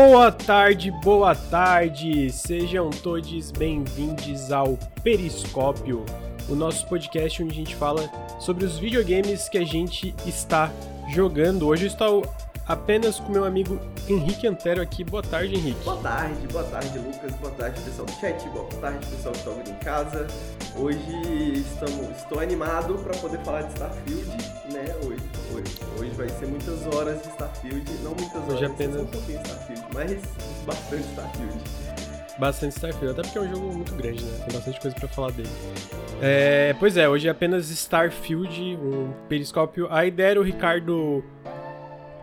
[0.00, 2.30] Boa tarde, boa tarde.
[2.30, 6.06] Sejam todos bem-vindos ao Periscópio,
[6.48, 10.70] o nosso podcast onde a gente fala sobre os videogames que a gente está
[11.08, 11.66] jogando.
[11.66, 12.24] Hoje eu estou
[12.68, 15.02] apenas com meu amigo Henrique Antero aqui.
[15.02, 15.82] Boa tarde, Henrique.
[15.84, 17.32] Boa tarde, boa tarde, Lucas.
[17.36, 18.48] Boa tarde, pessoal do chat.
[18.50, 20.26] Boa tarde, pessoal que está ouvindo em casa.
[20.76, 20.98] Hoje
[21.54, 24.26] estamos, estou animado para poder falar de Starfield,
[24.72, 24.94] né?
[25.04, 25.22] Hoje,
[25.54, 29.38] hoje, hoje vai ser muitas horas de Starfield, não muitas horas, Hoje apenas- um pouquinho
[29.42, 30.20] de Starfield, mas
[30.66, 31.58] bastante Starfield.
[32.38, 34.38] Bastante Starfield, até porque é um jogo muito grande, né?
[34.44, 35.48] Tem bastante coisa pra falar dele.
[36.22, 39.88] É, pois é, hoje é apenas Starfield, um periscópio.
[39.90, 41.24] A ideia era o Ricardo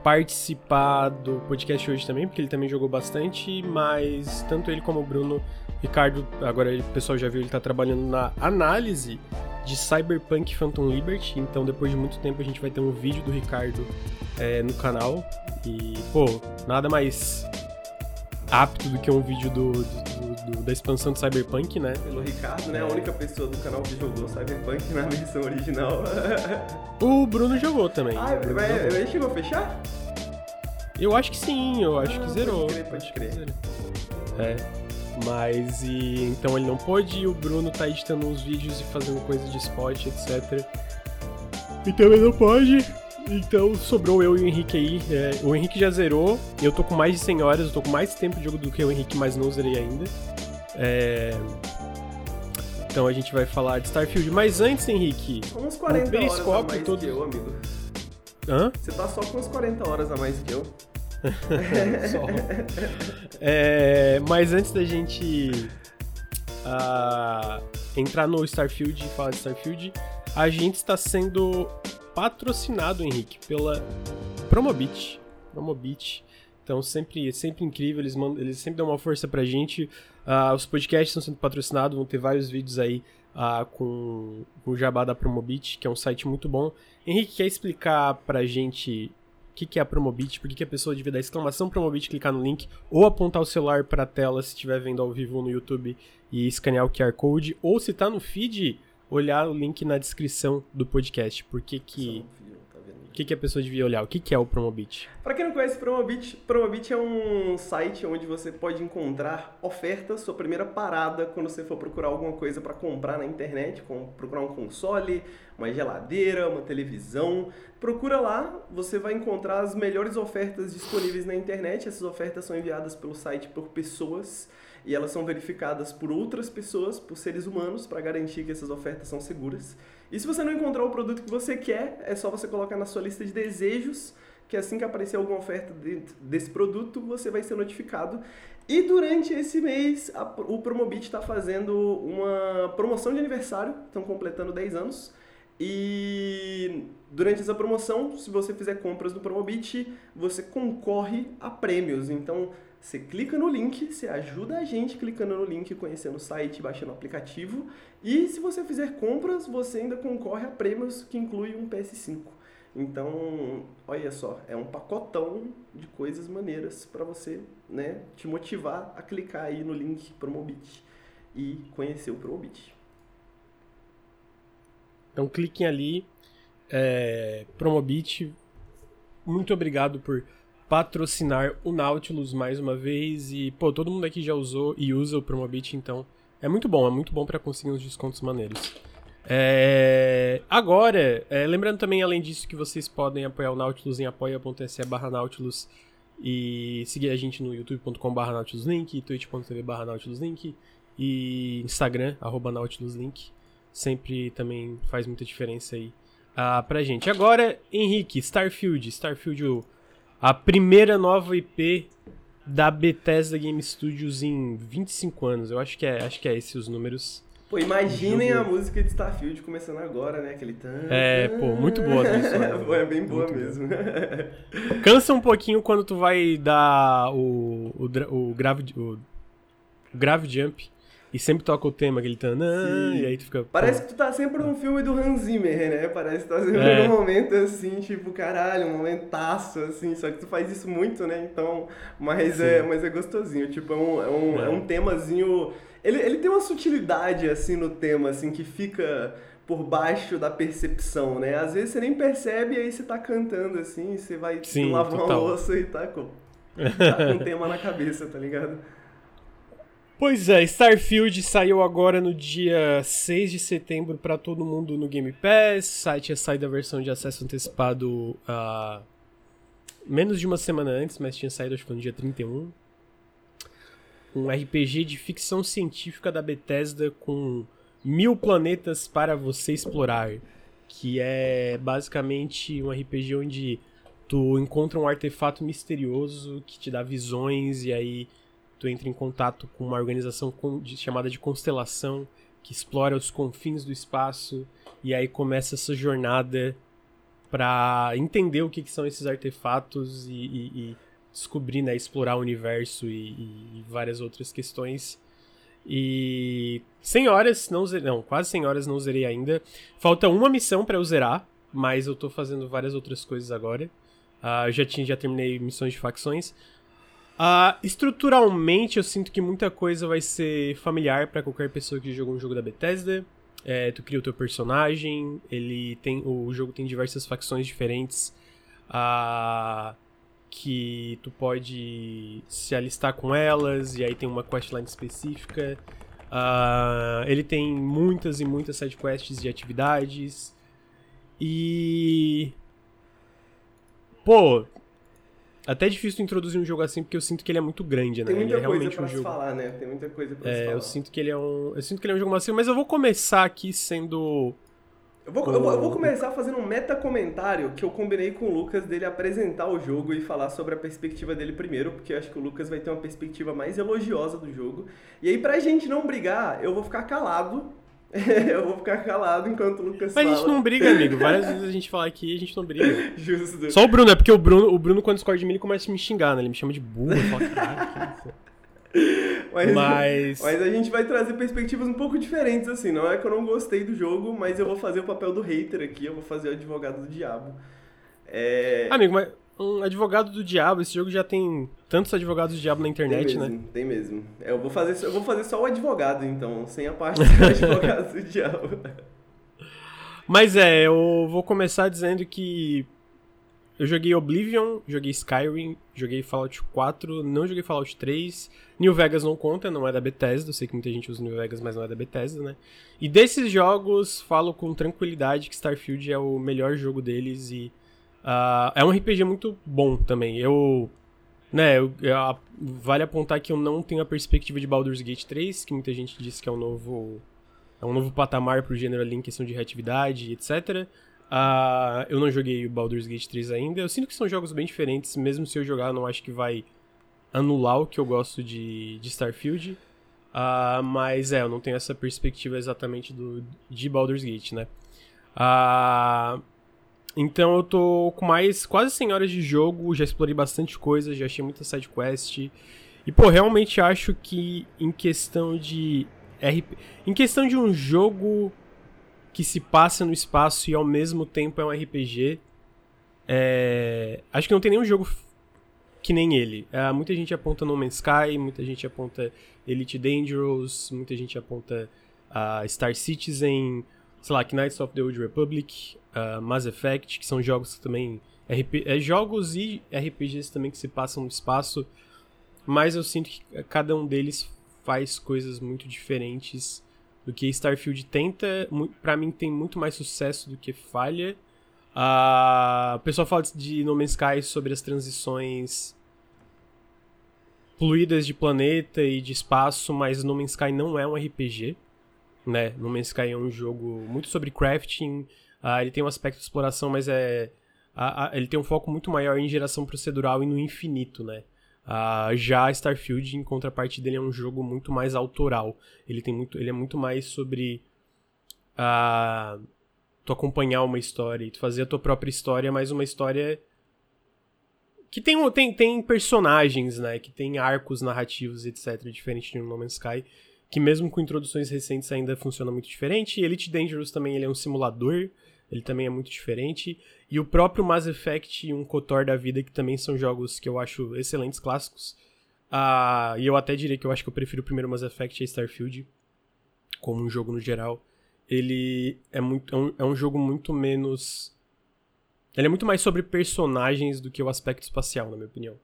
[0.06, 5.04] participar do podcast hoje também, porque ele também jogou bastante, mas tanto ele como o
[5.04, 5.42] Bruno,
[5.82, 9.20] Ricardo, agora ele- o pessoal já viu, ele tá trabalhando na análise
[9.66, 13.24] de Cyberpunk Phantom Liberty, então depois de muito tempo a gente vai ter um vídeo
[13.24, 13.84] do Ricardo
[14.40, 15.24] é, no canal.
[15.66, 16.26] E, pô,
[16.68, 17.44] nada mais
[18.52, 19.84] apto do que um vídeo do, do-
[20.52, 21.94] do- da expansão do Cyberpunk, né?
[22.04, 22.82] Pelo Ricardo, né?
[22.82, 26.04] A única pessoa do canal que jogou Cyberpunk na versão original.
[27.02, 28.16] O Bruno jogou também.
[28.18, 28.98] ah, mas jogou.
[28.98, 29.82] ele chegou a fechar?
[31.00, 32.68] Eu acho que sim, eu acho Ah, que pode zerou.
[32.68, 33.46] crer, pode Acho que crer.
[34.40, 34.56] É.
[35.26, 39.20] Mas e então ele não pôde e o Bruno tá editando uns vídeos e fazendo
[39.26, 40.66] coisas de spot, etc.
[41.86, 42.86] E também não pode.
[43.30, 45.02] Então sobrou eu e o Henrique aí.
[45.12, 46.40] É, o Henrique já zerou.
[46.62, 48.72] Eu tô com mais de 100 horas, eu tô com mais tempo de jogo do
[48.72, 50.06] que o Henrique, mas não zerei ainda.
[50.76, 51.32] É,
[52.90, 54.30] Então a gente vai falar de Starfield.
[54.32, 55.42] Mas antes, Henrique.
[55.56, 57.54] Uns 40 horas a mais todo- que eu, amigo.
[58.48, 58.72] Hã?
[58.80, 60.64] Você tá só com uns 40 horas a mais que eu.
[62.12, 62.28] Só.
[63.42, 65.68] É, mas antes da gente
[66.64, 67.60] ah,
[67.98, 69.92] entrar no Starfield e falar de Starfield,
[70.36, 71.68] a gente está sendo
[72.16, 73.84] patrocinado, Henrique, pela
[74.50, 75.20] Promobit.
[75.52, 76.24] Promobit.
[76.64, 79.90] Então, sempre, sempre incrível, eles, mandam, eles sempre dão uma força pra gente.
[80.26, 83.04] Ah, os podcasts estão sendo patrocinados, vão ter vários vídeos aí
[83.36, 86.72] ah, com, com o Jabá da Promobit, que é um site muito bom.
[87.06, 89.12] Henrique, quer explicar pra gente
[89.52, 92.10] o que, que é a Promobit, por que, que a pessoa devia dar exclamação Promobit,
[92.10, 95.42] clicar no link, ou apontar o celular para a tela se estiver vendo ao vivo
[95.42, 95.96] no YouTube
[96.32, 98.80] e escanear o QR Code, ou se tá no feed,
[99.10, 101.44] olhar o link na descrição do podcast.
[101.46, 102.26] Por que que,
[102.72, 104.04] tá o que, que a pessoa devia olhar?
[104.04, 105.10] O que, que é o Promobit?
[105.24, 110.34] Pra quem não conhece Promobit, Promobit é um site onde você pode encontrar ofertas, sua
[110.34, 114.54] primeira parada quando você for procurar alguma coisa pra comprar na internet, como procurar um
[114.54, 115.24] console,
[115.58, 117.50] uma geladeira, uma televisão.
[117.80, 121.88] Procura lá, você vai encontrar as melhores ofertas disponíveis na internet.
[121.88, 124.50] Essas ofertas são enviadas pelo site por pessoas
[124.86, 129.08] e elas são verificadas por outras pessoas, por seres humanos, para garantir que essas ofertas
[129.08, 129.76] são seguras.
[130.12, 132.86] E se você não encontrar o produto que você quer, é só você colocar na
[132.86, 134.14] sua lista de desejos
[134.48, 138.22] que assim que aparecer alguma oferta dentro desse produto, você vai ser notificado.
[138.68, 144.52] E durante esse mês, a- o Promobit está fazendo uma promoção de aniversário, estão completando
[144.54, 145.12] 10 anos.
[145.60, 152.10] E durante essa promoção, se você fizer compras no Promobit, você concorre a prêmios.
[152.10, 152.52] Então,
[152.86, 156.92] você clica no link, você ajuda a gente clicando no link, conhecendo o site, baixando
[156.92, 157.68] o aplicativo.
[158.04, 162.22] E se você fizer compras, você ainda concorre a prêmios que inclui um PS5.
[162.76, 169.02] Então, olha só, é um pacotão de coisas maneiras para você, né, te motivar a
[169.02, 170.86] clicar aí no link Promobit
[171.36, 172.72] e conhecer o Promobit.
[175.12, 176.06] Então cliquem ali,
[176.70, 178.32] é, Promobit.
[179.26, 180.24] Muito obrigado por
[180.70, 183.32] patrocinar o Nautilus mais uma vez.
[183.32, 186.06] E, pô, todo mundo aqui já usou e usa o Promobit, então
[186.42, 188.74] é muito bom, é muito bom para conseguir uns descontos maneiros.
[189.28, 194.86] É, agora, é, lembrando também, além disso, que vocês podem apoiar o Nautilus em apoia.se
[194.86, 195.68] barra Nautilus
[196.22, 200.56] e seguir a gente no youtube.com barra nautiluslink, twitch.tv barra nautiluslink
[200.98, 203.32] e Instagram, arroba nautiluslink.
[203.74, 205.92] Sempre também faz muita diferença aí
[206.36, 207.10] ah, pra gente.
[207.10, 208.88] Agora, Henrique, Starfield.
[208.90, 209.66] Starfield, o-
[210.26, 211.88] a primeira nova IP
[212.44, 215.52] da Bethesda Game Studios em 25 anos.
[215.52, 217.24] Eu acho que é, acho que é esses os números.
[217.48, 218.42] Pô, imaginem Jogo.
[218.42, 220.32] a música de Starfield começando agora, né?
[220.32, 220.88] Aquele tan.
[220.90, 222.28] É, pô, muito boa a trilha
[222.76, 223.70] é bem boa Muito mesmo.
[224.84, 229.00] Cansa um pouquinho quando tu vai dar o, o, o, grave, o, o
[229.94, 230.72] grave jump
[231.16, 232.98] e sempre toca o tema, aquele tanã, Sim.
[233.00, 233.40] e aí tu fica.
[233.44, 235.88] pô, Parece que tu tá sempre num filme do Hans Zimmer, né?
[235.88, 236.88] Parece que tu tá sempre É.
[236.88, 239.96] num momento assim, tipo, caralho, um momentaço, assim.
[239.96, 241.28] Só que tu faz isso muito, né?
[241.32, 241.68] Então,
[242.00, 243.48] mas, é, mas é gostosinho.
[243.50, 244.46] Tipo, é um, é um, É.
[244.46, 245.54] é um temazinho.
[245.84, 249.14] Ele, ele tem uma sutilidade, assim, no tema, assim, que fica
[249.48, 251.36] por baixo da percepção, né?
[251.36, 254.72] Às vezes você nem percebe e aí você tá cantando, assim, e você vai Sim,
[254.72, 255.22] lavar uma total.
[255.28, 256.08] louça e tá com.
[256.58, 258.58] tá com um tema na cabeça, tá ligado?
[259.98, 265.14] Pois é, Starfield saiu agora no dia 6 de setembro para todo mundo no Game
[265.14, 265.70] Pass.
[265.70, 268.84] O site ia sair da versão de acesso antecipado uh,
[269.88, 272.52] menos de uma semana antes, mas tinha saído acho que no dia 31.
[274.14, 277.46] Um RPG de ficção científica da Bethesda com
[277.84, 280.12] mil planetas para você explorar.
[280.68, 283.60] Que é basicamente um RPG onde
[284.10, 288.10] tu encontra um artefato misterioso que te dá visões e aí
[288.66, 290.34] tu entra em contato com uma organização
[290.76, 292.08] chamada de Constelação,
[292.42, 294.48] que explora os confins do espaço,
[294.84, 296.56] e aí começa essa jornada
[297.30, 300.78] para entender o que, que, são esses artefatos e, e, e,
[301.12, 305.00] descobrir, né, explorar o universo e, e, várias outras questões.
[305.66, 309.42] E 100 horas, não, não, quase 100 horas não zerei ainda.
[309.80, 313.70] Falta uma missão para eu zerar, mas eu tô fazendo várias outras coisas agora.
[314.22, 316.34] Uh, já, tinha, já terminei missões de facções.
[317.18, 322.14] Uh, estruturalmente, eu sinto que muita coisa vai ser familiar para qualquer pessoa que jogou
[322.14, 323.06] um jogo da Bethesda.
[323.46, 328.12] É, tu cria o teu personagem, ele tem o jogo tem diversas facções diferentes
[328.70, 329.76] uh,
[330.32, 335.58] que tu pode se alistar com elas e aí tem uma questline específica.
[336.06, 340.36] Uh, ele tem muitas e muitas sidequests e atividades.
[341.20, 342.34] E.
[344.04, 344.46] Pô,
[345.46, 348.04] até é difícil introduzir um jogo assim, porque eu sinto que ele é muito grande,
[348.04, 348.08] né?
[348.08, 349.04] Tem muita ele é coisa pra um se jogo...
[349.04, 349.50] falar, né?
[349.50, 350.56] Tem muita coisa pra é, se falar.
[350.58, 351.54] Eu sinto que ele é um.
[351.56, 354.34] Eu sinto que ele é um jogo macio, mas eu vou começar aqui sendo.
[355.06, 358.34] Eu vou, eu, vou, eu vou, começar fazendo um meta-comentário que eu combinei com o
[358.34, 362.10] Lucas dele apresentar o jogo e falar sobre a perspectiva dele primeiro, porque eu acho
[362.10, 364.66] que o Lucas vai ter uma perspectiva mais elogiosa do jogo.
[365.04, 367.54] E aí, pra gente não brigar, eu vou ficar calado
[368.30, 370.16] eu vou ficar calado enquanto o Lucas Mas fala.
[370.16, 370.98] a gente não briga, amigo.
[370.98, 372.94] Várias vezes a gente fala aqui e a gente não briga.
[372.98, 373.52] Justo.
[373.52, 375.70] Só o Bruno, é porque o Bruno, o Bruno quando discorda de mim, ele começa
[375.70, 376.22] a me xingar, né?
[376.22, 378.16] Ele me chama de burro, eu falo?
[379.32, 380.22] Mas, mas...
[380.22, 382.72] mas a gente vai trazer perspectivas um pouco diferentes, assim.
[382.72, 385.20] Não é que eu não gostei do jogo, mas eu vou fazer o papel do
[385.20, 387.34] hater aqui, eu vou fazer o advogado do diabo.
[388.08, 388.68] É...
[388.70, 389.10] Amigo, mas
[389.40, 390.62] um advogado do diabo.
[390.62, 393.44] Esse jogo já tem tantos advogados do diabo na internet, tem mesmo, né?
[393.54, 394.04] Tem mesmo.
[394.22, 397.04] É, eu vou fazer, eu vou fazer só o advogado, então, sem a parte do
[397.26, 398.60] advogado do diabo.
[400.08, 402.66] Mas é, eu vou começar dizendo que
[403.58, 408.30] eu joguei Oblivion, joguei Skyrim, joguei Fallout 4, não joguei Fallout 3.
[408.60, 410.30] New Vegas não conta, não é da Bethesda.
[410.30, 412.36] Eu sei que muita gente usa New Vegas, mas não é da Bethesda, né?
[412.80, 417.52] E desses jogos, falo com tranquilidade que Starfield é o melhor jogo deles e
[418.06, 420.20] Uh, é um RPG muito bom também.
[420.20, 420.70] Eu.
[421.34, 425.44] Né, eu, eu, vale apontar que eu não tenho a perspectiva de Baldur's Gate 3,
[425.44, 427.02] que muita gente diz que é um novo.
[427.60, 430.66] É um novo patamar pro gênero ali em questão de reatividade, etc.
[430.66, 430.68] Uh,
[431.10, 433.62] ah, eu não joguei o Baldur's Gate 3 ainda.
[433.62, 436.46] Eu sinto que são jogos bem diferentes, mesmo se eu jogar, não acho que vai
[437.12, 439.58] anular o que eu gosto de, de Starfield.
[440.14, 444.48] Uh, mas é, eu não tenho essa perspectiva exatamente do, de Baldur's Gate, né?
[445.16, 446.22] Uh,
[446.96, 451.06] então eu tô com mais quase 100 horas de jogo, já explorei bastante coisa, já
[451.06, 452.18] achei muita side quest.
[452.88, 455.88] E pô, realmente acho que em questão de
[456.22, 458.32] RP, em questão de um jogo
[459.12, 462.20] que se passa no espaço e ao mesmo tempo é um RPG,
[463.08, 464.02] é...
[464.14, 464.88] acho que não tem nenhum jogo
[465.82, 466.48] que nem ele.
[466.52, 469.12] É, muita gente aponta No Man's Sky, muita gente aponta
[469.48, 471.70] Elite Dangerous, muita gente aponta
[472.10, 473.64] uh, Star Citizen,
[474.02, 478.02] sei lá, Knights of the Old Republic, uh, Mass Effect, que são jogos que também.
[478.28, 481.64] RP, é, jogos e RPGs também que se passam no espaço,
[482.44, 484.28] mas eu sinto que cada um deles
[484.64, 486.64] faz coisas muito diferentes
[487.06, 488.50] do que Starfield tenta.
[488.82, 491.16] para mim, tem muito mais sucesso do que falha.
[491.76, 495.76] Uh, o pessoal fala de No Man's Sky sobre as transições
[497.60, 501.56] fluídas de planeta e de espaço, mas No Man's Sky não é um RPG
[502.26, 502.54] né?
[502.58, 505.06] No Man's Sky é um jogo muito sobre crafting,
[505.46, 507.32] uh, ele tem um aspecto de exploração, mas é
[507.76, 511.24] uh, uh, ele tem um foco muito maior em geração procedural e no infinito, né?
[512.16, 515.58] já Starfield, em contraparte dele, é um jogo muito mais autoral.
[515.88, 517.64] Ele, tem muito, ele é muito mais sobre
[520.06, 523.42] tu acompanhar uma história e tu fazer a tua própria história, mas uma história
[524.92, 527.00] que tem, tem, tem personagens, né?
[527.00, 528.84] Que tem arcos narrativos, etc.
[528.92, 530.06] Diferente de No Man's Sky
[530.50, 533.20] que mesmo com introduções recentes ainda funciona muito diferente.
[533.20, 535.10] E Elite Dangerous também ele é um simulador,
[535.52, 536.80] ele também é muito diferente.
[537.10, 540.50] E o próprio Mass Effect e um KOTOR da vida, que também são jogos que
[540.50, 541.96] eu acho excelentes clássicos.
[542.52, 545.24] Ah, e eu até diria que eu acho que eu prefiro o primeiro Mass Effect
[545.24, 545.88] a Starfield,
[546.82, 547.84] como um jogo no geral.
[548.28, 551.36] Ele é, muito, é, um, é um jogo muito menos.
[552.36, 555.60] Ele é muito mais sobre personagens do que o aspecto espacial, na minha opinião.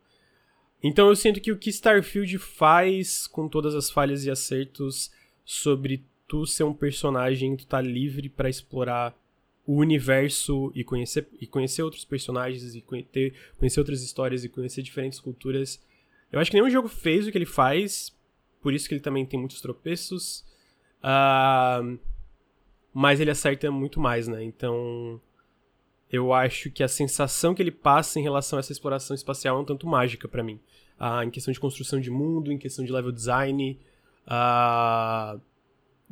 [0.84, 5.12] Então eu sinto que o que Starfield faz com todas as falhas e acertos
[5.46, 9.16] sobre tu ser um personagem, tu tá livre para explorar
[9.72, 14.82] o universo e conhecer, e conhecer outros personagens e conhecer, conhecer outras histórias e conhecer
[14.82, 15.82] diferentes culturas.
[16.30, 18.14] Eu acho que nenhum jogo fez o que ele faz,
[18.62, 20.44] por isso que ele também tem muitos tropeços.
[21.00, 21.98] Uh,
[22.94, 24.44] mas ele acerta muito mais, né?
[24.44, 25.22] Então,
[26.12, 29.62] eu acho que a sensação que ele passa em relação a essa exploração espacial é
[29.62, 30.60] um tanto mágica para mim.
[31.00, 33.80] Uh, em questão de construção de mundo, em questão de level design,
[34.28, 35.40] uh,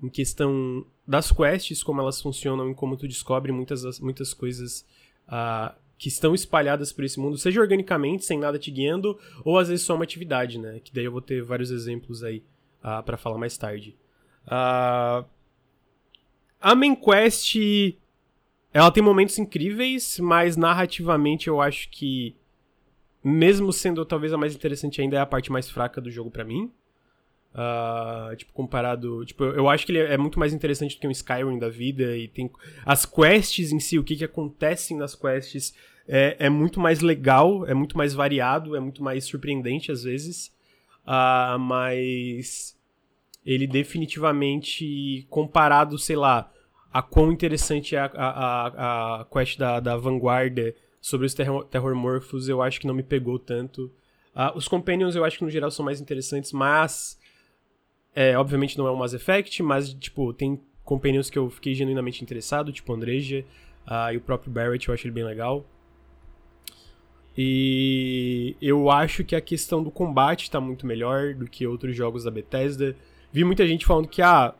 [0.01, 4.85] em questão das quests, como elas funcionam e como tu descobre muitas, muitas coisas
[5.27, 9.69] uh, que estão espalhadas por esse mundo, seja organicamente, sem nada te guiando, ou às
[9.69, 10.79] vezes só uma atividade, né?
[10.83, 12.43] Que daí eu vou ter vários exemplos aí
[12.83, 13.97] uh, para falar mais tarde.
[14.45, 15.25] Uh,
[16.61, 17.55] a main quest
[18.71, 22.35] ela tem momentos incríveis, mas narrativamente eu acho que
[23.23, 26.43] mesmo sendo talvez a mais interessante ainda é a parte mais fraca do jogo para
[26.43, 26.71] mim.
[27.53, 29.25] Uh, tipo, comparado.
[29.25, 32.15] Tipo, eu acho que ele é muito mais interessante do que um Skyrim da vida.
[32.17, 32.49] E tem.
[32.85, 35.73] As quests em si, o que, que acontece nas quests
[36.07, 40.47] é, é muito mais legal, é muito mais variado, é muito mais surpreendente às vezes.
[41.05, 42.77] Uh, mas.
[43.45, 46.51] Ele definitivamente, comparado, sei lá,
[46.91, 52.49] a quão interessante é a, a, a, quest da, da Vanguarda sobre os terror, Terrormorphos,
[52.49, 53.91] eu acho que não me pegou tanto.
[54.35, 57.18] Uh, os Companions eu acho que no geral são mais interessantes, mas
[58.15, 62.23] é, obviamente não é um Mass Effect, mas, tipo, tem companions que eu fiquei genuinamente
[62.23, 63.45] interessado, tipo Andreja
[63.87, 65.65] uh, e o próprio Barrett, eu acho ele bem legal.
[67.37, 72.23] E eu acho que a questão do combate está muito melhor do que outros jogos
[72.23, 72.95] da Bethesda.
[73.31, 74.53] Vi muita gente falando que ah,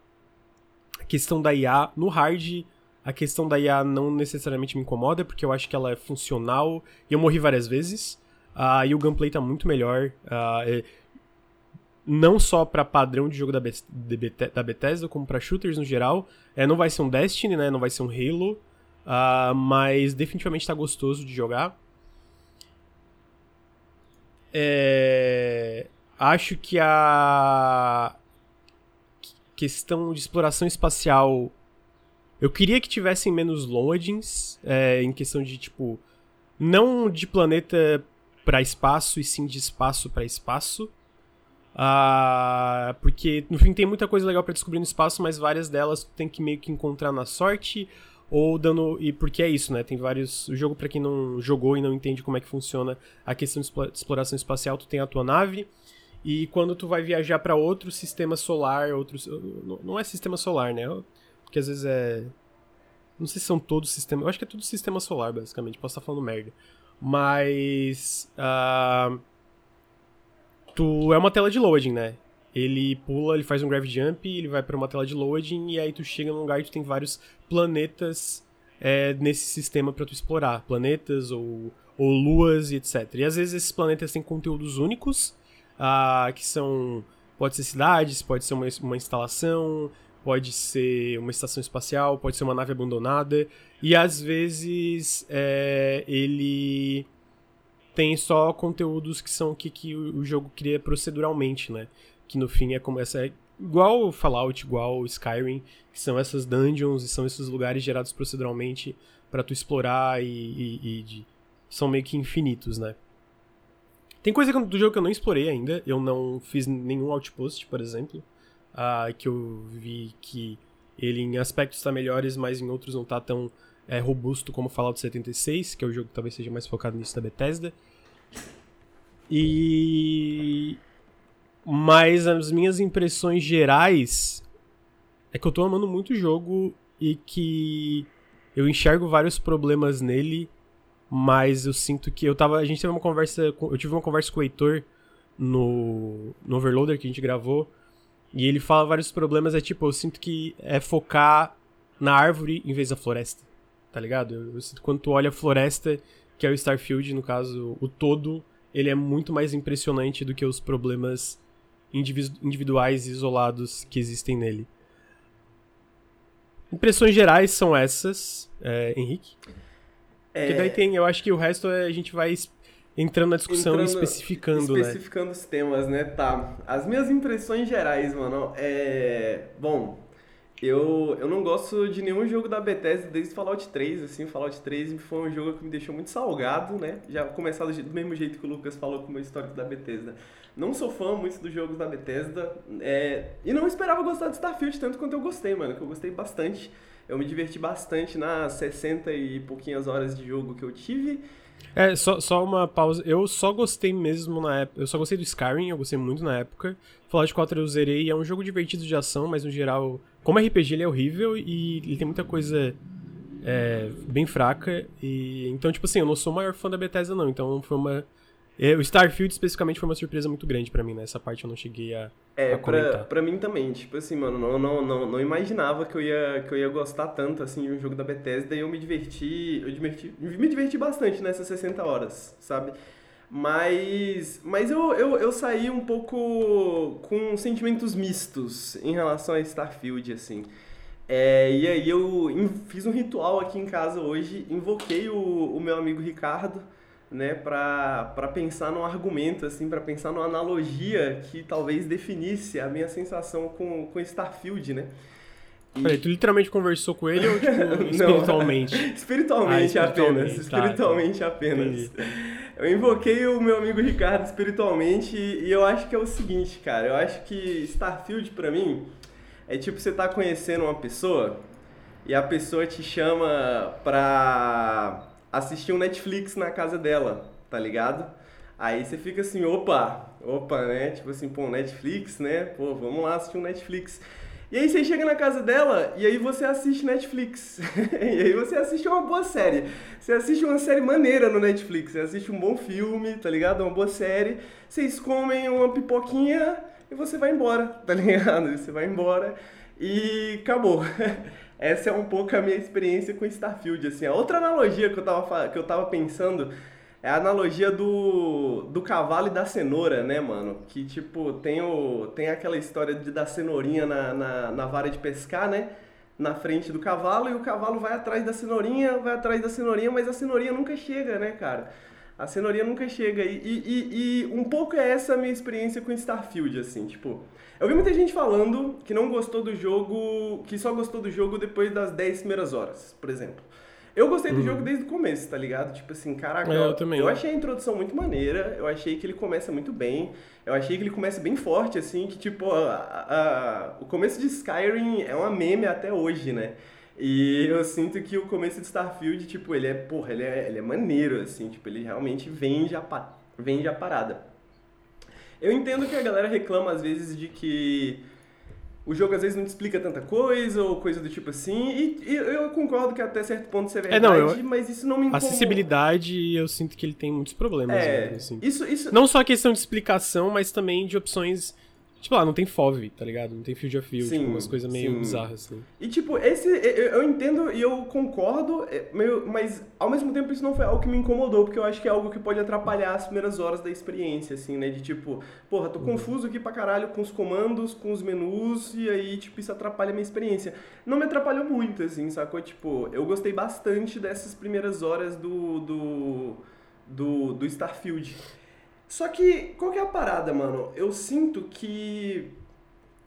[0.99, 2.63] a questão da IA no hard,
[3.03, 6.83] a questão da IA não necessariamente me incomoda, porque eu acho que ela é funcional
[7.09, 8.19] e eu morri várias vezes.
[8.55, 10.11] Uh, e o gameplay tá muito melhor.
[10.25, 10.83] Uh,
[12.05, 16.27] não só para padrão de jogo da, da Bethesda, como para shooters no geral.
[16.55, 17.69] É, não vai ser um Destiny, né?
[17.69, 18.59] Não vai ser um Halo.
[19.05, 21.79] Uh, mas definitivamente tá gostoso de jogar.
[24.53, 25.87] É...
[26.17, 28.15] Acho que a
[29.55, 31.51] questão de exploração espacial.
[32.41, 35.99] Eu queria que tivessem menos loadings, é, em questão de tipo.
[36.59, 38.03] Não de planeta
[38.43, 40.89] para espaço, e sim de espaço para espaço.
[41.75, 46.03] Uh, porque, no fim, tem muita coisa legal para descobrir no espaço, mas várias delas
[46.03, 47.87] tu tem que meio que encontrar na sorte
[48.29, 48.97] ou dando.
[48.99, 49.83] E porque é isso, né?
[49.83, 50.47] Tem vários.
[50.47, 53.61] O jogo, para quem não jogou e não entende como é que funciona a questão
[53.61, 55.67] de exploração espacial, tu tem a tua nave.
[56.23, 59.27] E quando tu vai viajar para outro sistema solar, outros.
[59.83, 60.85] Não é sistema solar, né?
[61.43, 62.25] Porque às vezes é.
[63.17, 64.23] Não sei se são todos sistemas.
[64.23, 65.77] Eu acho que é tudo sistema solar, basicamente.
[65.77, 66.51] Posso estar falando merda.
[67.01, 68.29] Mas.
[68.37, 69.19] Uh
[70.79, 72.15] tu é uma tela de loading, né?
[72.55, 75.77] Ele pula, ele faz um gravity jump, ele vai para uma tela de loading e
[75.79, 77.19] aí tu chega num lugar e tu tem vários
[77.49, 78.41] planetas
[78.79, 83.13] é, nesse sistema para tu explorar, planetas ou, ou luas e etc.
[83.15, 85.35] E às vezes esses planetas têm conteúdos únicos,
[85.77, 87.03] ah, que são
[87.37, 89.91] pode ser cidades, pode ser uma, uma instalação,
[90.23, 93.45] pode ser uma estação espacial, pode ser uma nave abandonada
[93.83, 97.05] e às vezes é, ele
[97.99, 101.85] tem só conteúdos que são que, que o jogo cria proceduralmente, né?
[102.29, 103.25] Que no fim é como essa.
[103.25, 108.95] É igual Fallout, igual Skyrim, que são essas dungeons e são esses lugares gerados proceduralmente
[109.29, 111.25] para tu explorar e, e, e de,
[111.69, 112.95] são meio que infinitos, né?
[114.23, 117.81] Tem coisa do jogo que eu não explorei ainda, eu não fiz nenhum outpost, por
[117.81, 118.23] exemplo,
[118.75, 120.57] uh, que eu vi que
[120.97, 123.51] ele em aspectos está melhores, mas em outros não tá tão
[123.89, 127.13] é, robusto como Fallout 76, que é o jogo que talvez seja mais focado nisso
[127.13, 127.73] da Bethesda.
[129.29, 130.77] E.
[131.65, 134.43] Mas as minhas impressões gerais
[135.31, 138.05] é que eu tô amando muito o jogo e que
[138.55, 140.49] eu enxergo vários problemas nele,
[141.09, 142.57] mas eu sinto que eu tava.
[142.57, 143.43] A gente teve uma conversa.
[143.43, 144.83] Eu tive uma conversa com o Heitor
[145.37, 147.69] no, no Overloader que a gente gravou.
[148.33, 151.55] E ele fala vários problemas, é tipo, eu sinto que é focar
[151.99, 153.43] na árvore em vez da floresta.
[153.91, 154.35] Tá ligado?
[154.35, 155.99] Eu, eu sinto quando tu olha a floresta,
[156.37, 160.45] que é o Starfield, no caso, o todo, ele é muito mais impressionante do que
[160.45, 161.39] os problemas
[161.93, 164.67] individuais e isolados que existem nele.
[166.71, 169.35] Impressões gerais são essas, é, Henrique.
[170.33, 170.45] É...
[170.45, 172.35] Porque daí tem, eu acho que o resto é, a gente vai
[172.95, 174.77] entrando na discussão entrando, e especificando?
[174.77, 175.31] Especificando né?
[175.31, 176.03] os temas, né?
[176.03, 176.57] Tá.
[176.67, 179.45] As minhas impressões gerais, mano, é.
[179.59, 179.97] Bom,
[180.61, 185.01] Eu, eu não gosto de nenhum jogo da Bethesda desde Fallout 3, assim, Fallout 3
[185.01, 186.99] foi um jogo que me deixou muito salgado, né?
[187.07, 190.15] Já começado do mesmo jeito que o Lucas falou com o meu histórico da Bethesda.
[190.57, 194.77] Não sou fã muito dos jogos da Bethesda, é, e não esperava gostar de Starfield
[194.79, 196.69] tanto quanto eu gostei, mano, que eu gostei bastante.
[197.07, 201.21] Eu me diverti bastante nas 60 e pouquinhas horas de jogo que eu tive.
[201.75, 203.01] É, só, só uma pausa.
[203.05, 204.81] Eu só gostei mesmo na época.
[204.81, 206.77] Eu só gostei do Skyrim, eu gostei muito na época.
[207.09, 210.75] Fallout 4 eu zerei, é um jogo divertido de ação, mas no geral, como RPG
[210.75, 212.73] ele é horrível e ele tem muita coisa
[213.43, 214.85] é, bem fraca.
[215.01, 217.27] E então, tipo assim, eu não sou o maior fã da Bethesda, não.
[217.27, 218.05] Então foi uma
[218.61, 221.03] é, o Starfield especificamente foi uma surpresa muito grande para mim, né?
[221.03, 222.91] Essa parte eu não cheguei a, é, a comentar.
[222.91, 226.43] Pra, pra mim também, tipo assim, mano, não, não, não, não imaginava que eu, ia,
[226.45, 229.61] que eu ia gostar tanto, assim, de um jogo da Bethesda e eu me diverti,
[229.63, 232.73] eu diverti, me diverti bastante nessas 60 horas, sabe?
[233.31, 240.11] Mas, mas eu, eu, eu saí um pouco com sentimentos mistos em relação a Starfield,
[240.13, 240.45] assim.
[241.07, 242.27] É, e aí eu
[242.67, 246.61] fiz um ritual aqui em casa hoje, invoquei o, o meu amigo Ricardo,
[247.11, 252.87] né, para pensar num argumento, assim, para pensar numa analogia que talvez definisse a minha
[252.87, 254.87] sensação com, com Starfield, né?
[255.75, 255.81] E...
[255.81, 258.75] Peraí, tu literalmente conversou com ele ou, tipo, espiritualmente?
[258.93, 260.33] Espiritualmente, ah, apenas.
[260.33, 261.27] Tá, espiritualmente tá.
[261.27, 261.85] apenas.
[261.85, 262.38] Entendi.
[262.59, 266.87] Eu invoquei o meu amigo Ricardo espiritualmente e eu acho que é o seguinte, cara.
[266.87, 268.85] Eu acho que Starfield, para mim,
[269.47, 271.39] é tipo você tá conhecendo uma pessoa
[272.05, 278.05] e a pessoa te chama pra assistir um Netflix na casa dela, tá ligado?
[278.57, 280.91] Aí você fica assim, opa, opa, né?
[280.91, 282.43] Tipo assim, pô, Netflix, né?
[282.43, 284.01] Pô, vamos lá assistir um Netflix.
[284.51, 287.59] E aí você chega na casa dela e aí você assiste Netflix.
[288.01, 289.65] e aí você assiste uma boa série.
[289.99, 291.91] Você assiste uma série maneira no Netflix.
[291.91, 293.61] Você assiste um bom filme, tá ligado?
[293.61, 294.37] Uma boa série.
[294.67, 296.57] Vocês comem uma pipoquinha
[296.89, 298.57] e você vai embora, tá ligado?
[298.57, 299.35] Você vai embora
[299.79, 300.81] e acabou.
[301.59, 304.07] Essa é um pouco a minha experiência com Starfield, assim.
[304.07, 306.51] A outra analogia que eu tava, que eu tava pensando
[307.01, 310.59] é a analogia do, do cavalo e da cenoura, né, mano?
[310.67, 314.97] Que, tipo, tem, o, tem aquela história de dar cenourinha na, na, na vara de
[314.97, 315.69] pescar, né?
[316.17, 319.89] Na frente do cavalo e o cavalo vai atrás da cenourinha, vai atrás da cenourinha,
[319.89, 321.71] mas a cenourinha nunca chega, né, cara?
[322.17, 323.23] A cenourinha nunca chega.
[323.23, 327.23] E, e, e um pouco é essa a minha experiência com Starfield, assim, tipo...
[327.57, 331.37] Eu vi muita gente falando que não gostou do jogo, que só gostou do jogo
[331.37, 333.43] depois das 10 primeiras horas, por exemplo.
[333.99, 334.45] Eu gostei do uhum.
[334.45, 335.73] jogo desde o começo, tá ligado?
[335.73, 337.01] Tipo assim, caraca, é, eu, também.
[337.01, 340.13] eu achei a introdução muito maneira, eu achei que ele começa muito bem,
[340.45, 344.27] eu achei que ele começa bem forte, assim, que tipo, a, a, o começo de
[344.27, 346.53] Skyrim é uma meme até hoje, né?
[346.97, 350.59] E eu sinto que o começo de Starfield, tipo, ele é, porra, ele é, ele
[350.59, 354.21] é maneiro, assim, tipo, ele realmente vende a, vende a parada.
[355.41, 357.99] Eu entendo que a galera reclama às vezes de que
[358.89, 362.03] o jogo às vezes não te explica tanta coisa ou coisa do tipo assim, e,
[362.07, 364.87] e eu concordo que até certo ponto isso é verdade, é, não, eu, mas isso
[364.87, 365.27] não me incomoda.
[365.27, 367.75] Acessibilidade, eu sinto que ele tem muitos problemas.
[367.77, 368.39] É, mesmo, assim.
[368.41, 368.91] isso, isso...
[368.91, 371.53] Não só a questão de explicação, mas também de opções
[372.01, 373.35] Tipo, lá, não tem FOV, tá ligado?
[373.35, 374.99] Não tem Field of View, sim, tipo, umas coisas meio sim.
[374.99, 375.63] bizarras, assim.
[375.81, 376.47] E, tipo, esse...
[376.47, 380.81] Eu entendo e eu concordo, é, meio, mas, ao mesmo tempo, isso não foi algo
[380.81, 383.59] que me incomodou, porque eu acho que é algo que pode atrapalhar as primeiras horas
[383.59, 384.69] da experiência, assim, né?
[384.69, 388.89] De, tipo, porra, tô confuso aqui pra caralho com os comandos, com os menus, e
[388.89, 390.53] aí, tipo, isso atrapalha a minha experiência.
[390.85, 392.41] Não me atrapalhou muito, assim, sacou?
[392.41, 395.59] Tipo, eu gostei bastante dessas primeiras horas do...
[395.59, 396.35] do,
[396.87, 398.15] do, do Starfield.
[398.89, 400.73] Só que, qual que é a parada, mano?
[400.75, 402.31] Eu sinto que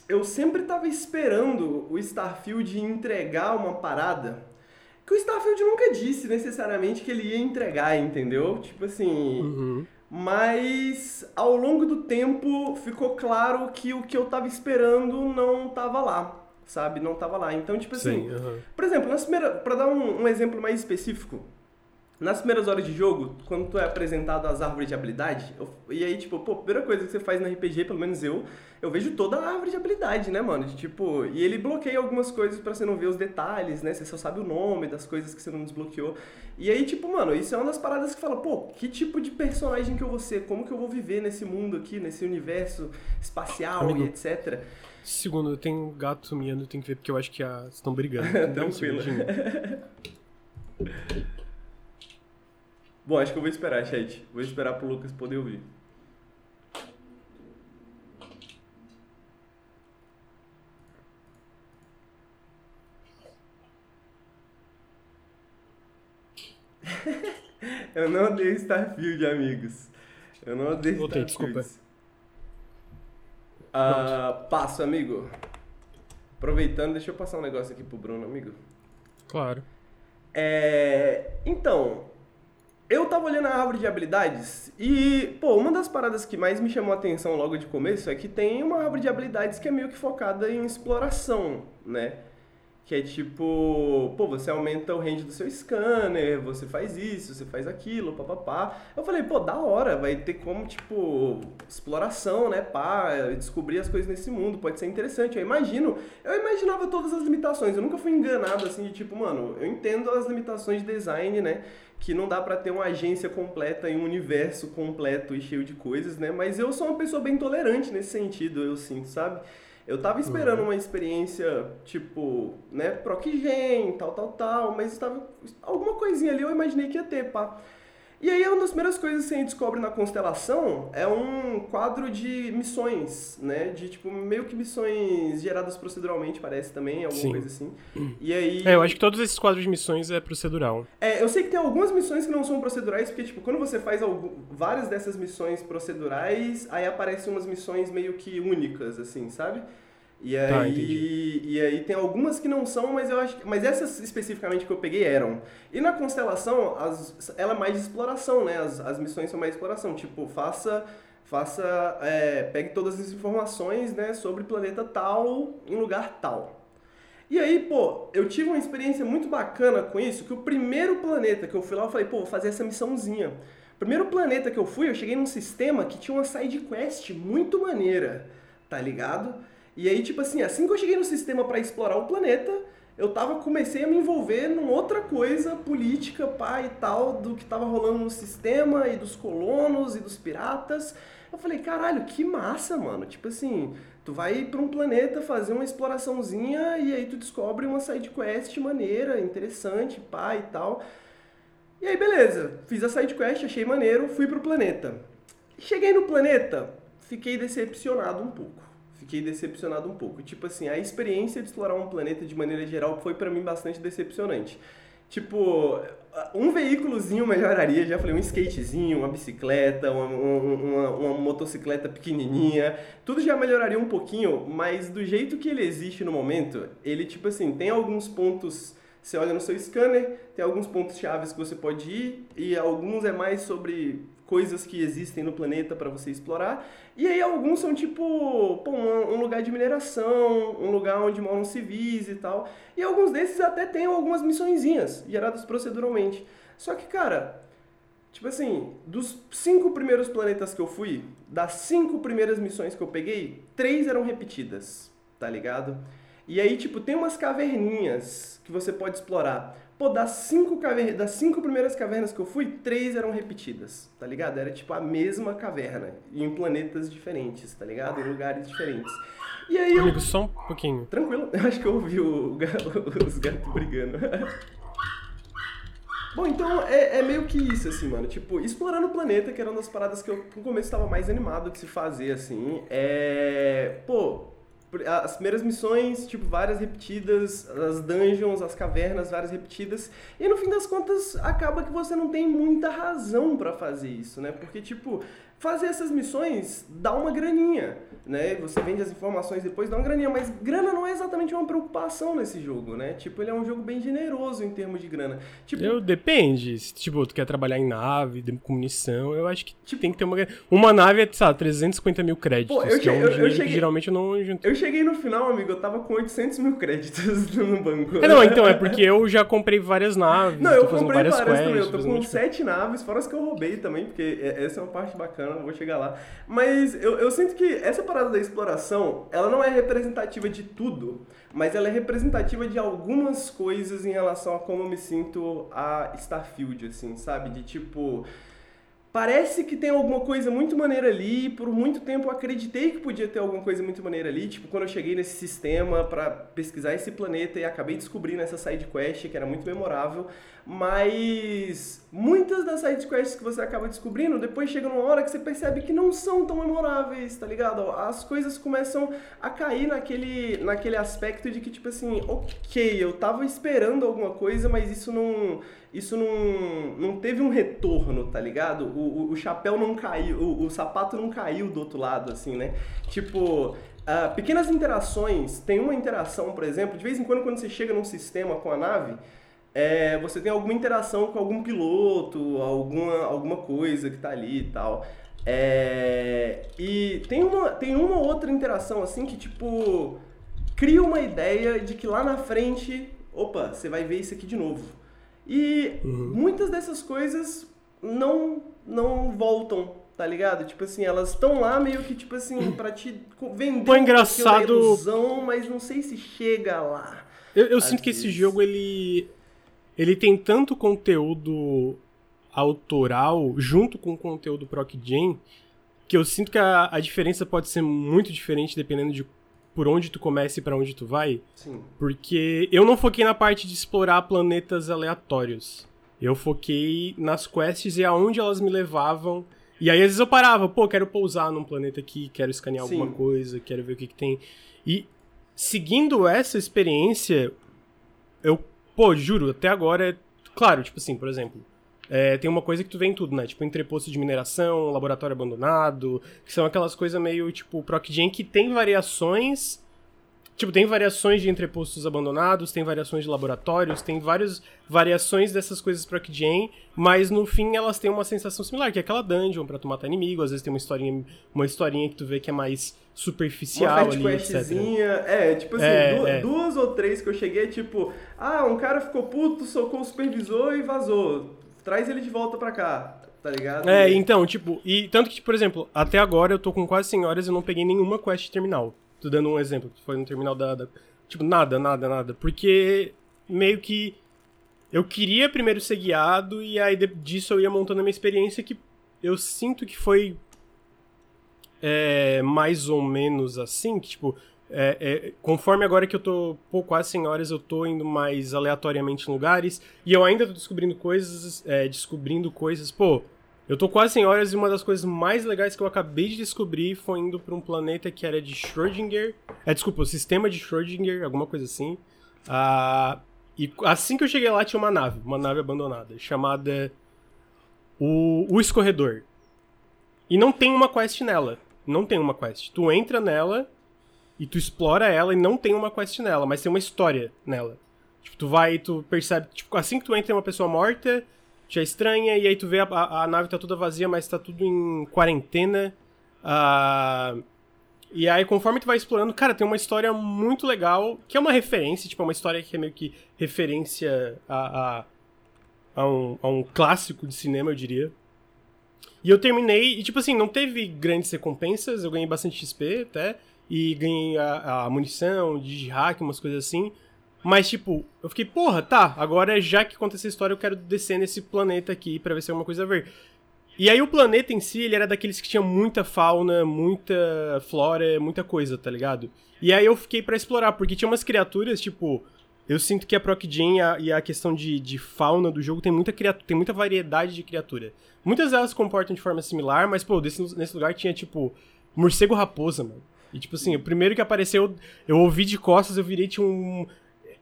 [0.08, 4.50] eu sempre tava esperando o Starfield entregar uma parada
[5.04, 8.58] que o Starfield nunca disse necessariamente que ele ia entregar, entendeu?
[8.60, 9.40] Tipo assim.
[9.42, 9.86] Uhum.
[10.08, 16.00] Mas ao longo do tempo ficou claro que o que eu tava esperando não tava
[16.00, 17.00] lá, sabe?
[17.00, 17.52] Não tava lá.
[17.54, 18.28] Então, tipo assim.
[18.28, 18.58] Sim, uhum.
[18.76, 21.42] Por exemplo, na primeira, pra dar um, um exemplo mais específico,
[22.22, 26.04] nas primeiras horas de jogo, quando tu é apresentado às árvores de habilidade, eu, e
[26.04, 28.44] aí, tipo, pô, a primeira coisa que você faz no RPG, pelo menos eu,
[28.80, 30.64] eu vejo toda a árvore de habilidade, né, mano?
[30.64, 33.92] De, tipo, e ele bloqueia algumas coisas para você não ver os detalhes, né?
[33.92, 36.16] Você só sabe o nome das coisas que você não desbloqueou.
[36.56, 39.32] E aí, tipo, mano, isso é uma das paradas que fala, pô, que tipo de
[39.32, 40.46] personagem que eu vou ser?
[40.46, 44.04] Como que eu vou viver nesse mundo aqui, nesse universo espacial Amigo.
[44.04, 44.60] e etc.
[45.02, 47.66] Segundo, tem um gato miando, tem que ver porque eu acho que a...
[47.68, 48.28] estão brigando.
[48.54, 49.02] Tranquilo.
[53.04, 54.24] Bom, acho que eu vou esperar, chat.
[54.32, 55.60] Vou esperar pro Lucas poder ouvir.
[67.94, 69.88] eu não odeio Starfield, amigos.
[70.44, 71.54] Eu não odeio Voltei, Starfield.
[71.54, 71.82] desculpa.
[73.74, 75.28] Uh, passo, amigo.
[76.36, 78.52] Aproveitando, deixa eu passar um negócio aqui pro Bruno, amigo.
[79.28, 79.62] Claro.
[80.34, 82.11] É, então,
[82.92, 86.68] eu tava olhando a árvore de habilidades e, pô, uma das paradas que mais me
[86.68, 89.70] chamou a atenção logo de começo é que tem uma árvore de habilidades que é
[89.70, 92.18] meio que focada em exploração, né?
[92.84, 97.44] Que é tipo, pô, você aumenta o range do seu scanner, você faz isso, você
[97.44, 98.76] faz aquilo, papapá.
[98.94, 104.10] Eu falei, pô, da hora, vai ter como, tipo, exploração, né, pá, descobrir as coisas
[104.10, 105.38] nesse mundo, pode ser interessante.
[105.38, 109.56] Eu imagino, eu imaginava todas as limitações, eu nunca fui enganado assim de tipo, mano,
[109.60, 111.62] eu entendo as limitações de design, né,
[112.02, 115.72] que não dá para ter uma agência completa e um universo completo e cheio de
[115.72, 119.40] coisas, né, mas eu sou uma pessoa bem tolerante nesse sentido, eu sinto, sabe?
[119.86, 120.64] Eu tava esperando uhum.
[120.66, 125.28] uma experiência, tipo, né, ProcGen, tal, tal, tal, mas estava
[125.62, 127.60] alguma coisinha ali eu imaginei que ia ter, pá.
[128.22, 132.08] E aí uma das primeiras coisas que a gente descobre na constelação é um quadro
[132.08, 133.70] de missões, né?
[133.70, 137.32] De tipo, meio que missões geradas proceduralmente, parece também, alguma Sim.
[137.32, 137.72] coisa assim.
[138.20, 138.62] E aí.
[138.64, 140.86] É, eu acho que todos esses quadros de missões é procedural.
[141.00, 143.80] É, eu sei que tem algumas missões que não são procedurais, porque, tipo, quando você
[143.80, 149.62] faz algum, várias dessas missões procedurais, aí aparecem umas missões meio que únicas, assim, sabe?
[150.22, 153.64] E tá, aí, tá, e aí tem algumas que não são, mas eu acho mas
[153.64, 155.42] essas especificamente que eu peguei eram.
[155.72, 158.58] E na constelação, as, ela é mais de exploração, né?
[158.58, 160.84] As, as missões são mais de exploração, tipo, faça
[161.24, 166.60] faça é, pegue todas as informações, né, sobre planeta tal em lugar tal.
[167.30, 171.46] E aí, pô, eu tive uma experiência muito bacana com isso, que o primeiro planeta
[171.46, 173.32] que eu fui lá, eu falei, pô, vou fazer essa missãozinha.
[173.78, 177.62] Primeiro planeta que eu fui, eu cheguei num sistema que tinha uma side quest muito
[177.62, 178.28] maneira,
[178.68, 179.34] tá ligado?
[179.76, 182.52] E aí, tipo assim, assim que eu cheguei no sistema para explorar o planeta,
[182.96, 187.44] eu tava, comecei a me envolver numa outra coisa política, pá, e tal, do que
[187.44, 190.94] tava rolando no sistema, e dos colonos, e dos piratas.
[191.32, 193.06] Eu falei, caralho, que massa, mano.
[193.06, 197.80] Tipo assim, tu vai para um planeta fazer uma exploraçãozinha, e aí tu descobre uma
[197.80, 200.82] side quest maneira, interessante, pá, e tal.
[201.80, 205.00] E aí, beleza, fiz a side quest, achei maneiro, fui pro planeta.
[205.58, 208.71] Cheguei no planeta, fiquei decepcionado um pouco
[209.02, 210.22] fiquei decepcionado um pouco.
[210.22, 213.80] Tipo assim, a experiência de explorar um planeta de maneira geral foi para mim bastante
[213.80, 214.58] decepcionante.
[215.10, 215.78] Tipo,
[216.34, 223.20] um veículozinho melhoraria, já falei, um skatezinho, uma bicicleta, uma, uma, uma, motocicleta pequenininha, tudo
[223.20, 227.52] já melhoraria um pouquinho, mas do jeito que ele existe no momento, ele, tipo assim,
[227.52, 231.90] tem alguns pontos, você olha no seu scanner, tem alguns pontos chaves que você pode
[231.90, 234.00] ir, e alguns é mais sobre
[234.32, 236.66] coisas que existem no planeta para você explorar.
[236.96, 242.08] E aí alguns são tipo pô, um, lugar de mineração, um lugar onde moram civis
[242.08, 242.48] e tal.
[242.74, 246.26] E alguns desses até tem algumas missõezinhas geradas proceduralmente.
[246.56, 247.42] Só que, cara,
[248.10, 252.88] tipo assim, dos cinco primeiros planetas que eu fui, das cinco primeiras missões que eu
[252.88, 255.76] peguei, três eram repetidas, tá ligado?
[256.26, 259.58] E aí, tipo, tem umas caverninhas que você pode explorar.
[259.82, 260.94] Pô, das cinco, caver...
[260.94, 264.38] das cinco primeiras cavernas que eu fui, três eram repetidas, tá ligado?
[264.38, 268.00] Era tipo a mesma caverna, em planetas diferentes, tá ligado?
[268.00, 268.92] Em lugares diferentes.
[269.50, 270.00] E aí Amigo, eu...
[270.00, 270.86] só um pouquinho.
[270.86, 272.38] Tranquilo, eu acho que eu ouvi o...
[273.04, 273.98] os gatos brigando.
[276.14, 278.06] Bom, então é, é, meio que isso, assim, mano.
[278.06, 281.10] Tipo, explorando o planeta, que era uma das paradas que eu no começo estava mais
[281.10, 282.62] animado de se fazer, assim.
[282.70, 283.80] É.
[283.84, 284.31] Pô,
[284.86, 289.90] as primeiras missões, tipo, várias repetidas, as dungeons, as cavernas, várias repetidas.
[290.18, 294.20] E no fim das contas, acaba que você não tem muita razão para fazer isso,
[294.20, 294.32] né?
[294.32, 295.02] Porque, tipo,
[295.42, 298.36] fazer essas missões dá uma graninha, né?
[298.36, 302.14] Você vende as informações depois dá uma graninha, mas grana não é exatamente uma preocupação
[302.14, 302.92] nesse jogo, né?
[302.92, 305.18] Tipo, ele é um jogo bem generoso em termos de grana.
[305.44, 309.56] Tipo, eu depende, se tipo, tu quer trabalhar em nave, com munição, eu acho que
[309.64, 310.16] tipo, tem que ter uma
[310.48, 313.52] uma nave é, sei 350 mil créditos, Pô, eu que é um eu, eu cheguei,
[313.52, 314.46] geralmente eu não junto.
[314.46, 317.96] Eu cheguei no final, amigo, eu tava com 800 mil créditos no banco.
[317.96, 321.38] É, não, então, é porque eu já comprei várias naves, não, eu comprei várias, várias
[321.38, 322.10] quests, também, eu tô com tipo...
[322.10, 325.52] sete naves, fora as que eu roubei também, porque essa é uma parte bacana vou
[325.52, 325.98] chegar lá.
[326.26, 331.04] Mas eu, eu sinto que essa parada da exploração, ela não é representativa de tudo,
[331.32, 335.92] mas ela é representativa de algumas coisas em relação a como eu me sinto a
[335.96, 337.30] Starfield, assim, sabe?
[337.30, 338.04] De tipo
[338.92, 341.30] parece que tem alguma coisa muito maneira ali.
[341.30, 344.28] Por muito tempo eu acreditei que podia ter alguma coisa muito maneira ali.
[344.28, 348.66] Tipo, quando eu cheguei nesse sistema para pesquisar esse planeta e acabei descobrindo essa side
[348.66, 350.06] quest que era muito memorável.
[350.46, 355.18] Mas muitas das side quests que você acaba descobrindo, depois chega numa hora que você
[355.18, 357.70] percebe que não são tão memoráveis, tá ligado?
[357.70, 358.88] As coisas começam
[359.20, 364.48] a cair naquele, naquele aspecto de que, tipo assim, ok, eu tava esperando alguma coisa,
[364.48, 365.40] mas isso não
[365.72, 368.66] isso não, não teve um retorno, tá ligado?
[368.66, 372.36] O, o, o chapéu não caiu, o, o, sapato não caiu do outro lado, assim,
[372.36, 372.54] né?
[372.88, 377.50] Tipo, Uh, pequenas interações, tem uma interação, por exemplo, de vez em quando quando você
[377.50, 378.94] chega num sistema com a nave,
[379.54, 384.50] é, você tem alguma interação com algum piloto, alguma, alguma coisa que tá ali e
[384.50, 384.86] tal.
[385.24, 390.00] É, e tem uma, tem uma outra interação assim que tipo
[390.56, 394.36] cria uma ideia de que lá na frente, opa, você vai ver isso aqui de
[394.36, 394.64] novo.
[395.26, 396.12] E uhum.
[396.14, 397.46] muitas dessas coisas
[397.80, 400.44] não não voltam, tá ligado?
[400.44, 403.00] Tipo assim, elas estão lá meio que tipo assim para te
[403.34, 404.52] vender Pô, engraçado...
[404.52, 407.04] uma ilusão, mas não sei se chega lá.
[407.34, 409.10] Eu, eu sinto que esse jogo ele
[409.76, 411.76] ele tem tanto conteúdo
[412.32, 415.18] autoral junto com o conteúdo Proc Gen
[415.86, 419.04] que eu sinto que a, a diferença pode ser muito diferente dependendo de
[419.54, 421.20] por onde tu começa e para onde tu vai.
[421.34, 421.60] Sim.
[421.78, 425.68] Porque eu não foquei na parte de explorar planetas aleatórios.
[426.00, 429.24] Eu foquei nas quests e aonde elas me levavam.
[429.60, 432.74] E aí às vezes eu parava, pô, quero pousar num planeta aqui, quero escanear Sim.
[432.80, 434.18] alguma coisa, quero ver o que, que tem.
[434.66, 434.86] E
[435.36, 437.30] seguindo essa experiência,
[438.22, 438.42] eu,
[438.76, 439.96] pô, juro, até agora é.
[440.34, 441.44] Claro, tipo assim, por exemplo,
[441.90, 443.26] é, tem uma coisa que tu vê em tudo, né?
[443.26, 448.52] Tipo, entreposto de mineração, laboratório abandonado, que são aquelas coisas meio, tipo, ProcGen que tem
[448.52, 449.61] variações.
[450.42, 455.86] Tipo, tem variações de entrepostos abandonados, tem variações de laboratórios, tem várias variações dessas coisas
[455.86, 459.68] ProcGen, mas no fim elas têm uma sensação similar, que é aquela dungeon pra tu
[459.68, 462.76] matar inimigo, às vezes tem uma historinha, uma historinha que tu vê que é mais
[462.92, 464.50] superficial uma ali, etc.
[465.06, 466.20] É, tipo assim, é, duas, é.
[466.20, 470.54] duas ou três que eu cheguei, tipo, ah, um cara ficou puto, socou o supervisor
[470.54, 473.70] e vazou traz ele de volta pra cá, tá ligado?
[473.70, 477.06] É, então, tipo, e tanto que, por exemplo, até agora eu tô com quase 100
[477.06, 478.74] horas e não peguei nenhuma quest terminal.
[479.02, 480.68] Tô dando um exemplo, que foi no terminal da, da.
[481.08, 482.14] Tipo, nada, nada, nada.
[482.14, 482.94] Porque
[483.28, 483.96] meio que
[484.72, 488.56] eu queria primeiro ser guiado e aí disso eu ia montando a minha experiência que
[489.02, 490.16] eu sinto que foi
[491.60, 494.16] é, mais ou menos assim, que tipo,
[494.48, 498.34] é, é, conforme agora que eu tô pô, quase 100 horas, eu tô indo mais
[498.34, 499.60] aleatoriamente em lugares.
[499.84, 502.70] E eu ainda tô descobrindo coisas, é, descobrindo coisas.
[502.70, 503.02] Pô,
[503.48, 506.16] eu tô quase 100 horas e uma das coisas mais legais que eu acabei de
[506.16, 509.14] descobrir foi indo pra um planeta que era de Schrödinger.
[509.44, 511.76] É, desculpa, o sistema de Schrödinger, alguma coisa assim.
[512.28, 513.00] Ah,
[513.36, 516.72] e assim que eu cheguei lá tinha uma nave, uma nave abandonada, chamada
[517.78, 519.02] o, o Escorredor.
[520.08, 521.38] E não tem uma quest nela.
[521.66, 522.52] Não tem uma quest.
[522.52, 523.50] Tu entra nela
[524.18, 527.58] e tu explora ela e não tem uma quest nela, mas tem uma história nela.
[528.02, 531.04] Tipo, tu vai e tu percebe, tipo, assim que tu entra em uma pessoa morta,
[531.52, 534.08] já é estranha, e aí tu vê a, a, a, nave tá toda vazia, mas
[534.08, 535.74] tá tudo em quarentena.
[536.24, 537.22] Uh,
[537.92, 541.30] e aí, conforme tu vai explorando, cara, tem uma história muito legal, que é uma
[541.30, 544.84] referência, tipo, é uma história que é meio que referência a, a,
[545.76, 547.92] a, um, a um clássico de cinema, eu diria.
[549.04, 553.16] E eu terminei, e tipo assim, não teve grandes recompensas, eu ganhei bastante XP até
[553.50, 556.72] e ganhei a, a munição, de hack, umas coisas assim.
[557.22, 560.98] Mas, tipo, eu fiquei, porra, tá, agora já que aconteceu essa história, eu quero descer
[560.98, 562.88] nesse planeta aqui para ver se é alguma coisa a ver.
[563.58, 568.00] E aí o planeta em si, ele era daqueles que tinha muita fauna, muita flora,
[568.00, 569.10] muita coisa, tá ligado?
[569.40, 572.02] E aí eu fiquei para explorar, porque tinha umas criaturas, tipo,
[572.48, 575.70] eu sinto que a Proc Gen e a, questão de, de, fauna do jogo tem
[575.70, 577.72] muita, criatura, tem muita variedade de criatura.
[578.04, 581.32] Muitas delas se comportam de forma similar, mas, pô, desse, nesse lugar tinha, tipo,
[581.76, 582.82] morcego raposa, mano.
[583.12, 584.54] E, tipo assim, o primeiro que apareceu,
[584.88, 586.66] eu ouvi de costas, eu virei, tinha um.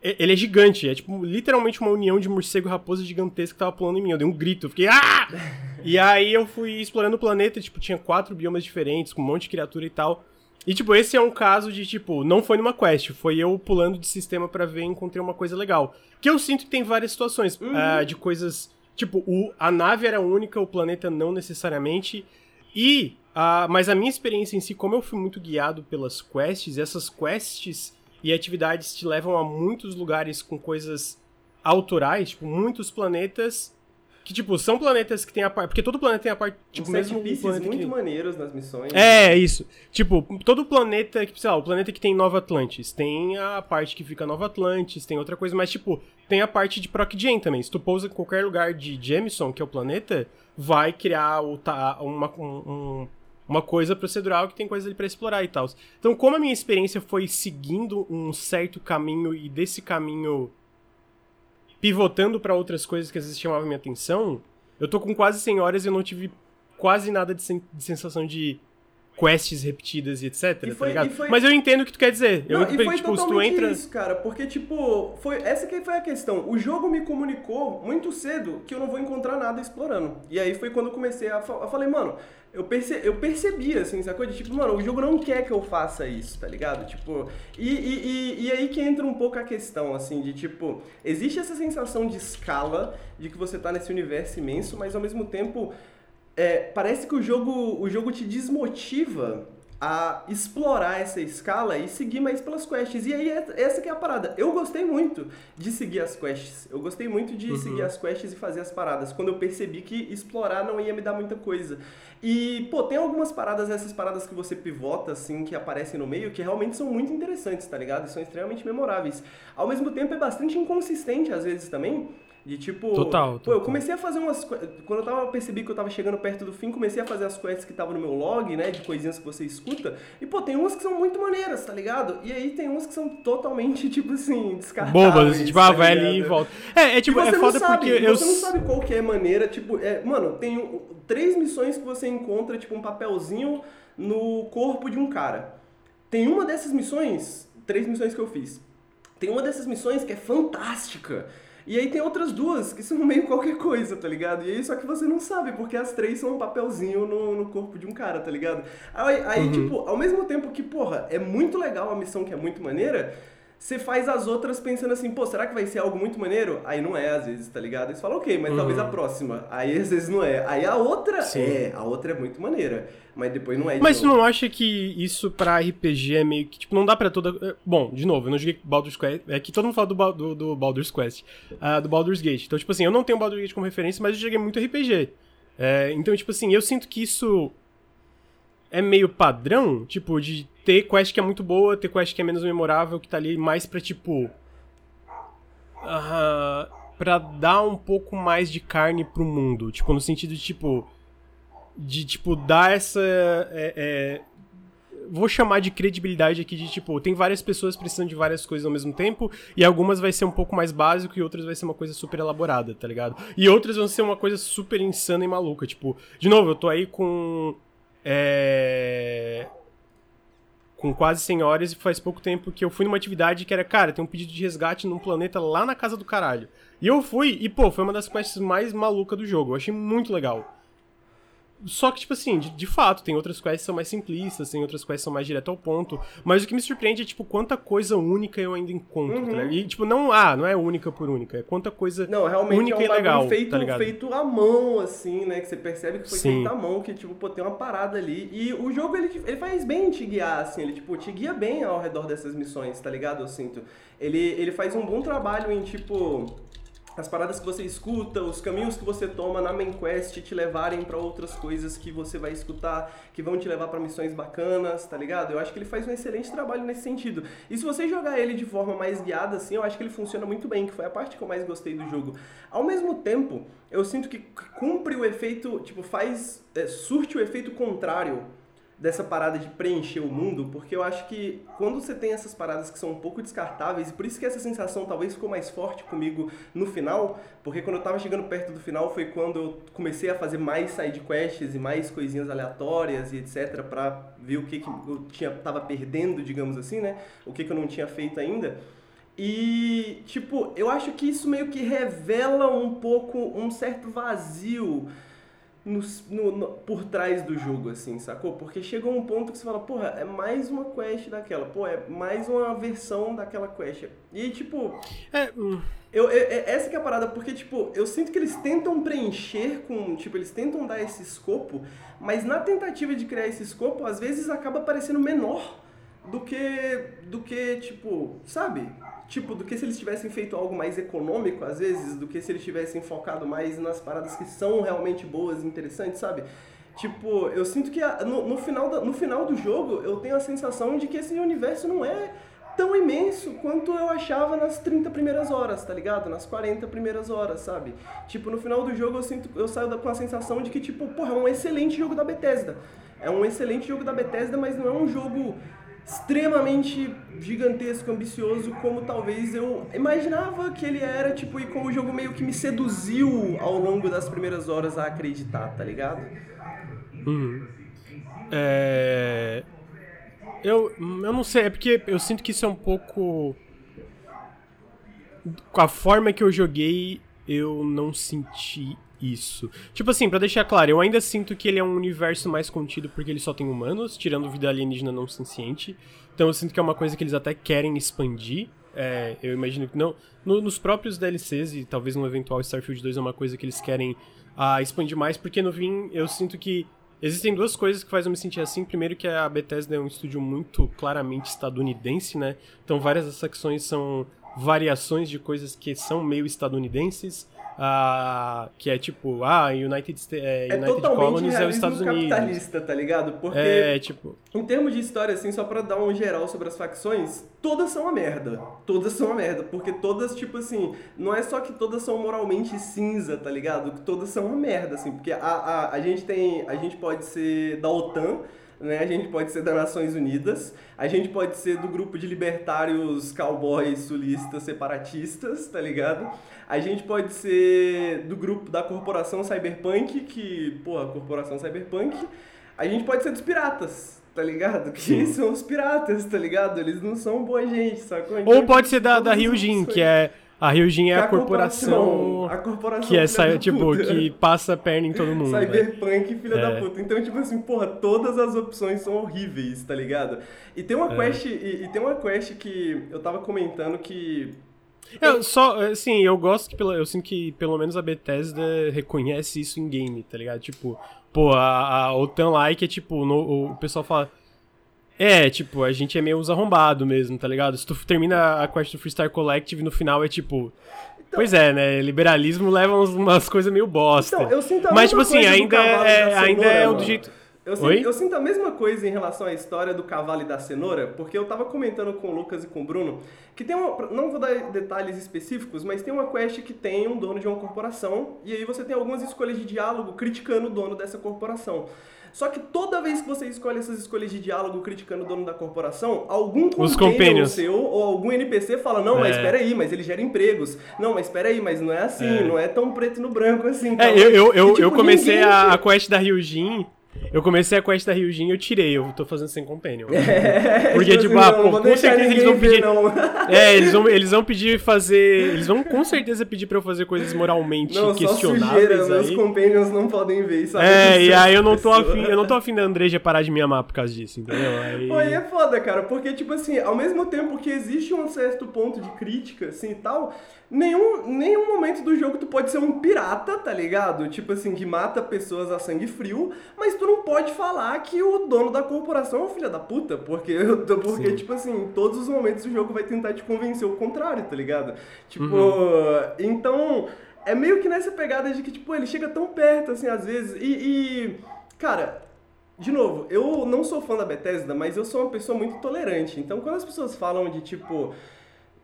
[0.02, 3.72] Ele é gigante, é tipo literalmente uma união de morcego e raposa gigantesca que tava
[3.72, 4.12] pulando em mim.
[4.12, 4.88] Eu dei um grito, eu fiquei.
[4.88, 5.28] Ah!
[5.84, 9.42] e aí eu fui explorando o planeta, tipo, tinha quatro biomas diferentes, com um monte
[9.42, 10.24] de criatura e tal.
[10.66, 13.98] E, tipo, esse é um caso de, tipo, não foi numa quest, foi eu pulando
[13.98, 15.94] de sistema para ver e encontrei uma coisa legal.
[16.20, 17.72] Que eu sinto que tem várias situações uhum.
[17.72, 18.70] uh, de coisas.
[18.96, 22.24] Tipo, o, a nave era única, o planeta não necessariamente.
[22.74, 26.78] E Uh, mas a minha experiência em si, como eu fui muito guiado pelas quests,
[26.78, 31.20] essas quests e atividades te levam a muitos lugares com coisas
[31.62, 33.74] autorais, tipo, muitos planetas
[34.30, 35.70] que, tipo, são planetas que tem a parte.
[35.70, 36.56] Porque todo planeta tem a parte.
[36.70, 37.86] Tipo, mesmo planeta muito que...
[37.86, 38.92] maneiros nas missões.
[38.92, 39.66] É, isso.
[39.90, 41.26] Tipo, todo planeta.
[41.34, 42.92] Sei lá, o planeta que tem Nova Atlantis.
[42.92, 46.80] Tem a parte que fica Nova Atlantis, tem outra coisa, mas, tipo, tem a parte
[46.80, 47.62] de Proc Gen também.
[47.62, 51.58] Se tu pousa em qualquer lugar de Jameson, que é o planeta, vai criar o,
[52.00, 53.08] uma, um,
[53.50, 55.68] uma coisa procedural que tem coisas ali para explorar e tal.
[55.98, 60.52] Então, como a minha experiência foi seguindo um certo caminho e desse caminho
[61.80, 64.40] pivotando para outras coisas que às vezes chamavam minha atenção,
[64.78, 66.30] eu tô com quase 100 horas e eu não tive
[66.78, 68.60] quase nada de, sen de sensação de
[69.20, 71.06] quests repetidas e etc, E tá foi- ligado?
[71.06, 72.44] e foi- Mas eu entendo o que tu quer dizer.
[72.48, 73.70] Eu, Não, e foi tipo, se tu totalmente entra...
[73.70, 76.48] isso, cara, porque, tipo, foi, essa que foi a questão.
[76.48, 80.16] O jogo me comunicou muito cedo que eu não vou encontrar nada explorando.
[80.30, 81.40] E aí foi quando eu comecei a...
[81.42, 82.16] fa- Eu falei, mano,
[82.52, 84.26] eu, perce, eu percebi, assim, sacou?
[84.26, 86.84] De, tipo, mano, o jogo não quer que eu faça isso, tá ligado?
[86.88, 88.06] Tipo, e, e,
[88.40, 92.06] e, e aí que entra um pouco a questão, assim, de, tipo, existe essa sensação
[92.08, 95.72] de escala, de que você tá nesse universo imenso, mas ao mesmo tempo...
[96.36, 99.46] é, parece que o jogo, o jogo te desmotiva
[99.82, 103.06] a explorar essa escala e seguir mais pelas quests.
[103.06, 104.34] E aí, é- essa que é a parada.
[104.36, 106.68] Eu gostei muito de seguir as quests.
[106.70, 109.10] Eu gostei muito de seguir as quests e fazer as paradas.
[109.10, 111.78] Quando eu percebi que explorar não ia me dar muita coisa.
[112.22, 116.30] E, pô, tem algumas paradas, essas paradas que você pivota, assim, que aparecem no meio,
[116.30, 118.06] que realmente são muito interessantes, tá ligado?
[118.06, 119.22] E são extremamente memoráveis.
[119.56, 122.10] Ao mesmo tempo, é bastante inconsistente, às vezes, também.
[122.44, 122.94] De tipo.
[122.94, 124.44] Total, Pô, eu comecei a fazer umas.
[124.44, 127.36] Quando eu tava, percebi que eu tava chegando perto do fim, comecei a fazer as
[127.36, 128.70] quests que estavam no meu log, né?
[128.70, 129.96] De coisinhas que você escuta.
[130.20, 132.18] E, pô, tem umas que são muito maneiras, tá ligado?
[132.24, 135.14] E aí tem umas que são totalmente, tipo assim, descartáveis.
[135.14, 136.50] Bobas, tipo, ah, vai ali e volta.
[136.74, 138.16] É, é tipo, é foda sabe, porque eu.
[138.16, 141.84] Você não sabe qual que é a maneira, tipo, é, mano, tem três missões que
[141.84, 143.60] você encontra, tipo, um papelzinho
[143.98, 145.56] no corpo de um cara.
[146.10, 148.60] Tem uma dessas missões, três missões que eu fiz.
[149.18, 151.26] Tem uma dessas missões que é fantástica.
[151.66, 154.44] E aí tem outras duas que são meio qualquer coisa, tá ligado?
[154.44, 157.46] E aí só que você não sabe, porque as três são um papelzinho no, no
[157.50, 158.64] corpo de um cara, tá ligado?
[158.94, 159.52] Aí, aí Uhum.
[159.52, 163.14] tipo, ao mesmo tempo que, porra, é muito legal a missão que é muito maneira,
[163.62, 166.60] você faz as outras pensando assim, pô, será que vai ser algo muito maneiro?
[166.64, 167.90] Aí não é, às vezes, tá ligado?
[167.90, 169.46] Aí você fala, ok, mas talvez a próxima.
[169.50, 170.44] Aí às vezes não é.
[170.46, 171.22] Aí a outra Uhum.
[171.22, 171.40] Sim.
[171.42, 172.88] é, a outra é muito maneira.
[173.14, 174.16] Mas depois não é de Mas tu novo.
[174.18, 174.64] não acha que
[174.96, 177.34] isso pra RPG é meio que, tipo, não dá pra toda...
[177.50, 179.94] eh, Bom, de novo, eu não joguei Baldur's Quest, é que todo mundo fala do,
[179.94, 181.22] Ba- do, do Baldur's Quest,
[181.60, 182.46] ah, do Baldur's Gate.
[182.46, 185.10] Então, tipo assim, eu não tenho Baldur's Gate como referência, mas eu joguei muito RPG.
[185.58, 187.52] É, então, tipo assim, eu sinto que isso
[188.70, 192.24] é meio padrão, tipo, de ter quest que é muito boa, ter quest que é
[192.24, 194.30] menos memorável, que tá ali mais pra, tipo...
[195.82, 199.72] ah, pra dar um pouco mais de carne pro mundo.
[199.72, 200.86] Tipo, no sentido de, tipo...
[201.76, 203.00] De, tipo, dar essa...
[203.00, 204.20] é, é,
[205.10, 208.70] vou chamar de credibilidade aqui de, tipo, tem várias pessoas precisando de várias coisas ao
[208.70, 211.74] mesmo tempo, e algumas vai ser um pouco mais básico e outras vai ser uma
[211.74, 213.16] coisa super elaborada, tá ligado?
[213.36, 216.68] E outras vão ser uma coisa super insana e maluca, tipo, de novo, eu tô
[216.68, 217.56] aí com...
[218.04, 219.46] É...
[220.76, 223.62] Com quase 100 horas e faz pouco tempo que eu fui numa atividade que era,
[223.62, 226.48] cara, tem um pedido de resgate num planeta lá na casa do caralho.
[226.80, 229.52] E eu fui, e pô, foi uma das quests mais malucas do jogo.
[229.52, 230.59] Eu achei muito legal.
[231.66, 234.62] Só que, tipo assim, de, de fato, tem outras quests que são mais simplistas, tem
[234.62, 236.00] outras quests que são mais direto ao ponto.
[236.24, 239.26] Mas o que me surpreende é, tipo, quanta coisa única eu ainda encontro, Uhum.
[239.26, 239.52] tá ligado?
[239.52, 242.76] E, tipo, não, ah, não é única por única, é quanta coisa Não, realmente única
[242.76, 243.78] é um e legal, feito, tá ligado?
[243.78, 245.40] feito à mão, assim, né?
[245.40, 246.32] Que você percebe que foi Sim.
[246.34, 248.28] feito à mão, que, tipo, pô, tem uma parada ali.
[248.32, 251.62] E o jogo, ele, ele faz bem te guiar, assim, ele, tipo, te guia bem
[251.62, 253.20] ao redor dessas missões, tá ligado?
[253.22, 253.62] Eu sinto.
[254.00, 256.26] Ele, ele faz um bom trabalho em, tipo,
[256.96, 260.82] as paradas que você escuta, os caminhos que você toma na main quest te levarem
[260.82, 264.96] pra outras coisas que você vai escutar, que vão te levar pra missões bacanas, tá
[264.96, 265.32] ligado?
[265.32, 267.22] Eu acho que ele faz um excelente trabalho nesse sentido.
[267.48, 270.26] E se você jogar ele de forma mais guiada, assim, eu acho que ele funciona
[270.26, 272.16] muito bem, que foi a parte que eu mais gostei do jogo.
[272.50, 274.18] Ao mesmo tempo, eu sinto que
[274.58, 278.26] cumpre o efeito, tipo, faz, é, surte o efeito contrário
[278.80, 282.70] dessa parada de preencher o mundo, porque eu acho que quando você tem essas paradas
[282.70, 285.84] que são um pouco descartáveis, e por isso que essa sensação talvez ficou mais forte
[285.84, 290.08] comigo no final, porque quando eu tava chegando perto do final foi quando eu comecei
[290.08, 294.60] a fazer mais side quests e mais coisinhas aleatórias e etc, pra ver o que,
[294.60, 296.96] que eu tinha, tava perdendo, digamos assim, né?
[297.26, 298.56] O que, que eu não tinha feito ainda.
[299.18, 304.88] E, tipo, eu acho que isso meio que revela um pouco um certo vazio
[305.64, 308.32] no, no- no- por trás do jogo, assim, sacou?
[308.34, 311.78] Porque chegou um ponto que você fala, porra, é mais uma quest daquela, pô, é
[311.88, 313.84] mais uma versão daquela quest.
[314.12, 314.74] E, tipo,
[315.12, 315.60] É, hum,
[315.92, 318.82] eu, eu- é- essa que é a parada, porque, tipo, eu sinto que eles tentam
[318.82, 321.62] preencher com, tipo, eles tentam dar esse escopo,
[322.00, 325.58] mas na tentativa de criar esse escopo, às vezes acaba parecendo menor
[326.10, 326.38] do que,
[327.04, 328.66] do que, tipo, sabe?
[329.10, 332.30] Tipo, do que se eles tivessem feito algo mais econômico, às vezes, do que se
[332.30, 336.22] eles tivessem focado mais nas paradas que são realmente boas e interessantes, sabe?
[336.76, 340.14] Tipo, eu sinto que a- no, no final da- no final do jogo, eu tenho
[340.14, 342.12] a sensação de que esse universo não é
[342.56, 346.08] tão imenso quanto eu achava nas 30 primeiras horas, tá ligado?
[346.08, 347.74] Nas 40 primeiras horas, sabe?
[348.06, 350.60] Tipo, no final do jogo eu sinto, eu saio da- com a sensação de que,
[350.60, 352.56] tipo, porra, é um excelente jogo da Bethesda.
[353.00, 355.34] É um excelente jogo da Bethesda, mas não é um jogo
[355.90, 361.92] extremamente gigantesco, ambicioso, como talvez eu imaginava que ele era, tipo, e como o jogo
[361.92, 366.00] meio que me seduziu ao longo das primeiras horas a acreditar, tá ligado?
[367.04, 367.44] Uhum.
[368.30, 369.42] É...
[370.44, 373.34] Eu, eu não sei, é porque eu sinto que isso é um pouco.
[375.50, 379.50] Com a forma que eu joguei, eu não senti isso.
[379.72, 382.88] Tipo assim, para deixar claro, eu ainda sinto que ele é um universo mais contido
[382.88, 385.76] porque ele só tem humanos, tirando vida alienígena não senciente.
[386.14, 388.48] Então eu sinto que é uma coisa que eles até querem expandir.
[388.74, 389.94] É, eu imagino que não.
[390.24, 393.60] No, nos próprios DLCs e talvez no eventual Starfield 2 é uma coisa que eles
[393.60, 393.92] querem
[394.36, 396.66] uh, expandir mais, porque no fim eu sinto que
[397.02, 398.62] Existem duas coisas que fazem eu me sentir assim.
[398.62, 402.36] Primeiro que a Bethesda é um estúdio muito claramente estadunidense, né?
[402.62, 407.26] Então várias das secções são variações de coisas que são meio estadunidenses.
[408.56, 412.08] Que é tipo, ah, United, é, é United Colonies é os Estados Unidos.
[412.08, 413.12] capitalista, tá ligado?
[413.20, 414.16] Porque, é, tipo...
[414.34, 417.82] em termos de história, assim, só pra dar um geral sobre as facções, todas são
[417.82, 418.40] uma merda.
[418.64, 419.42] Todas são uma merda.
[419.42, 423.80] Porque todas, tipo assim, não é só que todas são moralmente cinza, tá ligado?
[423.84, 424.92] Todas são uma merda, assim.
[424.92, 426.48] Porque a, a, a gente tem.
[426.48, 428.20] A gente pode ser da OTAN
[428.60, 428.78] né?
[428.78, 433.10] A gente pode ser das Nações Unidas, a gente pode ser do grupo de libertários
[433.10, 436.10] cowboys sulistas separatistas, tá ligado?
[436.46, 441.96] A gente pode ser do grupo da corporação Cyberpunk, que, pô, a corporação Cyberpunk.
[442.58, 444.70] A gente pode ser dos piratas, tá ligado?
[444.72, 445.06] Que Sim.
[445.06, 446.60] são os piratas, tá ligado?
[446.60, 448.18] Eles não são boa gente, sacou?
[448.26, 450.10] Ou pode ser da, da Ryujin, que é
[450.40, 454.56] a Ryujin é a, a corporação, a corporação que é sai, tipo que passa a
[454.56, 455.38] perna em todo mundo.
[455.38, 456.40] Cyberpunk, filha é.
[456.40, 456.80] da puta.
[456.80, 460.18] Então, tipo assim, porra, todas as opções são horríveis, tá ligado?
[460.56, 460.96] E tem uma é.
[460.96, 464.34] quest, e, e, tem uma quest que eu tava comentando que
[465.00, 469.40] eu só, assim, eu gosto que pela, eu sinto que pelo menos a Bethesda reconhece
[469.40, 470.40] isso em game, tá ligado?
[470.40, 470.78] Tipo,
[471.12, 474.10] pô, a, a OTAN like é tipo, no, o pessoal fala
[475.02, 477.56] é, tipo, a gente é meio arrombado mesmo, tá ligado?
[477.56, 480.52] Se tu termina a quest do Freestar Collective no final é tipo.
[480.98, 481.80] Então, pois é, né?
[481.80, 484.16] Liberalismo leva umas, umas coisas meio bosta.
[484.16, 487.10] Então, eu sinto a Mas, tipo assim, ainda é, ainda é o do jeito.
[487.44, 490.38] Eu sinto, eu sinto, a mesma coisa em relação à história do cavalo e da
[490.38, 493.00] cenoura, porque eu tava comentando com o Lucas e com o Bruno
[493.34, 493.86] que tem uma.
[493.90, 497.36] Não vou dar detalhes específicos, mas tem uma quest que tem um dono de uma
[497.36, 501.66] corporação, e aí você tem algumas escolhas de diálogo criticando o dono dessa corporação.
[502.12, 505.32] Só que toda vez que você escolhe essas escolhas de diálogo criticando o dono da
[505.32, 509.00] corporação, algum companion seu ou algum NPC fala, não, é.
[509.00, 510.58] mas espera aí, mas ele gera empregos.
[510.78, 512.24] Não, mas espera aí, mas não é assim, é.
[512.24, 513.76] não é tão preto no branco assim.
[513.80, 516.66] É, eu, eu, eu, e, tipo, eu comecei a, a quest da Ryujin
[517.12, 519.88] eu comecei a quest da Ryujin e eu tirei, eu tô fazendo sem companion.
[520.10, 522.62] É, Porque, tipo, ah, pô, com certeza eles vão pedir.
[522.62, 522.64] Ver,
[523.34, 525.32] é, eles vão, eles vão pedir fazer.
[525.32, 528.40] Eles vão com certeza pedir pra eu fazer coisas moralmente não, questionáveis.
[528.40, 528.90] Só sujeira, aí.
[528.90, 530.66] Meus companions não podem ver, sabe?
[530.66, 533.30] É, e aí eu não tô afim, eu não tô afim da Andreja parar de
[533.30, 534.60] me amar por causa disso, entendeu?
[534.62, 534.88] Aí...
[534.88, 538.46] Pô, aí é foda, cara, porque, tipo assim, ao mesmo tempo que existe um certo
[538.46, 540.14] ponto de crítica, assim e tal
[540.50, 544.08] nenhum, nenhum momento do jogo tu pode ser um pirata, tá ligado?
[544.08, 548.26] Tipo assim, que mata pessoas a sangue frio, mas tu não pode falar que o
[548.26, 550.36] dono da corporação é um filho da puta, porque,
[550.66, 554.24] porque tipo assim, em todos os momentos o jogo vai tentar te convencer o contrário,
[554.24, 554.74] tá ligado?
[555.08, 556.00] Tipo, uhum.
[556.18, 556.88] então,
[557.26, 560.40] é meio que nessa pegada de que, tipo, ele chega tão perto, assim, às vezes,
[560.40, 561.20] e, e
[561.58, 562.02] cara,
[562.58, 566.20] de novo, eu não sou fã da Bethesda, mas eu sou uma pessoa muito tolerante.
[566.20, 567.94] Então, quando as pessoas falam de tipo,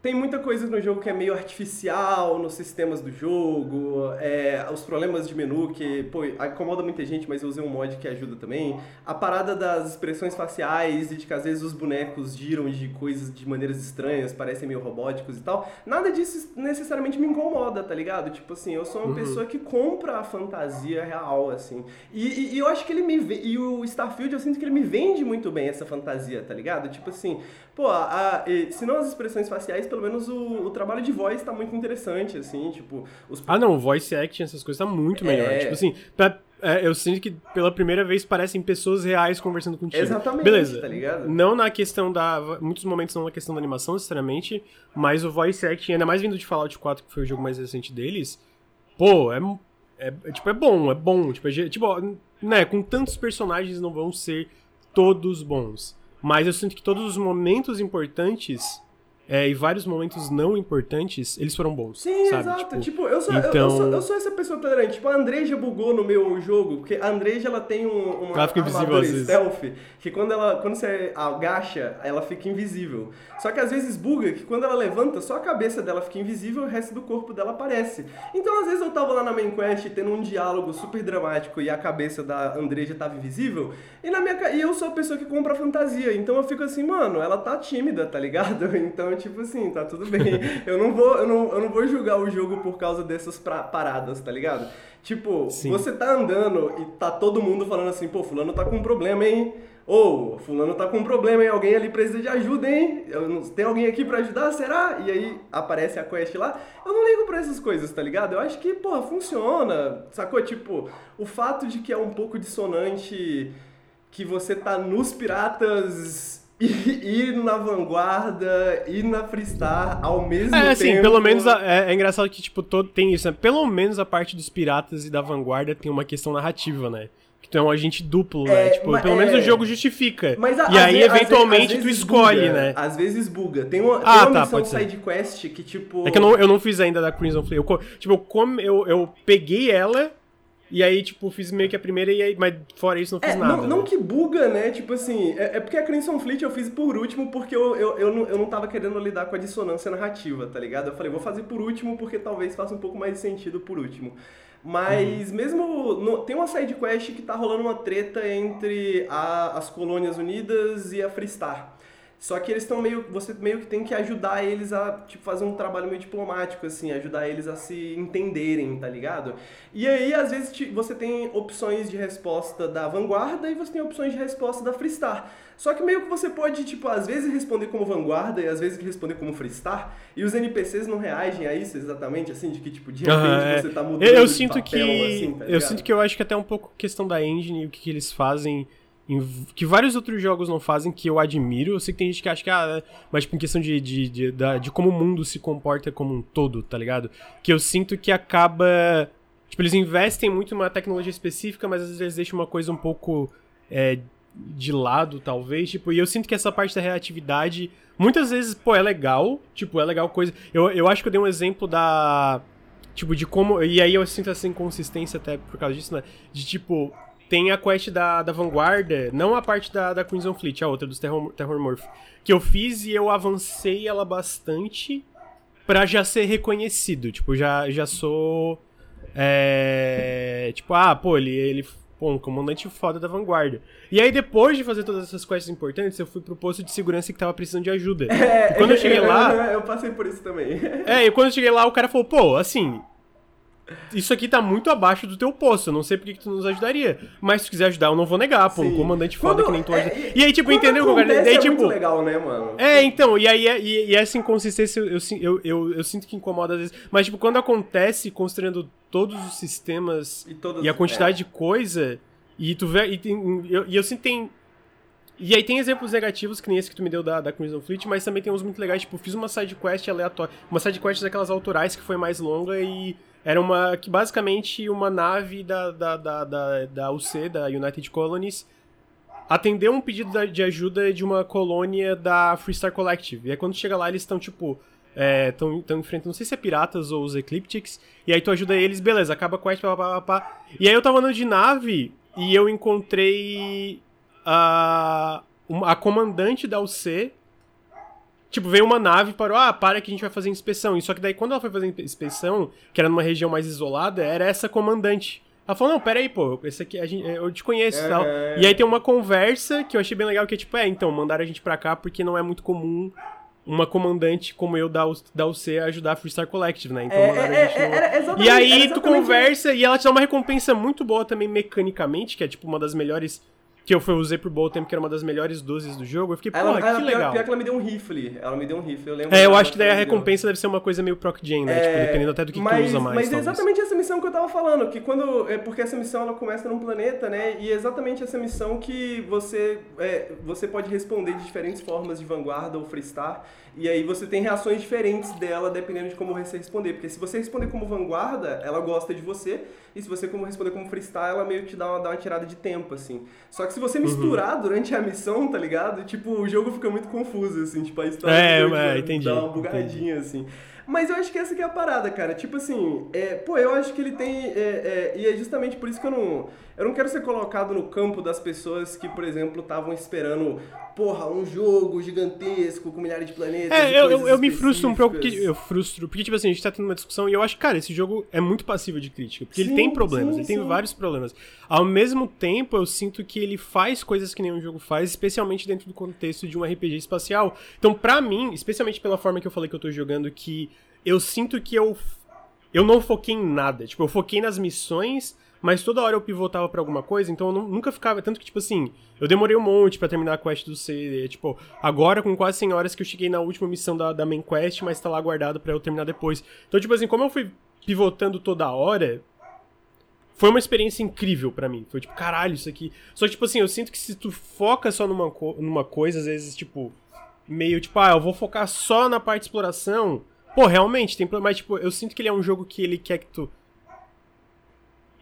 [0.07, 4.83] tem muita coisa no jogo que é meio artificial nos sistemas do jogo, é, os
[4.83, 8.37] problemas de menu que, pô, incomoda muita gente, mas eu usei um mod que ajuda
[8.37, 8.79] também.
[9.05, 13.35] A parada das expressões faciais e de que às vezes os bonecos giram de coisas
[13.35, 15.69] de maneiras estranhas, parecem meio robóticos e tal.
[15.85, 18.31] Nada disso necessariamente me incomoda, tá ligado?
[18.31, 19.15] Tipo assim, eu sou uma uhum.
[19.17, 21.85] pessoa que compra a fantasia real, assim.
[22.13, 23.17] E, e, e eu acho que ele me...
[23.43, 26.89] E o Starfield, eu sinto que ele me vende muito bem essa fantasia, tá ligado?
[26.91, 27.41] Tipo assim,
[27.77, 31.43] pô, a, a, se não as expressões faciais, pelo menos o, o trabalho de voz
[31.43, 33.07] tá muito interessante, assim, tipo...
[33.29, 33.45] Os...
[33.47, 35.53] Ah, não, voice action, essas coisas tá muito melhor.
[35.53, 35.59] É...
[35.59, 40.03] Tipo assim, pra, é, eu sinto que pela primeira vez parecem pessoas reais conversando contigo.
[40.03, 40.81] Exatamente, Beleza.
[40.81, 41.29] tá ligado?
[41.29, 42.41] Não na questão da...
[42.63, 44.65] Muitos momentos não na questão da animação, necessariamente,
[44.95, 47.59] mas o voice acting, ainda mais vindo de Fallout 4, que foi o jogo mais
[47.59, 48.43] recente deles,
[48.97, 49.39] pô, é...
[49.99, 51.33] É, é tipo, é bom, é bom.
[51.33, 54.49] Tipo, é, tipo, né, com tantos personagens não vão ser
[54.95, 55.97] todos bons.
[56.23, 58.83] Mas eu sinto que todos os momentos importantes
[59.29, 62.01] é, e vários momentos não importantes, eles foram bons.
[62.01, 62.43] Sim, sabe?
[62.43, 62.59] exato.
[62.59, 63.51] Tipo, tipo eu, sou, então...
[63.53, 64.95] eu, eu, sou, eu sou essa pessoa tolerante.
[64.95, 68.49] Tipo, a Andreja bugou no meu jogo, porque a Andreja ela tem um, uma ela
[68.49, 69.65] fica armadura stealth
[70.01, 73.11] que quando, ela, quando você agacha, ela fica invisível.
[73.41, 76.63] Só que às vezes buga que quando ela levanta, só a cabeça dela fica invisível
[76.63, 78.07] e o resto do corpo dela aparece.
[78.33, 81.69] Então às vezes eu tava lá na main quest tendo um diálogo super dramático e
[81.69, 83.73] a cabeça da Andreja tava invisível,
[84.03, 86.15] e, na minha, e eu sou a pessoa que compra fantasia.
[86.15, 88.67] Então eu fico assim, mano, ela tá tímida, tá ligado?
[88.87, 90.41] Então Então, tipo assim, tá tudo bem.
[90.67, 93.63] eu, não vou, eu, não, eu não vou julgar o jogo por causa dessas pra,
[93.63, 94.69] paradas, tá ligado?
[95.03, 95.71] Tipo, Sim.
[95.71, 99.25] você tá andando e tá todo mundo falando assim, pô, fulano tá com um problema,
[99.25, 99.55] hein?
[99.87, 101.49] Ou, oh, fulano tá com um problema, hein?
[101.49, 103.07] Alguém ali precisa de ajuda, hein?
[103.55, 104.99] Tem alguém aqui para ajudar, será?
[105.07, 106.61] E aí aparece a quest lá.
[106.85, 108.33] Eu não ligo pra essas coisas, tá ligado?
[108.33, 110.05] Eu acho que, porra, funciona.
[110.11, 110.43] Sacou?
[110.43, 113.53] Tipo, o fato de que é um pouco dissonante
[114.11, 120.59] que você tá nos piratas e, e na vanguarda e na freestar ao mesmo é,
[120.59, 120.67] tempo.
[120.67, 123.37] É, assim, pelo menos a, é, é, engraçado que, tipo, todo, tem isso, né?
[123.39, 127.09] Pelo menos a parte dos piratas e da vanguarda tem uma questão narrativa, né?
[127.43, 128.71] Que tu é um agente duplo, né?
[128.71, 129.43] Tipo, mas, pelo menos o é.
[129.43, 130.35] jogo justifica.
[130.39, 132.73] Mas, a, e aí, vezes, eventualmente, tu escolhe, buga, né?
[132.75, 133.65] Às vezes buga.
[133.67, 136.09] Tem uma, tem ah, uma tá, missão side quest que, tipo.
[136.09, 137.57] É que eu não, eu não fiz ainda da Crimson Flame.
[137.57, 140.11] Eu, tipo, eu, come, eu, eu peguei ela.
[140.71, 143.35] E aí, tipo, fiz meio que a primeira, e aí, mas fora isso não fiz
[143.35, 143.57] é, nada.
[143.57, 144.71] Não, não, que buga, né?
[144.71, 147.99] Tipo assim, é, é, porque a Crimson Fleet eu fiz por último porque eu, eu,
[147.99, 150.89] eu, não, eu não tava querendo lidar com a dissonância narrativa, tá ligado?
[150.89, 153.79] Eu falei, vou fazer por último porque talvez faça um pouco mais de sentido por
[153.79, 154.13] último.
[154.65, 155.37] Mas uhum.
[155.37, 155.95] mesmo.
[155.95, 160.93] No, tem uma side quest que tá rolando uma treta entre a, as Colônias Unidas
[160.93, 161.76] e a Freestar.
[162.19, 163.05] Só que eles estão meio.
[163.11, 166.91] Você meio que tem que ajudar eles a tipo, fazer um trabalho meio diplomático, assim,
[166.91, 169.35] ajudar eles a se entenderem, tá ligado?
[169.73, 174.13] E aí, às vezes, você tem opções de resposta da vanguarda e você tem opções
[174.13, 175.31] de resposta da Freestar.
[175.57, 178.79] Só que meio que você pode, tipo, às vezes responder como vanguarda e às vezes
[178.79, 182.93] responder como freestar, e os NPCs não reagem a isso exatamente, assim, de que, tipo,
[182.93, 185.83] de repente uhum, você tá mudando eu, eu sinto papel, que, assim, tá Eu sinto
[185.83, 188.13] que eu acho que até um pouco questão da engine e o que, que eles
[188.13, 188.69] fazem
[189.55, 191.73] que vários outros jogos não fazem, que eu admiro.
[191.73, 194.09] Eu sei que tem gente que acha que, ah, mas tipo, em questão de, de,
[194.09, 197.09] de, de, de como o mundo se comporta como um todo, tá ligado?
[197.43, 199.09] Que eu sinto que acaba.
[199.49, 202.77] Tipo, eles investem muito numa tecnologia específica, mas às vezes eles deixam uma coisa um
[202.77, 203.31] pouco
[203.71, 204.01] é,
[204.35, 205.71] de lado, talvez.
[205.71, 209.41] Tipo, e eu sinto que essa parte da reatividade, muitas vezes, pô, é legal.
[209.55, 210.35] Tipo, é legal coisa.
[210.53, 212.41] Eu, eu acho que eu dei um exemplo da.
[212.93, 213.63] Tipo, de como.
[213.63, 216.03] E aí eu sinto essa inconsistência até por causa disso, né?
[216.33, 216.93] De tipo,
[217.29, 220.87] tem a quest da, da Vanguarda, não a parte da, da Crimson Fleet, a outra,
[220.87, 221.85] dos Terror, Terror Morph,
[222.23, 225.05] que eu fiz e eu avancei ela bastante
[225.67, 227.11] pra já ser reconhecido.
[227.11, 228.63] Tipo, já, já sou.
[229.15, 231.67] É, tipo, ah, pô, ele, ele
[231.99, 233.61] pô, um comandante foda da vanguarda.
[233.91, 237.13] E aí, depois de fazer todas essas quests importantes, eu fui pro posto de segurança
[237.13, 238.07] que tava precisando de ajuda.
[238.27, 239.35] É, e quando eu cheguei lá.
[239.53, 240.61] Eu passei por isso também.
[240.85, 242.81] É, e quando eu cheguei lá, o cara falou, pô, assim,
[243.93, 246.47] isso aqui tá muito abaixo do teu posto, eu não sei por que, tu nos
[246.47, 247.01] ajudaria.
[247.21, 248.69] Mas se tu quiser ajudar, eu não vou negar, pô, Sim.
[248.69, 249.95] um comandante foda Quando, que nem tu ajuda.
[249.95, 250.95] É, e aí, tipo, entendeu?
[250.95, 251.07] Cara?
[251.07, 252.55] Daí, é tipo, muito legal, né, mano?
[252.59, 256.55] É, então, e aí e, e essa inconsistência eu, eu, eu, eu, sinto que incomoda
[256.55, 256.75] às vezes.
[256.91, 261.17] Mas, tipo, quando acontece, considerando todos os sistemas e, e a quantidade é.
[261.19, 261.99] de coisa,
[262.39, 262.87] e tu vê.
[262.87, 264.31] E, tem, eu, e eu sinto que tem.
[265.19, 267.61] E aí tem exemplos negativos, que nem esse que tu me deu da, da Crimson
[267.61, 270.33] Fleet, mas também tem uns muito legais, tipo, fiz uma side quest aleatória.
[270.51, 272.95] Uma side quest daquelas autorais que foi mais longa e
[273.27, 273.77] era uma.
[273.77, 278.47] que basicamente uma nave da, da, da, da, da UC, da United Colonies,
[279.29, 283.27] atendeu um pedido de ajuda de uma colônia da Freestar Collective.
[283.27, 284.57] E aí quando chega lá, eles estão tipo.
[285.29, 288.55] Estão é, enfrentando, não sei se é piratas ou os Ecliptics, e aí tu ajuda
[288.55, 290.41] eles, beleza, acaba a quest, pá, pá, pá, pá.
[290.59, 293.83] E aí eu tava andando de nave e eu encontrei
[294.25, 295.23] a,
[295.65, 297.13] a comandante da UC
[298.37, 300.77] Tipo, veio uma nave e parou, ah, para que a gente vai fazer inspeção.
[300.77, 304.05] E só que daí, quando ela foi fazer inspeção, que era numa região mais isolada,
[304.05, 305.23] era essa comandante.
[305.49, 307.89] Ela falou, não, pera aí, pô, esse aqui, a gente, eu te conheço e é,
[307.89, 308.05] tal.
[308.05, 308.39] É...
[308.39, 310.91] E aí tem uma conversa que eu achei bem legal, que é tipo, é, então,
[310.91, 312.93] mandaram a gente pra cá porque não é muito comum
[313.47, 314.85] uma comandante como eu da,
[315.15, 316.85] da UC ajudar a Freestar Collective, né?
[316.85, 318.23] Então é, mandaram a gente é, no...
[318.23, 322.25] E aí tu conversa e ela te dá uma recompensa muito boa também mecanicamente, que
[322.25, 323.23] é tipo uma das melhores
[323.67, 326.13] que eu fui, usei por bom tempo, que era uma das melhores dozes do jogo.
[326.13, 327.11] Eu fiquei, pô, que ela, legal.
[327.11, 328.17] Pior que ela me deu um rifle.
[328.23, 329.17] Ela me deu um rifle, eu lembro.
[329.17, 331.59] É, eu acho que daí a recompensa deve ser uma coisa meio proc gen, né?
[331.59, 332.95] É, tipo, dependendo até do que mas, tu usa mais.
[332.95, 335.29] Mas é exatamente essa missão que eu tava falando, que quando.
[335.29, 337.39] É porque essa missão ela começa num planeta, né?
[337.41, 342.05] E é exatamente essa missão que você, é, você pode responder de diferentes formas de
[342.05, 343.25] vanguarda ou freestar.
[343.57, 346.75] E aí você tem reações diferentes dela dependendo de como você responder.
[346.75, 349.41] Porque se você responder como vanguarda, ela gosta de você.
[349.75, 351.97] E se você como responder como freestyle, ela meio que te dá uma, dá uma
[351.97, 353.07] tirada de tempo, assim.
[353.31, 354.43] Só que se você misturar uhum.
[354.43, 355.83] durante a missão, tá ligado?
[355.85, 357.63] Tipo, o jogo fica muito confuso, assim.
[357.63, 360.07] Tipo, a história é, é, entendi, dá uma bugadinha, entendi.
[360.07, 360.27] assim.
[360.67, 362.13] Mas eu acho que essa que é a parada, cara.
[362.13, 364.27] Tipo assim, é, pô, eu acho que ele tem.
[364.27, 366.29] É, é, e é justamente por isso que eu não.
[366.55, 370.39] Eu não quero ser colocado no campo das pessoas que, por exemplo, estavam esperando,
[370.77, 373.51] porra, um jogo gigantesco com milhares de planetas.
[373.51, 376.33] É, eu, eu, eu me frustro um pouco, porque eu frustro, porque, tipo assim, a
[376.33, 378.91] gente tá tendo uma discussão e eu acho, cara, esse jogo é muito passivo de
[378.91, 380.37] crítica, porque sim, ele tem problemas, sim, ele sim.
[380.37, 381.15] tem vários problemas.
[381.49, 385.67] Ao mesmo tempo, eu sinto que ele faz coisas que nenhum jogo faz, especialmente dentro
[385.67, 387.35] do contexto de um RPG espacial.
[387.59, 390.51] Então, pra mim, especialmente pela forma que eu falei que eu tô jogando, que
[390.85, 391.75] eu sinto que eu.
[392.53, 393.67] Eu não foquei em nada.
[393.67, 397.33] Tipo, eu foquei nas missões mas toda hora eu pivotava para alguma coisa, então eu
[397.33, 398.03] não, nunca ficava.
[398.03, 401.07] Tanto que, tipo assim, eu demorei um monte para terminar a quest do C.
[401.09, 404.23] Tipo, agora com quase 100 horas que eu cheguei na última missão da, da main
[404.23, 406.25] quest, mas tá lá guardado para eu terminar depois.
[406.49, 407.31] Então, tipo assim, como eu fui
[407.65, 409.03] pivotando toda hora,
[410.17, 411.67] foi uma experiência incrível para mim.
[411.69, 412.73] Foi tipo, caralho, isso aqui.
[412.95, 416.07] Só que, tipo assim, eu sinto que se tu foca só numa, numa coisa, às
[416.07, 416.73] vezes, tipo,
[417.29, 420.03] meio tipo, ah, eu vou focar só na parte de exploração.
[420.35, 421.31] Pô, realmente, tem problema.
[421.31, 423.31] Mas, tipo, eu sinto que ele é um jogo que ele quer que tu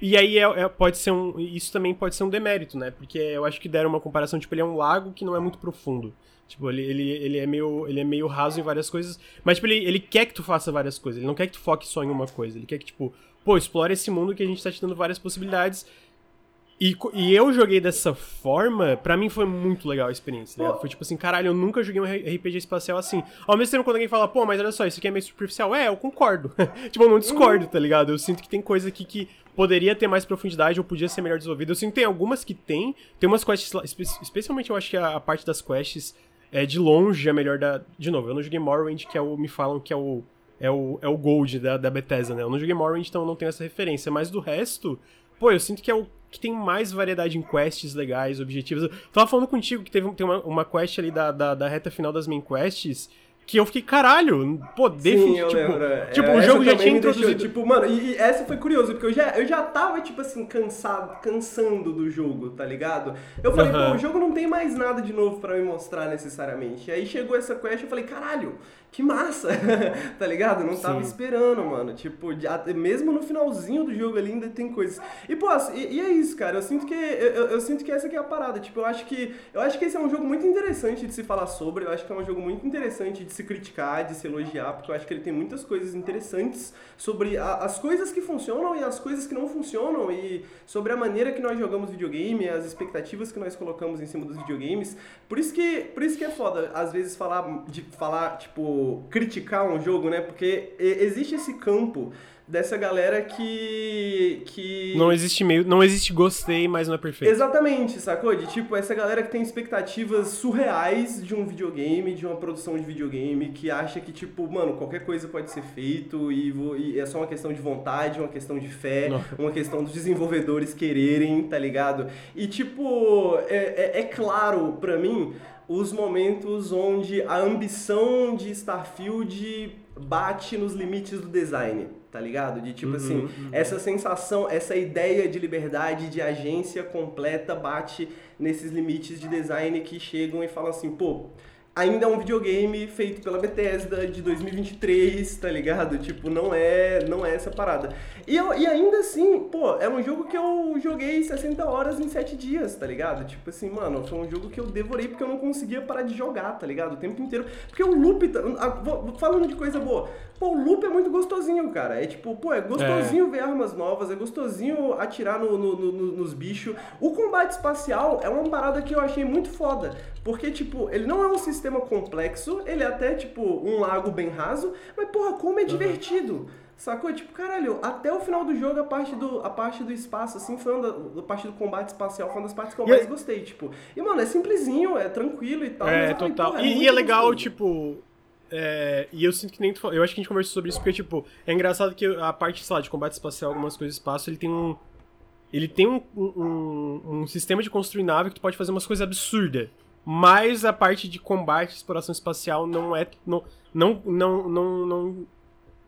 [0.04, 1.40] e aí é, é, pode ser um.
[1.40, 2.90] Isso também pode ser um demérito, né?
[2.90, 5.40] Porque eu acho que deram uma comparação, tipo, ele é um lago que não é
[5.40, 6.12] muito profundo.
[6.46, 9.18] Tipo, ele, ele, ele, é, meio, ele é meio raso em várias coisas.
[9.42, 11.18] Mas, tipo, ele, ele quer que tu faça várias coisas.
[11.18, 12.58] Ele não quer que tu foque só em uma coisa.
[12.58, 15.18] Ele quer que, tipo, pô, explore esse mundo que a gente tá te dando várias
[15.18, 15.86] possibilidades.
[16.80, 20.76] E, e eu joguei dessa forma, para mim foi muito legal a experiência, né?
[20.80, 23.22] Foi tipo assim, caralho, eu nunca joguei um RPG espacial assim.
[23.46, 25.74] Ao mesmo tempo, quando alguém fala, pô, mas olha só, isso aqui é meio superficial.
[25.74, 26.52] É, eu concordo.
[26.90, 28.10] tipo, eu não discordo, tá ligado?
[28.10, 31.38] Eu sinto que tem coisa aqui que poderia ter mais profundidade ou podia ser melhor
[31.38, 31.70] desenvolvida.
[31.70, 32.94] Eu sinto que tem algumas que tem.
[33.20, 33.72] Tem umas quests,
[34.20, 36.14] especialmente eu acho que a, a parte das quests
[36.50, 37.82] é de longe a melhor da.
[37.98, 39.36] De novo, eu não joguei Morrowind, que é o.
[39.36, 40.22] Me falam que é o.
[40.60, 42.42] É o, é o Gold da, da Bethesda, né?
[42.42, 44.10] Eu não joguei Morrowind, então eu não tenho essa referência.
[44.10, 44.98] Mas do resto,
[45.38, 48.82] pô, eu sinto que é o que tem mais variedade em quests legais, objetivos.
[48.82, 51.90] Eu tava falando contigo que teve tem uma, uma quest ali da, da, da reta
[51.90, 53.08] final das main quests
[53.46, 55.50] que eu fiquei, caralho, pô, definitivamente.
[55.50, 55.84] Tipo, lembro.
[55.84, 57.26] É, tipo o jogo já tinha introduzido.
[57.26, 60.20] Deixou, tipo, mano, e, e, essa foi curioso, porque eu já, eu já tava, tipo
[60.20, 63.14] assim, cansado, cansando do jogo, tá ligado?
[63.42, 66.90] Eu falei, pô, o jogo não tem mais nada de novo para me mostrar necessariamente.
[66.90, 68.58] E aí chegou essa quest eu falei, caralho,
[68.94, 69.48] que massa,
[70.20, 70.62] tá ligado?
[70.62, 71.08] Não tava Sim.
[71.08, 71.94] esperando, mano.
[71.94, 72.28] Tipo,
[72.76, 75.00] mesmo no finalzinho do jogo ali ainda tem coisas.
[75.28, 76.58] E, pô, e, e é isso, cara.
[76.58, 78.60] Eu sinto que eu, eu, sinto que essa aqui é a parada.
[78.60, 81.24] Tipo, eu acho que eu acho que esse é um jogo muito interessante de se
[81.24, 81.84] falar sobre.
[81.84, 84.92] Eu acho que é um jogo muito interessante de se criticar, de se elogiar, porque
[84.92, 88.84] eu acho que ele tem muitas coisas interessantes sobre a, as coisas que funcionam e
[88.84, 93.32] as coisas que não funcionam e sobre a maneira que nós jogamos videogame, as expectativas
[93.32, 94.96] que nós colocamos em cima dos videogames.
[95.28, 99.66] Por isso que, por isso que é foda às vezes falar de falar tipo criticar
[99.66, 100.20] um jogo, né?
[100.20, 102.12] Porque existe esse campo
[102.46, 107.98] dessa galera que que não existe meio não existe gostei mas não é perfeito exatamente
[107.98, 112.76] sacou de tipo essa galera que tem expectativas surreais de um videogame de uma produção
[112.76, 117.06] de videogame que acha que tipo mano qualquer coisa pode ser feito e, e é
[117.06, 119.24] só uma questão de vontade uma questão de fé não.
[119.38, 123.56] uma questão dos desenvolvedores quererem tá ligado e tipo é,
[123.94, 125.32] é, é claro para mim
[125.68, 132.60] os momentos onde a ambição de Starfield bate nos limites do design, tá ligado?
[132.60, 133.48] De tipo uhum, assim, uhum.
[133.52, 138.08] essa sensação, essa ideia de liberdade, de agência completa bate
[138.38, 141.26] nesses limites de design que chegam e falam assim, pô,
[141.74, 145.98] ainda é um videogame feito pela Bethesda de 2023, tá ligado?
[145.98, 147.88] Tipo, não é, não é essa parada.
[148.26, 152.08] E, eu, e ainda assim, pô, é um jogo que eu joguei 60 horas em
[152.08, 153.26] 7 dias, tá ligado?
[153.26, 156.14] Tipo assim, mano, foi um jogo que eu devorei porque eu não conseguia parar de
[156.14, 156.92] jogar, tá ligado?
[156.92, 157.46] O tempo inteiro.
[157.68, 158.40] Porque o loop, tá,
[159.18, 160.08] falando de coisa boa,
[160.38, 162.00] pô, o loop é muito gostosinho, cara.
[162.00, 163.30] É tipo, pô, é gostosinho é.
[163.30, 166.76] ver armas novas, é gostosinho atirar no, no, no, nos bichos.
[167.00, 169.92] O combate espacial é uma parada que eu achei muito foda.
[170.24, 174.30] Porque, tipo, ele não é um sistema complexo, ele é até, tipo, um lago bem
[174.30, 176.32] raso, mas, porra, como é divertido.
[176.32, 176.46] Uhum.
[176.78, 177.12] Sacou?
[177.12, 180.56] Tipo, caralho, até o final do jogo, a parte do, a parte do espaço, assim,
[180.56, 183.06] foi uma da, a parte do combate espacial foi uma das partes que eu mais
[183.06, 183.70] gostei, tipo.
[183.94, 185.88] E, mano, é simplesinho, é tranquilo e tal.
[185.88, 186.52] É, total.
[186.52, 187.42] Falei, é e, e, é legal, gostoso.
[187.42, 187.96] tipo.
[188.50, 190.78] É, e eu sinto que nem tu Eu acho que a gente conversou sobre isso,
[190.78, 194.30] porque, tipo, é engraçado que a parte, sei lá, de combate espacial, algumas coisas espaço,
[194.30, 194.74] ele tem um.
[195.52, 199.06] Ele tem um, um, um sistema de construir nave que tu pode fazer umas coisas
[199.06, 199.68] absurdas.
[200.04, 203.06] Mas a parte de combate e exploração espacial não é.
[203.26, 203.42] Não,
[203.72, 205.26] não, não, não, não,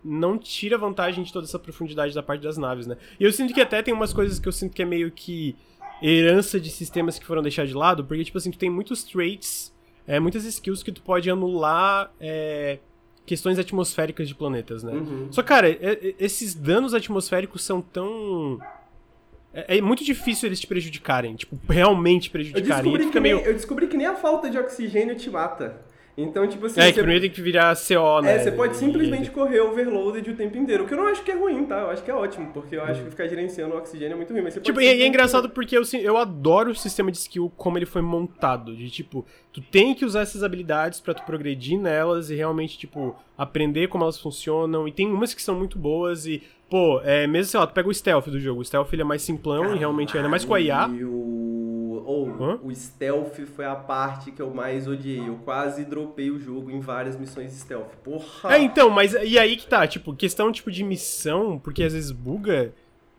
[0.03, 2.97] não tira vantagem de toda essa profundidade da parte das naves, né?
[3.21, 5.55] E eu sinto que até tem umas coisas que eu sinto que é meio que
[6.03, 9.75] herança de sistemas que foram deixados de lado, porque, tipo assim, tu tem muitos traits,
[10.07, 12.79] é, muitas skills que tu pode anular é,
[13.25, 14.93] questões atmosféricas de planetas, né?
[14.93, 15.29] Uhum.
[15.31, 18.59] Só, cara, é, é esses danos atmosféricos são tão
[19.57, 22.93] é, é, muito difícil eles te prejudicarem, tipo, realmente prejudicarem.
[22.93, 23.37] Eu descobri, que, meio...
[23.37, 25.81] nem, eu descobri que nem a falta de oxigênio te mata.
[26.17, 26.81] Então, tipo assim.
[26.81, 28.37] É, que primeiro tem que virar CO, né?
[28.37, 30.85] É, você pode simplesmente correr overloaded o tempo inteiro.
[30.85, 31.81] O que eu não acho que é ruim, tá?
[31.81, 34.33] Eu acho que é ótimo, porque eu acho que ficar gerenciando o oxigênio é muito
[34.33, 34.41] ruim.
[34.41, 37.53] Mas você Tipo, e é, é engraçado porque eu, eu adoro o sistema de skill
[37.55, 38.75] como ele foi montado.
[38.75, 43.15] De tipo, tu tem que usar essas habilidades para tu progredir nelas e realmente, tipo,
[43.37, 44.89] aprender como elas funcionam.
[44.89, 47.91] E tem umas que são muito boas e, pô, é, mesmo, sei lá, tu pega
[47.91, 48.63] o stealth do jogo.
[48.63, 49.77] O stealth ele é mais simplão Caralho.
[49.77, 50.89] e realmente ainda mais com a IA.
[52.05, 55.29] Ou oh, o stealth foi a parte que eu mais odiei.
[55.29, 57.95] Eu quase dropei o jogo em várias missões stealth.
[58.03, 58.55] Porra!
[58.55, 62.11] É, então, mas e aí que tá, tipo, questão tipo de missão, porque às vezes
[62.11, 62.73] buga.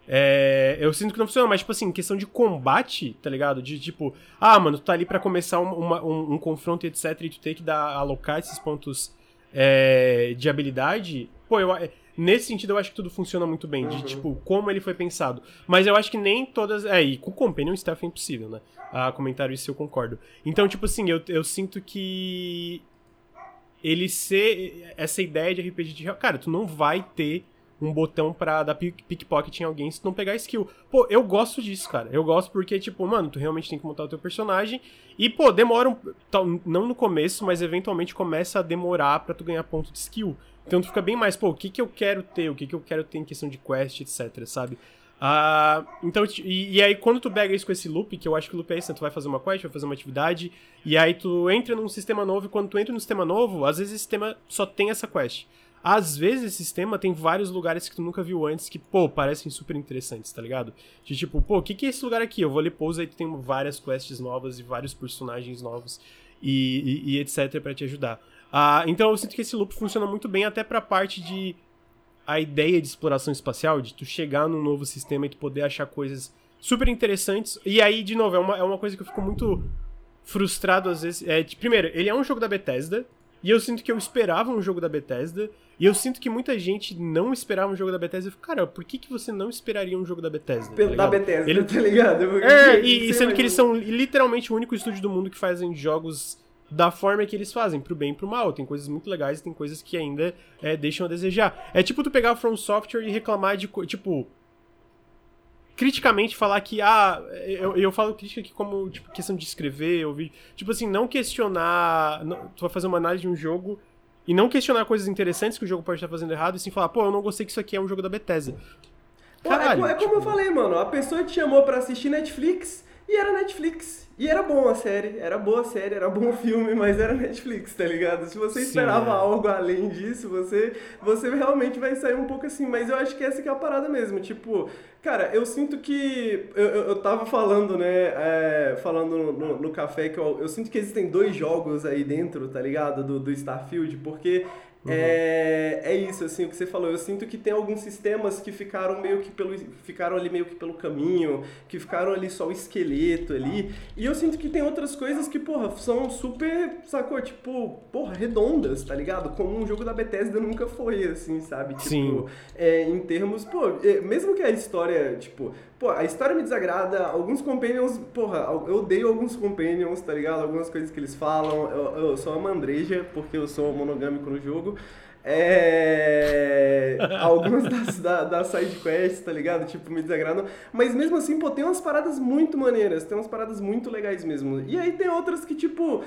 [0.10, 3.62] É, eu sinto que não funciona, mas, tipo assim, questão de combate, tá ligado?
[3.62, 7.22] De tipo, ah, mano, tu tá ali pra começar um, uma, um, um confronto, etc,
[7.22, 9.14] e tu tem que dar, alocar esses pontos
[9.54, 11.30] é, de habilidade.
[11.50, 11.70] Pô, eu,
[12.18, 14.02] Nesse sentido, eu acho que tudo funciona muito bem, de, uhum.
[14.02, 15.42] tipo, como ele foi pensado.
[15.68, 16.84] Mas eu acho que nem todas...
[16.84, 18.62] É, e com o Companion Staff é impossível, né?
[18.92, 20.18] A comentário isso eu concordo.
[20.44, 22.82] Então, tipo assim, eu, eu sinto que...
[23.84, 24.94] Ele ser...
[24.98, 26.14] Essa ideia de RPG de...
[26.14, 27.46] Cara, tu não vai ter
[27.82, 30.68] um botão pra dar pickpocket em alguém se tu não pegar skill.
[30.90, 32.10] Pô, eu gosto disso, cara.
[32.12, 34.82] Eu gosto porque, tipo, mano, tu realmente tem que montar o teu personagem.
[35.18, 35.96] E, pô, demora um.
[36.66, 40.36] Não no começo, mas eventualmente começa a demorar para tu ganhar ponto de skill.
[40.68, 42.76] Então tu fica bem mais, pô, o que que eu quero ter, o que que
[42.76, 44.78] eu quero ter em questão de quest, etc, sabe?
[45.20, 48.50] Ah, então, e, e, aí quando tu pega isso com esse loop, que eu acho
[48.50, 48.96] que o loop é isso, né?
[48.96, 50.52] tu vai fazer uma quest, vai fazer uma atividade,
[50.86, 53.78] e aí tu entra num sistema novo, e quando tu entra num sistema novo, às
[53.78, 55.48] vezes esse sistema só tem essa quest.
[55.82, 59.50] Às vezes esse sistema tem vários lugares que tu nunca viu antes que, pô, parecem
[59.50, 60.74] super interessantes, tá ligado?
[61.04, 62.42] De tipo, pô, o que, que é esse lugar aqui?
[62.42, 66.02] Eu vou ler pouso aí tu tem várias quests novas e vários personagens novos
[66.42, 68.20] e, e, e etc para te ajudar.
[68.60, 71.56] Ah, então eu sinto que esse loop funciona muito bem até pra parte de
[72.26, 75.86] a ideia de exploração espacial, de tu chegar num novo sistema e tu poder achar
[75.86, 77.60] coisas super interessantes.
[77.64, 79.64] E aí, de novo, é uma, é uma coisa que eu fico muito
[80.24, 81.28] frustrado às vezes.
[81.28, 83.06] É, de, primeiro, ele é um jogo da Bethesda,
[83.44, 86.58] e eu sinto que eu esperava um jogo da Bethesda, e eu sinto que muita
[86.58, 88.30] gente não esperava um jogo da Bethesda.
[88.30, 90.76] Eu fico, cara, por que, que você não esperaria um jogo da Bethesda?
[90.76, 91.64] Tá da Bethesda, ele...
[91.64, 92.28] tá ligado?
[92.28, 95.38] Porque é, e, e sendo que eles são literalmente o único estúdio do mundo que
[95.38, 96.40] fazem jogos
[96.70, 98.52] da forma que eles fazem, pro bem e pro mal.
[98.54, 101.70] Tem coisas muito legais e tem coisas que ainda é, deixam a desejar.
[101.74, 104.28] É tipo tu pegar From Software e reclamar de, tipo,
[105.76, 110.32] criticamente falar que, ah, eu, eu falo crítica aqui como, tipo, questão de escrever, ouvir,
[110.56, 113.80] tipo assim, não questionar, não, tu vai fazer uma análise de um jogo
[114.28, 116.90] e não questionar coisas interessantes que o jogo pode estar fazendo errado, e sim falar,
[116.90, 118.58] pô, eu não gostei que isso aqui é um jogo da Bethesda.
[119.44, 120.16] Caralho, é, é, como tipo...
[120.16, 124.08] eu falei, mano, a pessoa te chamou para assistir Netflix e era Netflix.
[124.20, 127.14] E era bom a série, era boa a série, era bom o filme, mas era
[127.14, 128.26] Netflix, tá ligado?
[128.26, 129.14] Se você esperava Sim, é.
[129.14, 132.66] algo além disso, você, você realmente vai sair um pouco assim.
[132.66, 134.20] Mas eu acho que essa que é a parada mesmo.
[134.20, 134.72] Tipo,
[135.04, 136.50] cara, eu sinto que.
[136.56, 138.14] Eu, eu, eu tava falando, né?
[138.16, 142.04] É, falando no, no, no, café que eu, eu sinto que existem dois jogos aí
[142.04, 143.04] dentro, tá ligado?
[143.04, 144.48] Do, do Starfield, porque
[144.88, 144.94] Uhum.
[144.94, 146.90] É, é isso, assim, o que você falou.
[146.90, 149.58] Eu sinto que tem alguns sistemas que ficaram meio que pelo.
[149.84, 153.72] ficaram ali meio que pelo caminho, que ficaram ali só o esqueleto ali.
[153.98, 157.22] E eu sinto que tem outras coisas que, porra, são super, sacou?
[157.22, 159.36] Tipo, porra, redondas, tá ligado?
[159.36, 161.76] Como um jogo da Bethesda nunca foi, assim, sabe?
[161.76, 162.26] Tipo, Sim.
[162.56, 167.06] É, em termos, pô, é, mesmo que a história, tipo, Pô, a história me desagrada,
[167.06, 170.42] alguns companions, porra, eu odeio alguns companions, tá ligado?
[170.42, 174.40] Algumas coisas que eles falam, eu, eu sou uma mandreja, porque eu sou monogâmico no
[174.40, 174.76] jogo.
[175.24, 176.98] É...
[177.22, 179.68] Algumas das, da, das sidequests, tá ligado?
[179.68, 180.46] Tipo, me desagradam.
[180.74, 184.62] Mas mesmo assim, pô, tem umas paradas muito maneiras, tem umas paradas muito legais mesmo.
[184.62, 186.04] E aí tem outras que, tipo,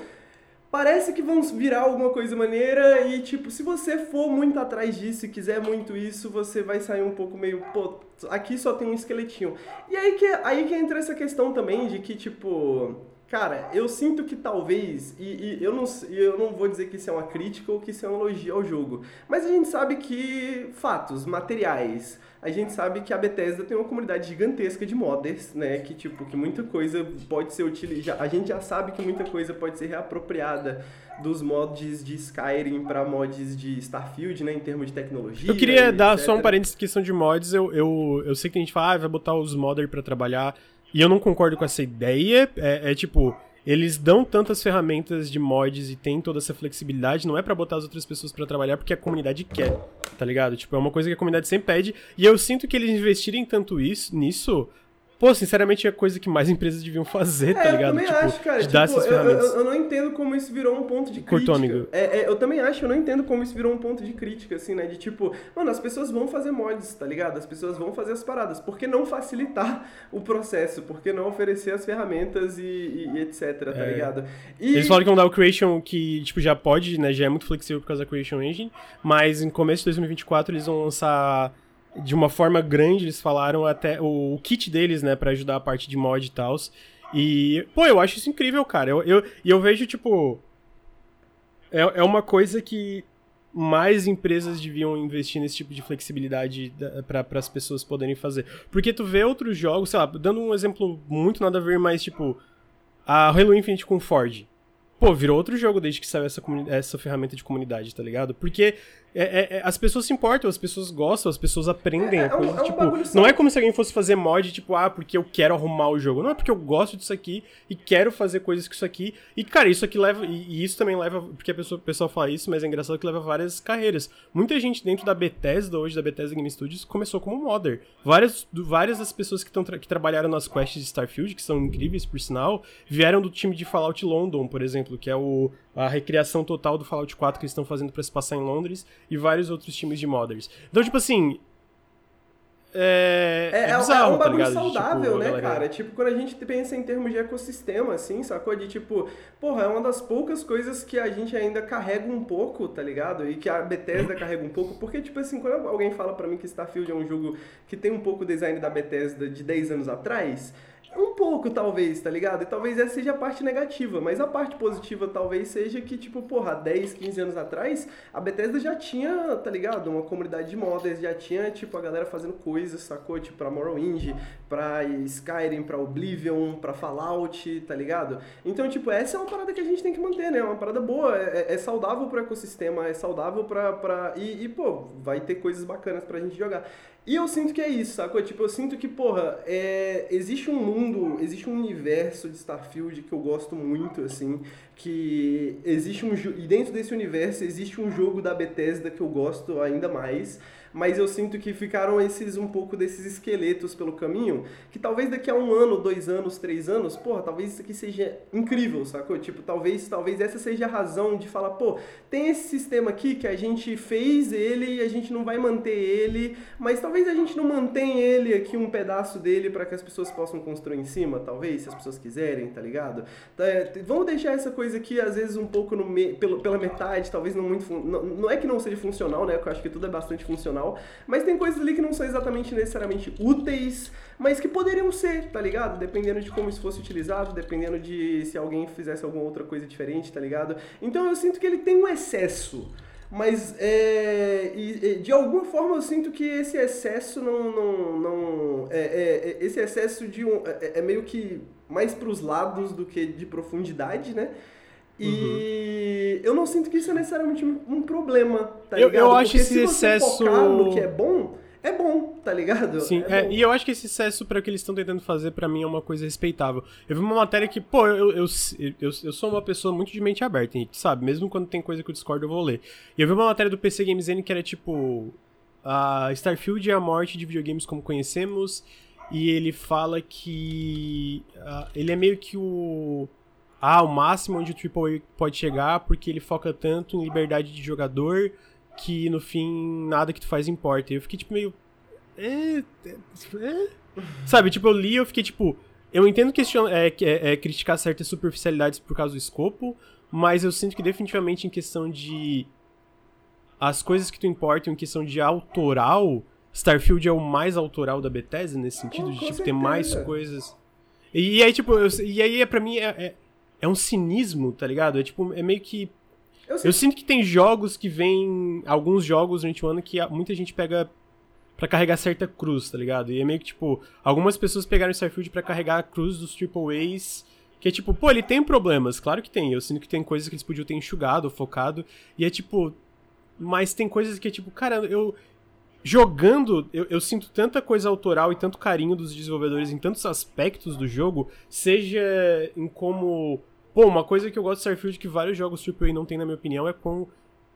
[0.71, 5.25] parece que vão virar alguma coisa maneira e, tipo, se você for muito atrás disso
[5.25, 7.99] e quiser muito isso, você vai sair um pouco meio, pô,
[8.29, 9.55] aqui só tem um esqueletinho.
[9.89, 12.95] E aí que, aí que entra essa questão também de que, tipo,
[13.31, 17.09] cara, eu sinto que talvez, e, e eu, não, eu não vou dizer que isso
[17.09, 19.95] é uma crítica ou que isso é um elogio ao jogo, mas a gente sabe
[19.95, 25.53] que fatos, materiais, a gente sabe que a Bethesda tem uma comunidade gigantesca de modders,
[25.53, 25.77] né?
[25.77, 28.21] Que tipo, que muita coisa pode ser utilizada.
[28.21, 30.83] A gente já sabe que muita coisa pode ser reapropriada
[31.21, 34.53] dos mods de Skyrim para mods de Starfield, né?
[34.53, 35.51] Em termos de tecnologia.
[35.51, 37.53] Eu queria dar só um parênteses questão de mods.
[37.53, 40.55] Eu, eu, eu sei que a gente fala, ah, vai botar os modders para trabalhar.
[40.93, 42.49] E eu não concordo com essa ideia.
[42.57, 43.35] É, é tipo
[43.65, 47.77] eles dão tantas ferramentas de mods e tem toda essa flexibilidade, não é para botar
[47.77, 49.77] as outras pessoas para trabalhar porque a comunidade quer,
[50.17, 50.57] tá ligado?
[50.57, 53.45] Tipo, é uma coisa que a comunidade sempre pede, e eu sinto que eles investirem
[53.45, 54.67] tanto isso nisso
[55.21, 57.83] pô, sinceramente é coisa que mais empresas deviam fazer, tá é, ligado?
[57.83, 58.57] Eu também tipo, acho, cara.
[58.57, 59.51] De tipo, dar essas eu, ferramentas.
[59.51, 61.29] Eu, eu, não entendo como isso virou um ponto de crítica.
[61.29, 61.87] Cortônigo.
[61.91, 64.55] É, é, eu também acho, eu não entendo como isso virou um ponto de crítica,
[64.55, 64.87] assim, né?
[64.87, 67.37] De tipo, mano, as pessoas vão fazer mods, tá ligado?
[67.37, 68.59] As pessoas vão fazer as paradas.
[68.59, 70.81] Por que não facilitar o processo?
[70.81, 73.93] Por que não oferecer as ferramentas e, e, e etc, tá É.
[73.93, 74.23] ligado?
[74.59, 74.73] E...
[74.73, 77.13] Eles falaram que vão dar o Creation que, tipo, já pode, né?
[77.13, 78.71] Já é muito flexível por causa da Creation Engine,
[79.03, 81.53] mas em começo de 2024 eles vão lançar
[81.95, 85.59] de uma forma grande, eles falaram até o, o kit deles, né, Pra ajudar a
[85.59, 86.55] parte de mod e tal.
[87.13, 88.89] E, pô, eu acho isso incrível, cara.
[88.89, 90.39] Eu, eu, e eu vejo, tipo.
[91.71, 93.03] É, é uma coisa que
[93.53, 96.73] mais empresas deviam investir nesse tipo de flexibilidade
[97.05, 98.45] para as pessoas poderem fazer.
[98.69, 102.03] Porque tu vê outros jogos, sei lá, dando um exemplo muito nada a ver, mas
[102.03, 102.37] tipo.
[103.05, 104.45] A Halo Infinite com Ford.
[104.99, 108.35] Pô, virou outro jogo desde que saiu essa, essa ferramenta de comunidade, tá ligado?
[108.35, 108.75] Porque
[109.13, 112.29] é, é, é, as pessoas se importam, as pessoas gostam, as pessoas aprendem É, a
[112.29, 112.51] coisa.
[112.51, 114.89] é um, tipo, é um não é como se alguém fosse fazer mod, tipo, ah,
[114.89, 116.23] porque eu quero arrumar o jogo.
[116.23, 119.13] Não, é porque eu gosto disso aqui e quero fazer coisas com isso aqui.
[119.35, 120.25] E, cara, isso aqui leva.
[120.25, 121.21] E, e isso também leva.
[121.21, 124.09] Porque a pessoa, o pessoal fala isso, mas é engraçado que leva várias carreiras.
[124.33, 127.81] Muita gente dentro da Bethesda, hoje, da Bethesda Game Studios, começou como modder.
[128.03, 132.05] Várias, várias das pessoas que, tra que trabalharam nas quests de Starfield, que são incríveis,
[132.05, 136.43] por sinal, vieram do time de Fallout London, por exemplo, que é o, a recriação
[136.43, 139.49] total do Fallout 4 que eles estão fazendo para se passar em Londres, e vários
[139.49, 140.49] outros times de modders.
[140.69, 141.39] Então, tipo assim.
[142.73, 145.41] É, é, é, bizarro, é um bagulho tá saudável, tipo, né, galera...
[145.41, 145.69] cara?
[145.69, 148.55] Tipo, quando a gente pensa em termos de ecossistema, assim, sacou?
[148.55, 149.09] De tipo,
[149.41, 153.29] porra, é uma das poucas coisas que a gente ainda carrega um pouco, tá ligado?
[153.29, 154.75] E que a Bethesda carrega um pouco.
[154.75, 157.35] Porque, tipo assim, quando alguém fala pra mim que Starfield é um jogo
[157.67, 160.53] que tem um pouco o design da Bethesda de 10 anos atrás.
[160.93, 162.43] Um pouco, talvez, tá ligado?
[162.43, 166.21] E talvez essa seja a parte negativa, mas a parte positiva talvez seja que, tipo,
[166.21, 169.89] porra, 10, 15 anos atrás, a Bethesda já tinha, tá ligado?
[169.89, 173.17] Uma comunidade de modders, já tinha, tipo, a galera fazendo coisas, sacou?
[173.21, 174.13] Tipo, pra Morrowind,
[174.49, 178.19] pra Skyrim, pra Oblivion, pra Fallout, tá ligado?
[178.43, 180.39] Então, tipo, essa é uma parada que a gente tem que manter, né?
[180.39, 183.71] É uma parada boa, é, é saudável pro ecossistema, é saudável pra...
[183.71, 184.13] pra...
[184.17, 186.69] E, e, pô, vai ter coisas bacanas pra gente jogar.
[187.05, 188.21] E eu sinto que é isso, sacou?
[188.21, 190.05] Tipo, eu sinto que, porra, é...
[190.11, 194.41] existe um mundo, existe um universo de Starfield que eu gosto muito, assim,
[194.75, 196.13] que existe um...
[196.13, 200.39] E dentro desse universo existe um jogo da Bethesda que eu gosto ainda mais,
[200.73, 205.29] mas eu sinto que ficaram esses um pouco desses esqueletos pelo caminho, que talvez daqui
[205.29, 209.17] a um ano, dois anos, três anos, porra, talvez isso aqui seja incrível, sacou?
[209.17, 211.77] Tipo, talvez, talvez essa seja a razão de falar, pô,
[212.09, 215.77] tem esse sistema aqui que a gente fez ele e a gente não vai manter
[215.77, 219.81] ele, mas talvez a gente não mantenha ele aqui um pedaço dele para que as
[219.81, 223.03] pessoas possam construir em cima, talvez, se as pessoas quiserem, tá ligado?
[223.85, 226.13] Vamos deixar essa coisa aqui, às vezes, um pouco no me...
[226.13, 227.71] pela metade, talvez não muito.
[227.71, 229.33] Não, não é que não seja funcional, né?
[229.33, 230.60] Porque eu acho que tudo é bastante funcional
[231.07, 235.41] mas tem coisas ali que não são exatamente necessariamente úteis, mas que poderiam ser, tá
[235.41, 235.79] ligado?
[235.79, 240.11] Dependendo de como isso fosse utilizado, dependendo de se alguém fizesse alguma outra coisa diferente,
[240.11, 240.55] tá ligado?
[240.81, 242.71] Então eu sinto que ele tem um excesso.
[243.11, 244.53] Mas é,
[245.01, 247.51] de alguma forma eu sinto que esse excesso não.
[247.51, 252.21] não, não é, é, esse excesso de um, é, é meio que mais para os
[252.21, 254.31] lados do que de profundidade, né?
[255.01, 256.21] E uhum.
[256.23, 259.03] eu não sinto que isso é necessariamente um problema, tá eu, ligado?
[259.03, 260.17] Eu acho Porque esse se excesso.
[260.17, 262.79] Você focar no que é bom, é bom, tá ligado?
[262.81, 265.01] Sim, é é, e eu acho que esse excesso para o que eles estão tentando
[265.01, 266.63] fazer, para mim, é uma coisa respeitável.
[266.87, 268.25] Eu vi uma matéria que, pô, eu, eu,
[268.59, 271.03] eu, eu sou uma pessoa muito de mente aberta, gente, sabe?
[271.03, 272.61] Mesmo quando tem coisa que eu discordo, eu vou ler.
[272.95, 275.11] E eu vi uma matéria do PC Games N que era tipo.
[275.63, 278.63] A Starfield é a morte de videogames como conhecemos.
[279.11, 281.23] E ele fala que.
[281.35, 283.07] Uh, ele é meio que o
[283.61, 287.61] ah, o máximo onde o AAA pode chegar porque ele foca tanto em liberdade de
[287.61, 288.31] jogador
[288.75, 290.91] que no fim nada que tu faz importa.
[290.91, 291.53] E eu fiquei tipo meio.
[292.17, 293.67] É, é,
[294.25, 295.55] Sabe, tipo, eu li e eu fiquei tipo.
[295.93, 299.75] Eu entendo que é, é, é, criticar certas superficialidades por causa do escopo,
[300.09, 302.47] mas eu sinto que definitivamente em questão de.
[303.59, 308.09] As coisas que tu importam em questão de autoral, Starfield é o mais autoral da
[308.09, 309.43] Bethesda nesse sentido, de tipo, certeza.
[309.43, 310.57] ter mais coisas.
[311.13, 313.15] E, e aí, tipo, eu, e aí pra mim é,
[313.61, 314.99] é um cinismo, tá ligado?
[314.99, 315.89] É tipo, é meio que.
[316.47, 318.63] Eu, eu sinto que tem jogos que vêm.
[318.65, 320.89] Alguns jogos durante o ano que muita gente pega
[321.55, 323.11] para carregar certa cruz, tá ligado?
[323.11, 323.81] E é meio que tipo.
[324.03, 327.23] Algumas pessoas pegaram o Starfield para carregar a cruz dos AAAs.
[327.59, 329.53] Que é tipo, pô, ele tem problemas, claro que tem.
[329.53, 331.85] Eu sinto que tem coisas que eles podiam ter enxugado, focado.
[332.17, 332.73] E é tipo.
[333.37, 335.13] Mas tem coisas que é tipo, cara, eu.
[335.83, 340.77] Jogando, eu, eu sinto tanta coisa autoral e tanto carinho dos desenvolvedores em tantos aspectos
[340.77, 341.99] do jogo, seja
[342.55, 343.41] em como
[343.73, 346.25] Pô, uma coisa que eu gosto de Starfield que vários jogos AAA não tem, na
[346.25, 347.07] minha opinião, é quão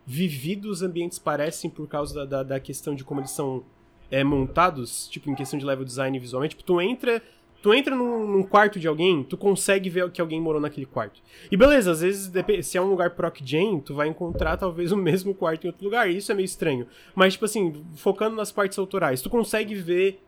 [0.05, 3.63] vividos os ambientes parecem por causa da, da, da questão de como eles são
[4.09, 6.55] é, montados, tipo, em questão de level design visualmente.
[6.55, 7.21] Tipo, tu entra,
[7.65, 11.19] Tu entra num, num, quarto de alguém, tu consegue ver que alguém morou naquele quarto.
[11.51, 12.31] E beleza, às vezes,
[12.63, 15.83] se é um lugar proc gen, tu vai encontrar talvez o mesmo quarto em outro
[15.83, 16.07] lugar.
[16.07, 16.85] E isso é meio estranho.
[17.15, 20.21] Mas, tipo assim, focando nas partes autorais, tu consegue ver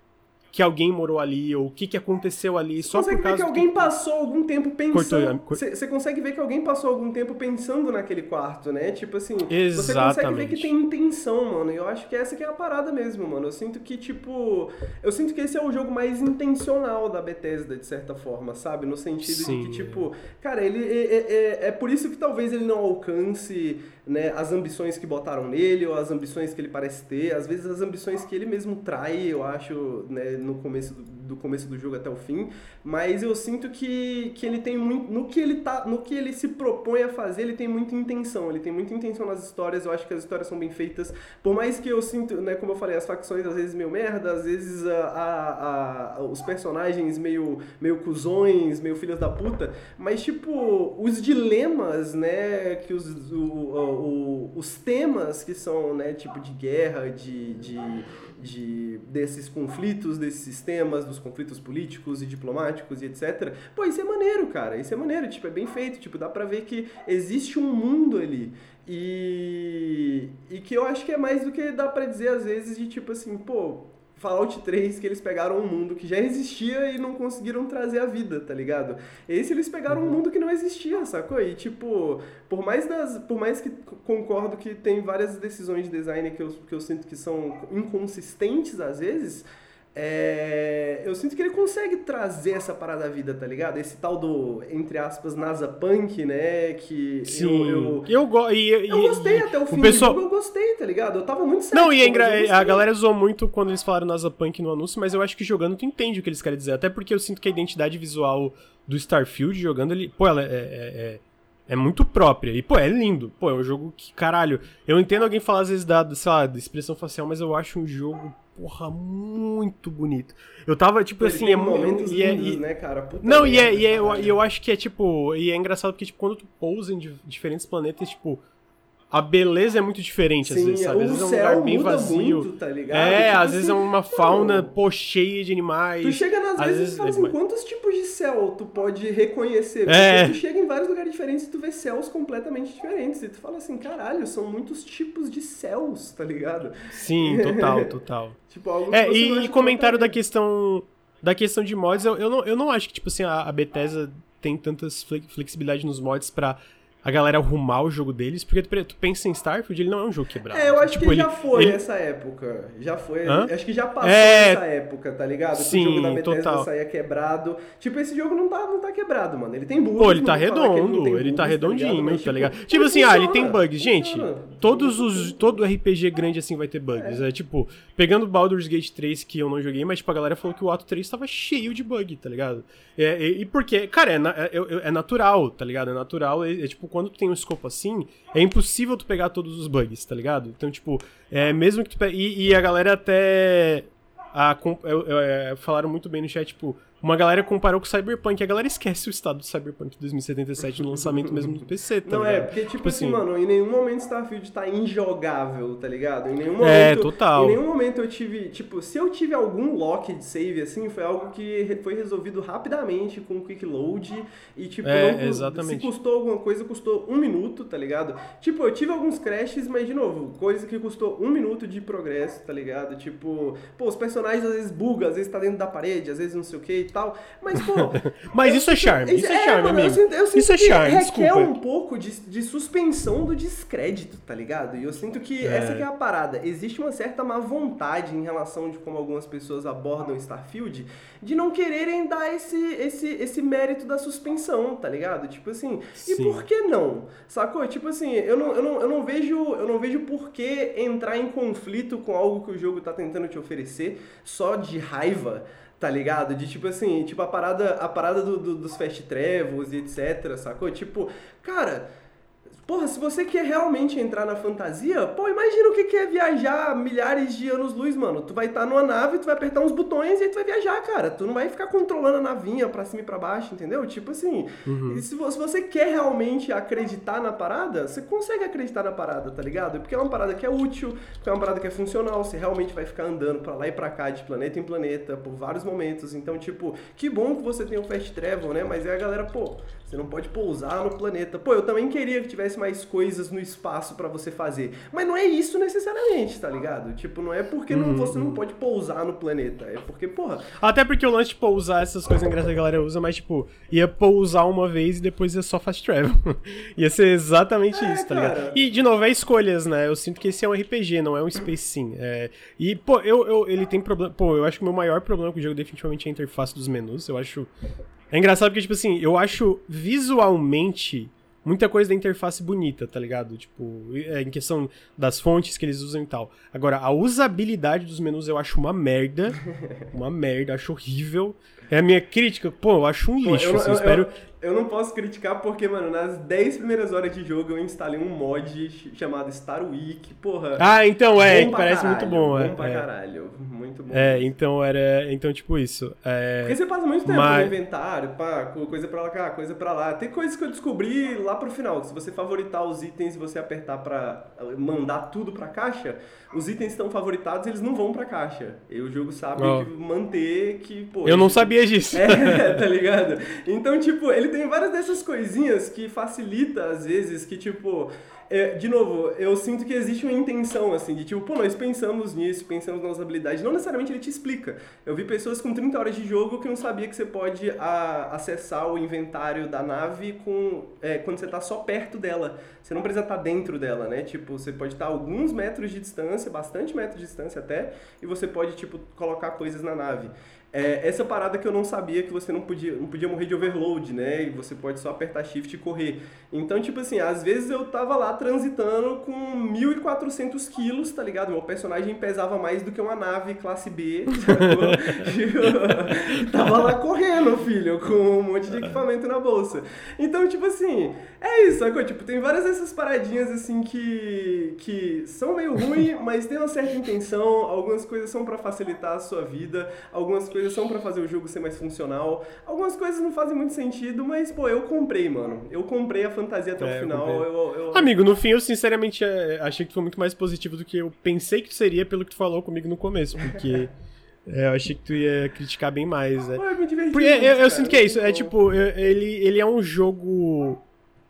[0.51, 3.35] que alguém morou ali, ou o que, que aconteceu ali, você só por causa ver
[3.35, 5.41] que alguém passou algum tempo pensando.
[5.49, 8.91] Você consegue ver que alguém passou algum tempo pensando naquele quarto, né?
[8.91, 9.75] Tipo assim, Exatamente.
[9.75, 11.71] você consegue ver que tem intenção, mano.
[11.71, 13.47] E eu acho que essa que é a parada mesmo, mano.
[13.47, 14.71] Eu sinto que, tipo.
[15.03, 18.85] Eu sinto que esse é o jogo mais intencional da Bethesda, de certa forma, sabe?
[18.85, 19.63] No sentido Sim.
[19.63, 22.79] de que, tipo, cara, ele é, é, é, é por isso que talvez ele não
[22.79, 27.45] alcance né, as ambições que botaram nele ou as ambições que ele parece ter, às
[27.45, 31.67] vezes as ambições que ele mesmo trai, eu acho, né, no começo do, do, começo
[31.67, 32.49] do jogo até o fim,
[32.83, 36.33] mas eu sinto que, que ele tem muito no que ele tá, no que ele
[36.33, 39.91] se propõe a fazer, ele tem muita intenção, ele tem muita intenção nas histórias, eu
[39.91, 41.13] acho que as histórias são bem feitas,
[41.43, 44.31] por mais que eu sinto, né, como eu falei, as facções às vezes meio merda,
[44.31, 50.23] às vezes a, a, a os personagens meio meio cuzões, meio filhas da puta, mas
[50.23, 56.51] tipo, os dilemas, né, que os o, o, os temas que são, né, tipo de
[56.51, 58.05] guerra, de, de,
[58.41, 63.53] de, desses conflitos, desses sistemas, dos conflitos políticos e diplomáticos e etc.
[63.75, 64.77] Pô, isso é maneiro, cara.
[64.77, 65.99] Isso é maneiro, tipo, é bem feito.
[65.99, 68.53] Tipo, dá pra ver que existe um mundo ali.
[68.87, 72.77] E, e que eu acho que é mais do que dá pra dizer às vezes
[72.77, 73.85] de tipo assim, pô,
[74.17, 78.05] Fallout 3 que eles pegaram um mundo que já existia e não conseguiram trazer a
[78.05, 78.97] vida, tá ligado?
[79.29, 80.11] Esse eles pegaram um uhum.
[80.11, 81.39] mundo que não existia, sacou?
[81.39, 83.69] E tipo, por mais das, por mais que
[84.05, 88.79] concordo que tem várias decisões de design que eu, que eu sinto que são inconsistentes
[88.79, 89.45] às vezes,
[89.99, 93.77] é, eu sinto que ele consegue trazer essa parada à vida, tá ligado?
[93.77, 96.73] Esse tal do, entre aspas, NASA Punk, né?
[96.73, 97.67] Que Sim, eu.
[97.67, 100.13] Eu, eu, go e, eu gostei até o fim pessoal...
[100.13, 101.17] do jogo, eu gostei, tá ligado?
[101.17, 101.81] Eu tava muito certo.
[101.81, 105.15] Não, e é a galera zoou muito quando eles falaram NASA Punk no anúncio, mas
[105.15, 106.73] eu acho que jogando tu entende o que eles querem dizer.
[106.73, 108.53] Até porque eu sinto que a identidade visual
[108.87, 110.13] do Starfield jogando ele.
[110.15, 111.19] Pô, ela é, é, é
[111.69, 112.51] é muito própria.
[112.51, 113.31] E, pô, é lindo.
[113.39, 114.61] Pô, é um jogo que, caralho.
[114.87, 117.79] Eu entendo alguém falar às vezes da, sei lá, da expressão facial, mas eu acho
[117.79, 120.33] um jogo, porra, muito bonito.
[120.65, 123.03] Eu tava, tipo Pô, assim, é momentos e, é, lindos, e, né, cara?
[123.03, 125.35] Puta não, e, é, e, é, eu, eu acho que é tipo.
[125.35, 128.39] E é engraçado porque, tipo, quando tu pousa em diferentes planetas, tipo
[129.09, 131.03] a beleza é muito diferente, Sim, às vezes, sabe?
[131.03, 132.43] Às vezes é um lugar bem vazio.
[132.43, 132.67] Muito, tá?
[132.67, 136.05] É, tipo às assim, vezes é uma fauna, pô, cheia de animais.
[136.05, 139.09] Tu chega nas vezes, vezes e fala é assim, quantos tipos de céu tu pode
[139.09, 139.85] reconhecer?
[139.85, 140.27] Porque é.
[140.27, 143.23] tu chega em vários lugares diferentes e tu vê céus completamente diferentes.
[143.23, 146.73] E tu fala assim, caralho, são muitos tipos de céus, tá ligado?
[146.91, 148.31] Sim, total, total.
[148.49, 150.83] tipo, algo é, e, e comentário da questão
[151.23, 153.51] da questão de mods, eu, eu, não, eu não acho que, tipo assim, a, a
[153.51, 156.57] Bethesda tem tantas flexibilidade nos mods pra
[157.07, 160.03] a galera arrumar o jogo deles, porque tu, tu, pensa em Starfield, ele não é
[160.07, 160.59] um jogo quebrado.
[160.59, 161.71] É, eu acho tipo, que ele, já foi ele...
[161.71, 162.65] essa época.
[162.81, 163.25] Já foi.
[163.25, 163.47] Hã?
[163.49, 164.51] Acho que já passou é...
[164.51, 165.55] essa época, tá ligado?
[165.55, 166.65] Sim, que o jogo da Bethesda total.
[166.65, 167.55] saía quebrado.
[167.79, 169.55] Tipo, esse jogo não tá, não tá quebrado, mano.
[169.55, 169.97] Ele tem bugs.
[169.97, 172.11] Pô, ele tá redondo, ele, ele tá redondinho, tá ligado?
[172.11, 172.51] Mas, tá ligado?
[172.51, 173.81] Tipo, tipo assim, funciona, ah, ele tem bugs.
[173.81, 174.21] Gente,
[174.59, 177.21] todos os, todo RPG grande assim vai ter bugs.
[177.21, 177.29] É.
[177.29, 180.53] é tipo, pegando Baldur's Gate 3, que eu não joguei, mas tipo, a galera falou
[180.53, 182.65] que o Ato 3 tava cheio de bug, tá ligado?
[182.97, 185.91] É, e, e porque, cara, é, é, é, natural, tá ligado?
[185.91, 186.43] É natural.
[186.43, 189.67] É, é, tipo, quando tu tem um escopo assim, é impossível tu pegar todos os
[189.67, 190.49] bugs, tá ligado?
[190.49, 190.99] Então, tipo,
[191.31, 193.83] é, mesmo que tu pegue, e, e a galera até.
[194.33, 196.75] A, a, a, falaram muito bem no chat, tipo,
[197.07, 200.89] uma galera comparou com o Cyberpunk, a galera esquece o estado do Cyberpunk 2077 no
[200.89, 202.43] lançamento mesmo do PC, tá Não, é, ligado?
[202.43, 206.29] é, porque, tipo, tipo assim, assim, mano, em nenhum momento Starfield tá injogável, tá ligado?
[206.29, 206.69] Em nenhum é, momento.
[206.69, 207.45] É, total.
[207.45, 208.49] Em nenhum momento eu tive.
[208.49, 213.21] Tipo, se eu tive algum lock de save, assim, foi algo que foi resolvido rapidamente
[213.21, 214.23] com o Quick Load.
[214.55, 215.81] E, tipo, é, não, exatamente.
[215.81, 218.15] se custou alguma coisa, custou um minuto, tá ligado?
[218.41, 222.43] Tipo, eu tive alguns crashes, mas, de novo, coisa que custou um minuto de progresso,
[222.45, 222.97] tá ligado?
[222.97, 226.35] Tipo, pô, os personagens às vezes bugam, às vezes tá dentro da parede, às vezes
[226.35, 226.96] não sei o que e tal.
[227.41, 227.73] Mas, pô.
[228.33, 229.15] Mas isso é charme.
[229.15, 229.99] Isso, é, charme, amigo.
[229.99, 230.95] Eu eu isso é charme.
[230.95, 231.37] Requer desculpa.
[231.37, 234.77] um pouco de, de suspensão do descrédito, tá ligado?
[234.77, 235.57] E eu sinto que é.
[235.57, 236.41] essa que é a parada.
[236.43, 240.85] Existe uma certa má vontade em relação de como algumas pessoas abordam Starfield
[241.21, 245.27] de não quererem dar esse, esse, esse mérito da suspensão, tá ligado?
[245.27, 246.13] Tipo assim, Sim.
[246.13, 247.05] e por que não?
[247.27, 247.65] Sacou?
[247.67, 251.17] Tipo assim, eu não, eu não, eu não vejo eu não vejo por que entrar
[251.17, 255.45] em conflito com algo que o jogo tá tentando te oferecer só de raiva
[255.79, 256.35] Tá ligado?
[256.35, 260.35] De tipo assim, tipo a parada, a parada do, do, dos fast travels e etc,
[260.35, 260.71] sacou?
[260.71, 261.09] Tipo,
[261.43, 261.89] cara,
[262.67, 267.33] Porra, se você quer realmente entrar na fantasia, pô, imagina o que é viajar milhares
[267.33, 268.21] de anos-luz, mano.
[268.21, 270.43] Tu vai estar tá numa nave, tu vai apertar uns botões e aí tu vai
[270.43, 271.09] viajar, cara.
[271.09, 273.87] Tu não vai ficar controlando a navinha pra cima e pra baixo, entendeu?
[273.87, 275.01] Tipo assim, uhum.
[275.01, 279.79] se, você quer realmente acreditar na parada, você consegue acreditar na parada, tá ligado?
[279.79, 282.35] Porque é uma parada que é útil, porque é uma parada que é funcional, você
[282.35, 285.63] realmente vai ficar andando pra lá e pra cá, de planeta em planeta, por vários
[285.63, 286.13] momentos.
[286.13, 288.65] Então, tipo, que bom que você tem o Fast Travel, né?
[288.65, 289.55] Mas é a galera, pô,
[289.87, 291.39] você não pode pousar no planeta.
[291.39, 294.73] Pô, eu também queria que tivesse mais coisas no espaço para você fazer.
[294.91, 296.93] Mas não é isso necessariamente, tá ligado?
[296.93, 297.93] Tipo, não é porque uhum.
[297.93, 299.63] não, você não pode pousar no planeta.
[299.63, 300.43] É porque, porra.
[300.61, 303.47] Até porque o lance de pousar, essas coisas engraçadas que a galera usa, mas, tipo,
[303.71, 306.11] ia pousar uma vez e depois ia só fast travel.
[306.75, 308.27] ia ser exatamente é, isso, tá cara.
[308.27, 308.57] ligado?
[308.57, 309.87] E, de novo, é escolhas, né?
[309.87, 311.95] Eu sinto que esse é um RPG, não é um Space Sim.
[311.97, 312.29] É...
[312.59, 314.13] E, pô, eu, eu, ele tem problema.
[314.13, 316.53] Pô, eu acho que o meu maior problema com o jogo definitivamente é a interface
[316.53, 317.07] dos menus.
[317.07, 317.47] Eu acho
[318.11, 321.09] é engraçado porque, tipo assim, eu acho visualmente
[321.47, 323.37] muita coisa da interface bonita, tá ligado?
[323.37, 326.29] Tipo, é, em questão das fontes que eles usam e tal.
[326.53, 329.31] Agora, a usabilidade dos menus eu acho uma merda.
[329.93, 331.33] uma merda, acho horrível.
[331.71, 334.07] É a minha crítica, pô, eu acho um lixo, pô, eu, assim, eu, espero...
[334.41, 338.09] Eu, não posso criticar porque, mano, nas 10 primeiras horas de jogo eu instalei um
[338.09, 340.57] mod chamado Star Week, porra.
[340.59, 342.47] Ah, então é, que parece caralho, muito bom, é.
[342.47, 342.73] Bom pra é.
[342.73, 343.93] caralho, muito bom.
[343.93, 345.95] É, então era, então tipo isso.
[346.03, 346.41] É...
[346.41, 347.39] Porque você passa muito tempo Mas...
[347.39, 349.93] no inventário, pá, coisa pra lá, coisa pra lá.
[349.93, 353.39] Tem coisas que eu descobri lá pro final, se você favoritar os itens e você
[353.39, 354.27] apertar pra
[354.57, 355.95] mandar tudo pra caixa,
[356.33, 358.55] os itens estão favoritados, eles não vão pra caixa.
[358.69, 359.63] E o jogo sabe oh.
[359.77, 361.07] manter que, pô...
[361.07, 361.97] Eu não sabia disso.
[362.37, 363.19] É, tá ligado?
[363.45, 367.91] Então, tipo, ele tem várias dessas coisinhas que facilita, às vezes, que, tipo,
[368.29, 372.13] é, de novo, eu sinto que existe uma intenção, assim, de tipo, pô, nós pensamos
[372.13, 373.41] nisso, pensamos nas habilidades.
[373.41, 374.57] Não necessariamente ele te explica.
[374.85, 378.09] Eu vi pessoas com 30 horas de jogo que não sabia que você pode a,
[378.13, 382.37] acessar o inventário da nave com, é, quando você tá só perto dela.
[382.61, 384.01] Você não precisa estar tá dentro dela, né?
[384.01, 388.05] Tipo, você pode estar tá alguns metros de distância, bastante metros de distância até, e
[388.05, 390.09] você pode, tipo, colocar coisas na nave.
[390.57, 393.35] É, essa parada que eu não sabia que você não podia, não podia morrer de
[393.35, 394.23] overload, né?
[394.23, 396.01] E você pode só apertar shift e correr.
[396.33, 399.13] Então, tipo assim, às vezes eu tava lá transitando com
[399.53, 401.29] 1.400 quilos, tá ligado?
[401.29, 404.05] Meu personagem pesava mais do que uma nave classe B,
[405.13, 405.37] tipo,
[406.35, 409.61] tava lá correndo, filho, com um monte de equipamento na bolsa.
[409.99, 411.85] Então, tipo assim, é isso, sacou?
[411.85, 416.73] Tipo, tem várias dessas paradinhas, assim, que, que são meio ruins, mas tem uma certa
[416.73, 417.21] intenção.
[417.21, 421.27] Algumas coisas são para facilitar a sua vida, algumas coisas são para fazer o jogo
[421.27, 422.25] ser mais funcional.
[422.45, 425.47] Algumas coisas não fazem muito sentido, mas, pô, eu comprei, mano.
[425.51, 427.09] Eu comprei a fantasia até é, o final.
[427.09, 427.77] Eu eu, eu...
[427.77, 430.91] Amigo, no fim eu sinceramente é, achei que foi muito mais positivo do que eu
[431.03, 433.69] pensei que seria pelo que tu falou comigo no começo, porque.
[434.29, 436.29] É, eu achei que tu ia criticar bem mais.
[436.29, 436.37] É.
[436.53, 437.97] me diverti Porque eu, eu, sinto que é isso.
[437.97, 440.61] É tipo, ele, ele é um jogo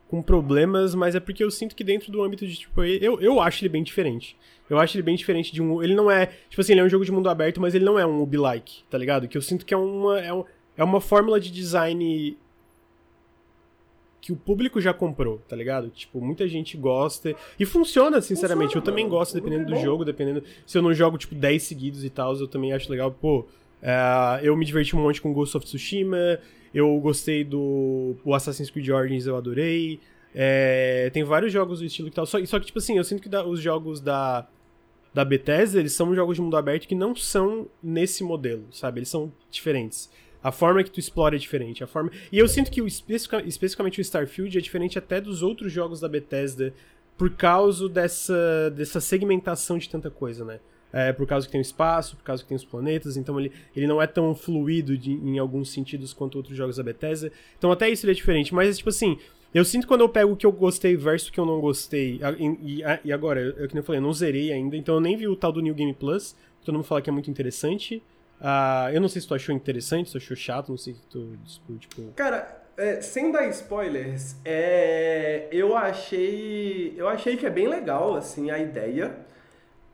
[0.10, 3.42] com problemas, mas é porque eu sinto que dentro do âmbito de, tipo, eu, eu
[3.42, 4.38] acho ele bem diferente.
[4.70, 5.82] Eu acho ele bem diferente de um.
[5.82, 6.28] Ele não é.
[6.50, 8.84] Tipo assim, ele é um jogo de mundo aberto, mas ele não é um Ubi-like,
[8.90, 9.28] tá ligado?
[9.28, 10.20] Que eu sinto que é uma.
[10.20, 10.44] É, um,
[10.78, 12.38] é uma fórmula de design
[14.20, 15.90] que o público já comprou, tá ligado?
[15.90, 17.34] Tipo, muita gente gosta.
[17.58, 18.74] E funciona, sinceramente.
[18.74, 20.44] Funciona, eu também gosto, dependendo do jogo, dependendo.
[20.66, 23.10] Se eu não jogo, tipo, 10 seguidos e tal, eu também acho legal.
[23.10, 26.40] Pô, uh, eu me diverti um monte com Ghost of Tsushima.
[26.78, 30.00] Eu gostei do o Assassin's Creed Origins, eu adorei.
[30.32, 32.28] É, tem vários jogos do estilo que tal.
[32.28, 34.48] Só, só que, tipo assim, eu sinto que da, os jogos da,
[35.12, 39.00] da Bethesda, eles são jogos de mundo aberto que não são nesse modelo, sabe?
[39.00, 40.08] Eles são diferentes.
[40.44, 41.84] A forma que tu explora é diferente.
[41.84, 42.12] A forma...
[42.32, 46.08] E eu sinto que o, especificamente o Starfield é diferente até dos outros jogos da
[46.08, 46.76] Bethesda
[47.18, 50.60] por causa dessa, dessa segmentação de tanta coisa, né?
[50.92, 53.52] É, por causa que tem o espaço, por causa que tem os planetas, então ele,
[53.76, 57.30] ele não é tão fluido de, em alguns sentidos quanto outros jogos da Bethesda.
[57.58, 59.20] Então até isso ele é diferente, mas tipo assim,
[59.54, 62.22] eu sinto quando eu pego o que eu gostei versus o que eu não gostei,
[62.62, 65.18] e, e, agora, eu, eu, como eu falei, eu não zerei ainda, então eu nem
[65.18, 68.02] vi o tal do New Game Plus, todo mundo fala que é muito interessante,
[68.40, 71.02] Uh, eu não sei se tu achou interessante, se tu achou chato, não sei se
[71.10, 71.36] tu,
[71.80, 72.04] tipo...
[72.16, 78.52] Cara, é, sem dar spoilers, é, eu achei eu achei que é bem legal, assim,
[78.52, 79.16] a ideia.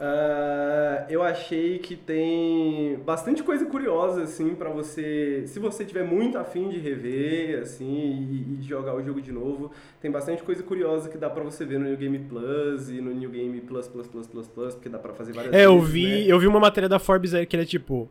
[0.03, 5.45] Uh, eu achei que tem bastante coisa curiosa, assim, para você...
[5.47, 9.71] Se você tiver muito afim de rever, assim, e, e, jogar o jogo de novo,
[10.01, 13.13] tem bastante coisa curiosa que dá para você ver no New Game Plus e no
[13.13, 16.05] New Game Plus, Plus, Plus, Plus, Plus, porque dá para fazer várias É, eu vi,
[16.05, 16.25] né?
[16.27, 18.09] eu vi uma matéria da Forbes aí que ele é tipo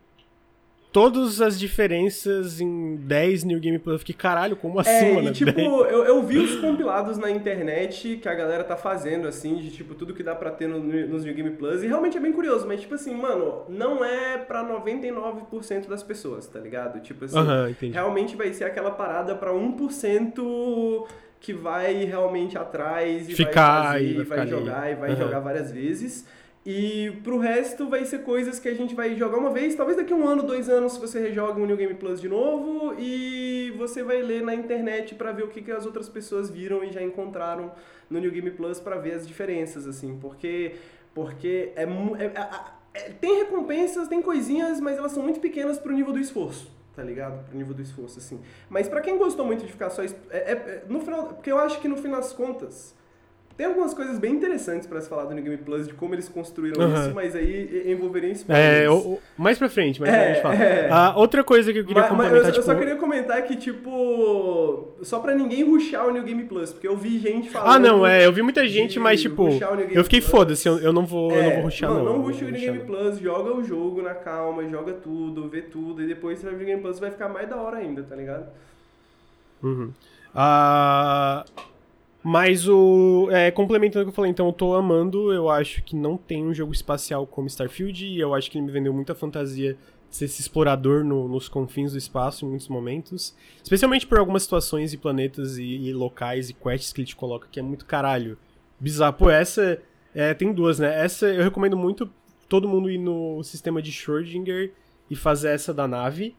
[0.93, 3.95] todas as diferenças em 10 New Game Plus.
[3.95, 5.29] Eu fiquei, caralho, como assim, É, mano?
[5.31, 5.67] e tipo, 10?
[5.67, 9.95] eu, eu vi os compilados na internet que a galera tá fazendo, assim, de tipo,
[9.95, 12.67] tudo que dá pra ter no- nos New Game Plus, e realmente é bem curioso,
[12.69, 17.01] mas tipo assim, mano, não é pra 99% das pessoas, tá ligado?
[17.01, 17.39] Tipo assim,
[17.93, 21.07] realmente vai ser aquela parada pra 1%
[21.41, 24.51] que vai realmente atrás e Ficar vai fazer, e vai vai ficar ali.
[24.51, 25.19] jogar e vai Aham.
[25.21, 26.27] jogar várias vezes.
[26.65, 30.13] E pro resto vai ser coisas que a gente vai jogar uma vez, talvez daqui
[30.13, 34.03] a um ano, dois anos, você rejoga um New Game Plus de novo e você
[34.05, 37.03] vai ler na internet pra ver o que, que as outras pessoas viram e já
[37.03, 37.73] encontraram
[38.09, 40.77] no New Game Plus pra ver as diferenças, assim, porque,
[41.13, 42.33] porque é, é-
[42.95, 46.71] é- tem recompensas, tem coisinhas, mas elas são muito pequenas pro nível do esforço.
[46.95, 47.43] Tá ligado?
[47.47, 48.39] Pro nível do esforço, assim.
[48.69, 50.03] Mas pra quem gostou muito de ficar só.
[50.05, 51.29] é- é- no final.
[51.29, 52.95] Porque eu acho que no fim das contas.
[53.57, 56.29] Tem algumas coisas bem interessantes pra se falar do New Game Plus, de como eles
[56.29, 57.05] construíram Aham.
[57.07, 58.77] isso, mas aí envolveria spoilers.
[58.85, 60.55] É, o- mais pra frente, mas É, a gente fala.
[60.57, 60.89] é.
[60.91, 62.65] Ah, outra coisa que eu queria Mas, mas complementar, eu, eu tipo...
[62.65, 66.97] só queria comentar que, tipo, só pra ninguém rushar o New Game Plus, porque eu
[66.97, 67.75] vi gente falando.
[67.75, 69.49] Ah, não, é, eu vi muita gente, mas tipo,
[69.93, 72.05] eu fiquei foda-se, eu, eu não vou, eu não É, vou mano, não.
[72.05, 72.87] não eu rush o New Game não.
[72.87, 76.63] Plus, joga o jogo na calma, joga tudo, vê tudo, e depois você vai ver
[76.65, 78.47] o New Game Plus vai ficar mais da hora ainda, tá ligado?
[79.63, 79.93] Uhum.
[80.35, 81.45] Ah,
[82.23, 83.29] mas o.
[83.31, 85.33] É, complementando o que eu falei, então eu tô amando.
[85.33, 88.07] Eu acho que não tem um jogo espacial como Starfield.
[88.07, 89.77] E eu acho que ele me vendeu muita fantasia
[90.11, 93.35] de ser esse explorador no- nos confins do espaço em muitos momentos.
[93.63, 97.49] Especialmente por algumas situações e planetas e, e locais e quests que ele te coloca,
[97.51, 98.39] que é muito caralho.
[98.79, 99.15] Bizarro.
[99.15, 99.81] Pô, essa.
[100.15, 101.05] é, tem duas, né?
[101.05, 102.09] Essa eu recomendo muito
[102.49, 104.73] todo mundo ir no sistema de Schrödinger
[105.11, 106.37] e fazer essa da nave.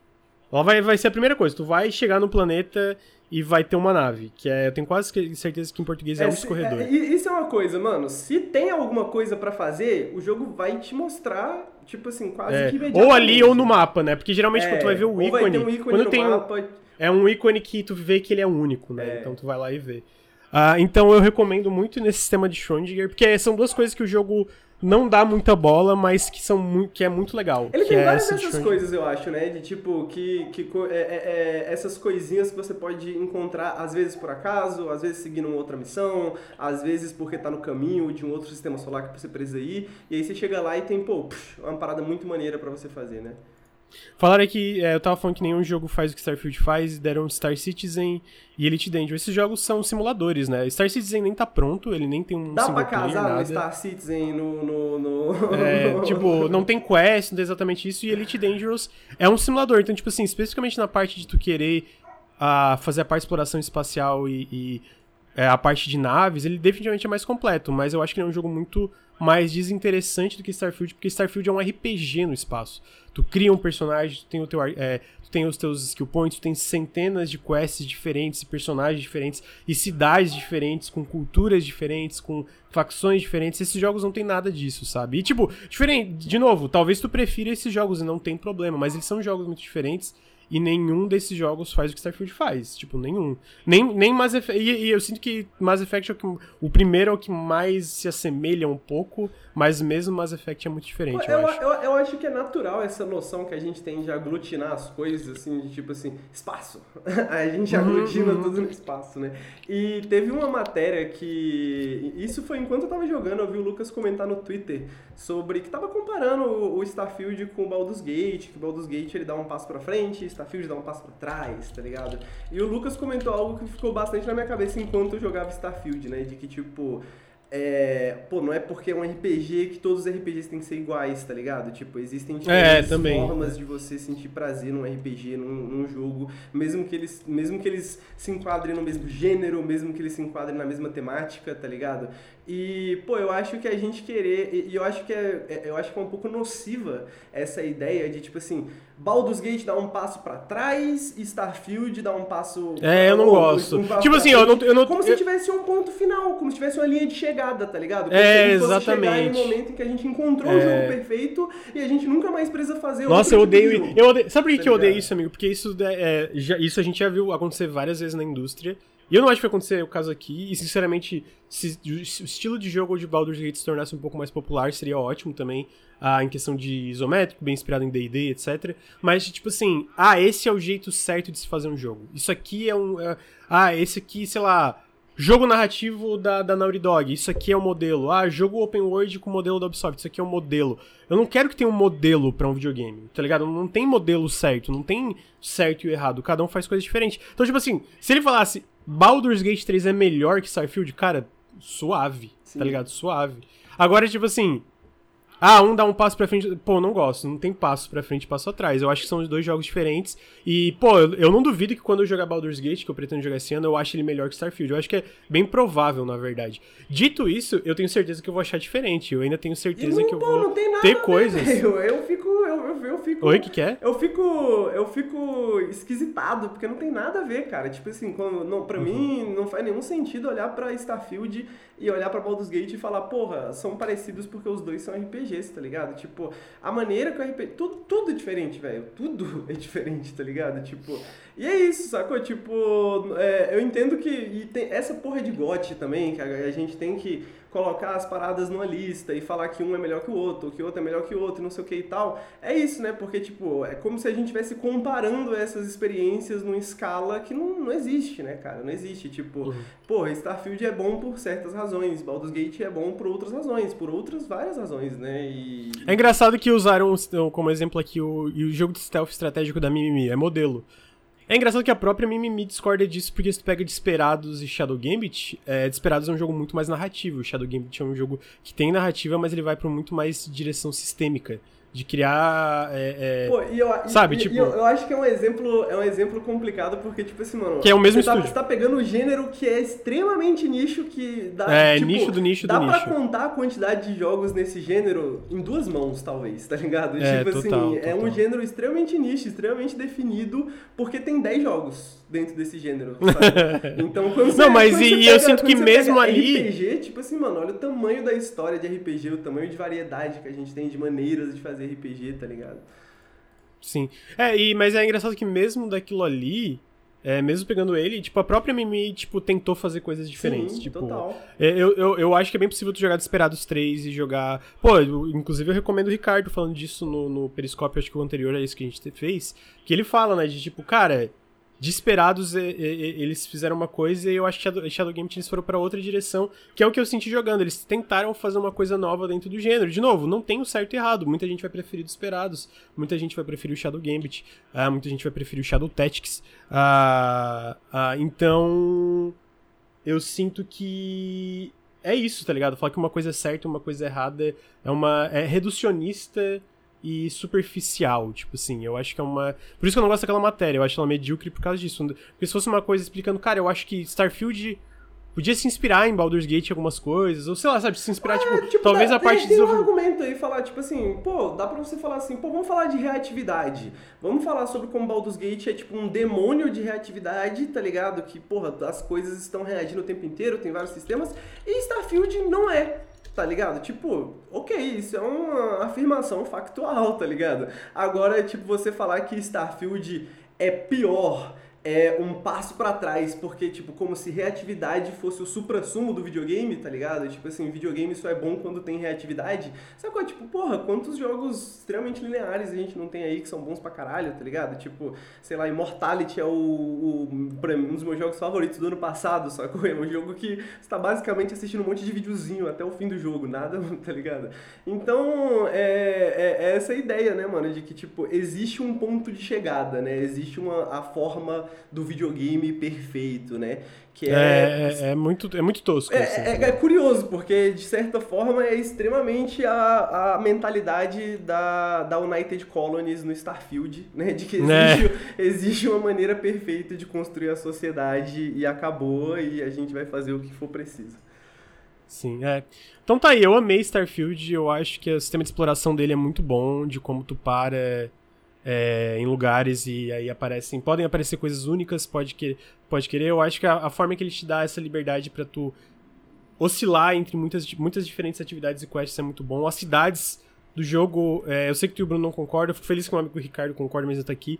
[0.51, 1.55] Ela vai, vai ser a primeira coisa.
[1.55, 2.95] Tu vai chegar no planeta
[3.35, 4.31] e vai ter uma nave.
[4.35, 6.79] Que é, eu tenho quase certeza que em português é, um se- escorredor.
[6.81, 8.09] é, e- isso é uma coisa, mano.
[8.09, 12.69] Se tem alguma coisa pra fazer, o jogo vai te mostrar, tipo assim, quase É,
[12.69, 13.07] que imediatamente.
[13.07, 14.15] ou ali ou no mapa, né?
[14.15, 16.63] Porque geralmente É, quando tu vai ver o ícone, um ícone quando tem um- mapa.
[16.99, 19.17] é um ícone que tu vê que ele é único, né?
[19.17, 19.19] É.
[19.21, 20.03] Então tu vai lá e vê.
[20.51, 24.07] Ah, então eu recomendo muito nesse sistema de Schrödinger, porque são duas coisas que o
[24.07, 24.47] jogo
[24.83, 27.69] não dá muita bola, mas que são que é muito legal.
[27.73, 29.49] Ele tem é várias essa de dessas coisas, eu acho, né?
[29.49, 34.15] De tipo, que, que é- é- é essas coisinhas que você pode encontrar, às vezes
[34.15, 38.25] por acaso, às vezes seguindo uma outra missão, às vezes porque tá no caminho de
[38.25, 41.03] um outro sistema solar que você precisa ir, e aí você chega lá e tem,
[41.03, 43.33] pô, psh, uma parada muito maneira pra você fazer, né?
[44.17, 47.27] Falaram que é, eu tava falando que nenhum jogo faz o que Starfield faz, deram
[47.29, 48.21] Star Citizen
[48.57, 49.21] e Elite Dangerous.
[49.23, 50.69] Esses jogos são simuladores, né?
[50.69, 53.45] Star Citizen nem tá pronto, ele nem tem um Dá pra casar no nada.
[53.45, 54.63] Star Citizen, no...
[54.63, 59.27] no, no- É, tipo, não tem quest, não tem exatamente isso, e Elite Dangerous é
[59.27, 59.79] um simulador.
[59.79, 61.85] Então, tipo assim, especificamente na parte de tu querer
[62.39, 64.81] ah, fazer a parte de exploração espacial e, e,
[65.35, 68.27] é, a parte de naves, ele definitivamente é mais completo, mas eu acho que ele
[68.27, 72.33] é um jogo muito mais desinteressante do que Starfield, porque Starfield é um RPG no
[72.33, 72.81] espaço.
[73.13, 76.39] Tu cria um personagem, tu tem, o teu, é, tu tem os teus skill points,
[76.39, 82.45] tu tem centenas de quests diferentes, personagens diferentes, e cidades diferentes, com culturas diferentes, com
[82.71, 83.61] facções diferentes.
[83.61, 85.19] Esses jogos não tem nada disso, sabe?
[85.19, 88.93] E tipo, diferente, de novo, talvez tu prefira esses jogos e não tem problema, mas
[88.95, 90.15] eles são jogos muito diferentes.
[90.53, 92.77] E nenhum desses jogos faz o que Starfield faz.
[92.77, 93.35] Tipo, nenhum.
[93.65, 94.61] Nem, nem Mass Effect.
[94.61, 96.27] E, e eu sinto que Mass Effect é o que.
[96.61, 100.71] O primeiro é o que mais se assemelha um pouco, mas mesmo Mass Effect é
[100.71, 101.61] muito diferente, eu, Eu, acho.
[101.61, 104.89] eu, eu acho que é natural essa noção que a gente tem de aglutinar as
[104.89, 106.81] coisas, assim, de tipo assim, espaço.
[107.29, 109.35] a gente aglutina tudo no espaço, né?
[109.67, 112.13] E teve uma matéria que.
[112.15, 115.69] Isso foi enquanto eu tava jogando, eu vi o Lucas comentar no Twitter sobre que
[115.69, 119.35] tava comparando o o Starfield com o Baldur's Gate, que o Baldur's Gate ele dá
[119.35, 122.19] um passo pra frente, Starfield dá um passo pra trás, tá ligado?
[122.51, 126.09] E o Lucas comentou algo que ficou bastante na minha cabeça enquanto eu jogava Starfield,
[126.09, 126.21] né?
[126.21, 127.01] De que, tipo,
[127.55, 130.75] é, pô, não é porque é um RPG que todos os RPGs têm que ser
[130.75, 131.71] iguais, tá ligado?
[131.71, 133.27] Tipo, existem diferentes também.
[133.27, 137.67] formas de você sentir prazer num RPG, num, num jogo, mesmo que, eles, mesmo que
[137.67, 141.67] eles se enquadrem no mesmo gênero, mesmo que eles se enquadrem na mesma temática, tá
[141.67, 142.09] ligado?
[142.45, 145.61] E, pô, eu acho que a gente querer, e e eu acho que é, é-
[145.65, 148.67] eu acho que é um pouco nociva essa ideia de, tipo assim,
[148.97, 152.75] Baldur's Gate dá um passo pra trás, Starfield dá um passo...
[152.81, 153.77] É, eu não ou- gosto.
[153.77, 156.55] um Tipo assim, eu não- eu não- Como se tivesse um ponto final, como se
[156.55, 158.05] tivesse uma linha de chegada, tá ligado?
[158.05, 159.37] Como É, se a gente fosse chegar exatamente.
[159.37, 160.61] em um momento em que a gente encontrou o É.
[160.61, 163.77] jogo perfeito e a gente nunca mais precisa fazer Nossa, eu tipo de odeio.
[163.85, 163.93] jogo.
[163.99, 165.29] Eu odeio sabe por que, Tá que eu odeio isso, amigo?
[165.29, 168.75] Porque isso, é, já- isso a gente já viu acontecer várias vezes na indústria.
[169.09, 170.51] E eu não acho que vai acontecer o caso aqui.
[170.51, 174.31] E, sinceramente, se o estilo de jogo de Baldur's Gate se tornasse um pouco mais
[174.31, 175.67] popular, seria ótimo também.
[176.01, 178.75] Ah, em questão de isométrico, bem inspirado em D&D, etc.
[179.01, 182.09] Mas, tipo assim, ah, esse é o jeito certo de se fazer um jogo.
[182.13, 182.99] Isso aqui é um...
[182.99, 183.17] é-
[183.49, 184.83] ah, esse aqui, sei lá...
[185.15, 188.09] Jogo narrativo da, da Naughty Dog, isso aqui é o modelo.
[188.09, 190.79] Ah, jogo open world com o modelo da Ubisoft, isso aqui é o modelo.
[191.07, 193.45] Eu não quero que tenha um modelo para um videogame, tá ligado?
[193.45, 197.19] Não tem modelo certo, não tem certo e errado, cada um faz coisas diferentes.
[197.31, 201.27] Então, tipo assim, se ele falasse Baldur's Gate 3 é melhor que Starfield, cara,
[201.59, 202.59] suave, tá Sim.
[202.59, 202.89] tá ligado?
[202.89, 203.41] Suave.
[203.77, 204.61] Agora, tipo assim,
[205.45, 206.55] ah, um dá um passo pra frente.
[206.63, 207.27] Pô, não gosto.
[207.27, 208.81] Não tem passo pra frente e passo atrás.
[208.81, 210.17] Eu acho que são dois jogos diferentes.
[210.45, 213.21] E, pô, eu, eu, não duvido que quando eu jogar Baldur's Gate, que eu pretendo
[213.21, 214.71] jogar esse ano, eu ache ele melhor que Starfield.
[214.71, 216.61] Eu acho que é bem provável, na verdade.
[216.89, 219.13] Dito isso, eu tenho certeza que eu vou achar diferente.
[219.13, 221.45] Eu ainda tenho certeza não, que eu pô, vou ter coisas.
[221.45, 222.29] Eu, eu fico.
[222.29, 222.92] Eu, eu, eu
[223.23, 223.29] fico.
[223.29, 223.77] Oi, o que, que é?
[223.81, 224.21] Eu fico.
[224.73, 227.69] Eu fico esquisitado, porque não tem nada a ver, cara.
[227.69, 228.83] Tipo assim, quando, não, pra uhum.
[228.83, 231.47] mim, não faz nenhum sentido olhar pra Starfield
[231.79, 235.51] e olhar pra Baldur's Gate e falar, porra, são parecidos porque os dois são RPGs,
[235.53, 235.95] tá ligado?
[235.95, 236.31] Tipo,
[236.61, 237.53] a maneira que o RPG.
[237.57, 238.85] Tudo, tudo é diferente, velho.
[238.95, 240.63] Tudo é diferente, tá ligado?
[240.63, 240.99] Tipo.
[241.37, 242.19] E é isso, sacou?
[242.19, 244.09] Tipo, é, eu entendo que.
[244.09, 248.03] E tem essa porra de gote também, que a, a gente tem que colocar as
[248.03, 250.81] paradas numa lista e falar que um é melhor que o outro, que o outro
[250.81, 252.19] é melhor que o outro, não sei o que e tal.
[252.41, 252.91] É isso, né?
[252.91, 257.59] Porque, tipo, é como se a gente estivesse comparando essas experiências numa escala que não,
[257.59, 258.63] não existe, né, cara?
[258.63, 259.07] Não existe.
[259.07, 259.61] Tipo, uhum.
[259.87, 263.89] porra, Starfield é bom por certas razões, Baldur's Gate é bom por outras razões, por
[263.89, 265.29] outras várias razões, né?
[265.29, 265.71] E...
[265.85, 266.95] É engraçado que usaram
[267.31, 270.65] como exemplo aqui o, o jogo de stealth estratégico da Mimimi, é modelo.
[271.27, 274.77] É engraçado que a própria Mimimi discorda disso, porque se tu pega Desperados e Shadow
[274.77, 277.23] Gambit, é, Desperados é um jogo muito mais narrativo.
[277.23, 280.71] Shadow Gambit é um jogo que tem narrativa, mas ele vai para muito mais direção
[280.71, 281.39] sistêmica
[281.73, 282.69] de criar.
[282.71, 284.35] É, é, Pô, e eu, sabe, e, tipo.
[284.35, 287.37] E eu, eu, acho que é um exemplo, é um exemplo complicado, porque, tipo assim,
[287.37, 287.59] mano.
[287.59, 288.29] Que é o mesmo você tá, estúdio.
[288.29, 291.51] Você tá pegando um gênero que é extremamente nicho, que dá.
[291.51, 292.89] É, tipo, nicho do nicho dá do pra nicho.
[292.89, 297.01] contar a quantidade de jogos nesse gênero em duas mãos, talvez, tá ligado?
[297.01, 297.89] É, tipo total, assim, total.
[297.89, 303.81] é um gênero extremamente nicho, extremamente definido, porque tem 10 jogos dentro desse gênero, sabe?
[303.83, 306.37] Então, quando você, Não, mas e, pega, eu sinto que mesmo ali.
[306.37, 310.19] RPG, tipo assim, mano, olha o tamanho da história de RPG, o tamanho de variedade
[310.19, 312.59] que a gente tem de maneiras de fazer RPG, tá ligado?
[313.59, 313.89] Sim.
[314.17, 316.59] É, e, mas é engraçado que mesmo daquilo ali,
[317.03, 320.57] é, mesmo pegando ele, tipo, a própria Mimi, tipo, tentou fazer coisas diferentes.
[320.57, 321.19] Sim, tipo, total.
[321.39, 324.45] É, eu, eu, eu acho que é bem possível tu jogar Desperados 3 e jogar...
[324.61, 328.01] Pô, eu, inclusive eu recomendo o Ricardo falando disso no, no Periscópio, acho que o
[328.01, 329.33] anterior a isso que a gente fez,
[329.65, 331.09] que ele fala, né, de tipo, cara
[331.59, 335.57] Desperados, eles fizeram uma coisa e eu acho que Shadow, Shadow Game eles foram para
[335.57, 337.41] outra direção, que é o que eu senti jogando.
[337.41, 339.71] Eles tentaram fazer uma coisa nova dentro do gênero.
[339.71, 341.07] De novo, não tem o certo e errado.
[341.07, 345.03] Muita gente vai preferir Desperados, muita gente vai preferir o Shadow Gambit, uh, muita gente
[345.03, 346.21] vai preferir o Shadow Tactics.
[346.51, 349.13] Uh, uh, então,
[349.85, 351.51] eu sinto que
[351.83, 352.55] é isso, tá ligado?
[352.55, 356.41] Falar que uma coisa é certa uma coisa é errada é uma é reducionista
[356.83, 359.35] e superficial, tipo assim, eu acho que é uma...
[359.57, 361.85] Por isso que eu não gosto daquela matéria, eu acho ela medíocre por causa disso.
[361.85, 364.59] Porque se fosse uma coisa explicando, cara, eu acho que Starfield
[365.15, 368.17] podia se inspirar em Baldur's Gate algumas coisas, ou sei lá, sabe, se inspirar, é,
[368.17, 369.27] tipo, tipo, talvez dá, a parte...
[369.27, 372.31] Tem, tem um argumento aí, falar, tipo assim, pô, dá pra você falar assim, pô,
[372.31, 376.61] vamos falar de reatividade, vamos falar sobre como Baldur's Gate é, tipo, um demônio de
[376.61, 378.01] reatividade, tá ligado?
[378.01, 381.13] Que, porra, as coisas estão reagindo o tempo inteiro, tem vários sistemas,
[381.45, 382.81] e Starfield não é
[383.13, 383.61] tá ligado?
[383.61, 387.47] Tipo, ok, isso é uma afirmação factual, tá ligado?
[387.73, 390.07] Agora, tipo, você falar que Starfield
[390.39, 395.93] é pior é um passo para trás, porque, tipo, como se reatividade fosse o supra-sumo
[395.93, 397.07] do videogame, tá ligado?
[397.07, 399.51] Tipo assim, videogame só é bom quando tem reatividade.
[399.77, 400.03] Sacou?
[400.05, 403.71] Tipo, porra, quantos jogos extremamente lineares a gente não tem aí que são bons pra
[403.71, 404.57] caralho, tá ligado?
[404.57, 409.31] Tipo, sei lá, Immortality é o, o um dos meus jogos favoritos do ano passado,
[409.31, 409.63] sacou?
[409.73, 412.87] É um jogo que você tá basicamente assistindo um monte de videozinho até o fim
[412.87, 414.29] do jogo, nada, tá ligado?
[414.67, 419.21] Então, é, é, é essa ideia, né, mano, de que, tipo, existe um ponto de
[419.21, 419.97] chegada, né?
[419.97, 423.59] Existe uma, a forma do videogame perfeito, né?
[423.93, 425.93] Que é, é, é, é muito, é muito tosco.
[425.93, 431.83] É, assim, é, é, curioso, porque de certa forma é extremamente a, a mentalidade da,
[431.83, 434.13] da United Colonies no Starfield, né?
[434.13, 434.73] De que né?
[434.73, 439.85] existe, existe uma maneira perfeita de construir a sociedade e acabou e a gente vai
[439.85, 440.97] fazer o que for preciso.
[441.87, 442.43] Sim, é.
[442.83, 445.95] Então tá aí, eu amei Starfield, eu acho que o sistema de exploração dele é
[445.95, 447.89] muito bom, de como tu para é,
[448.97, 450.59] em lugares e aí aparecem.
[450.59, 452.37] Podem aparecer coisas únicas, pode, que,
[452.69, 453.05] pode querer.
[453.05, 455.53] Eu acho que a, a forma que ele te dá essa liberdade para tu
[456.37, 459.47] oscilar entre muitas, muitas diferentes atividades e quests é muito bom.
[459.47, 460.21] As cidades
[460.55, 462.87] do jogo, é, eu sei que tu e o Bruno não concordam, eu fico feliz
[462.87, 464.39] que o amigo Ricardo concorda, mas eu tô aqui.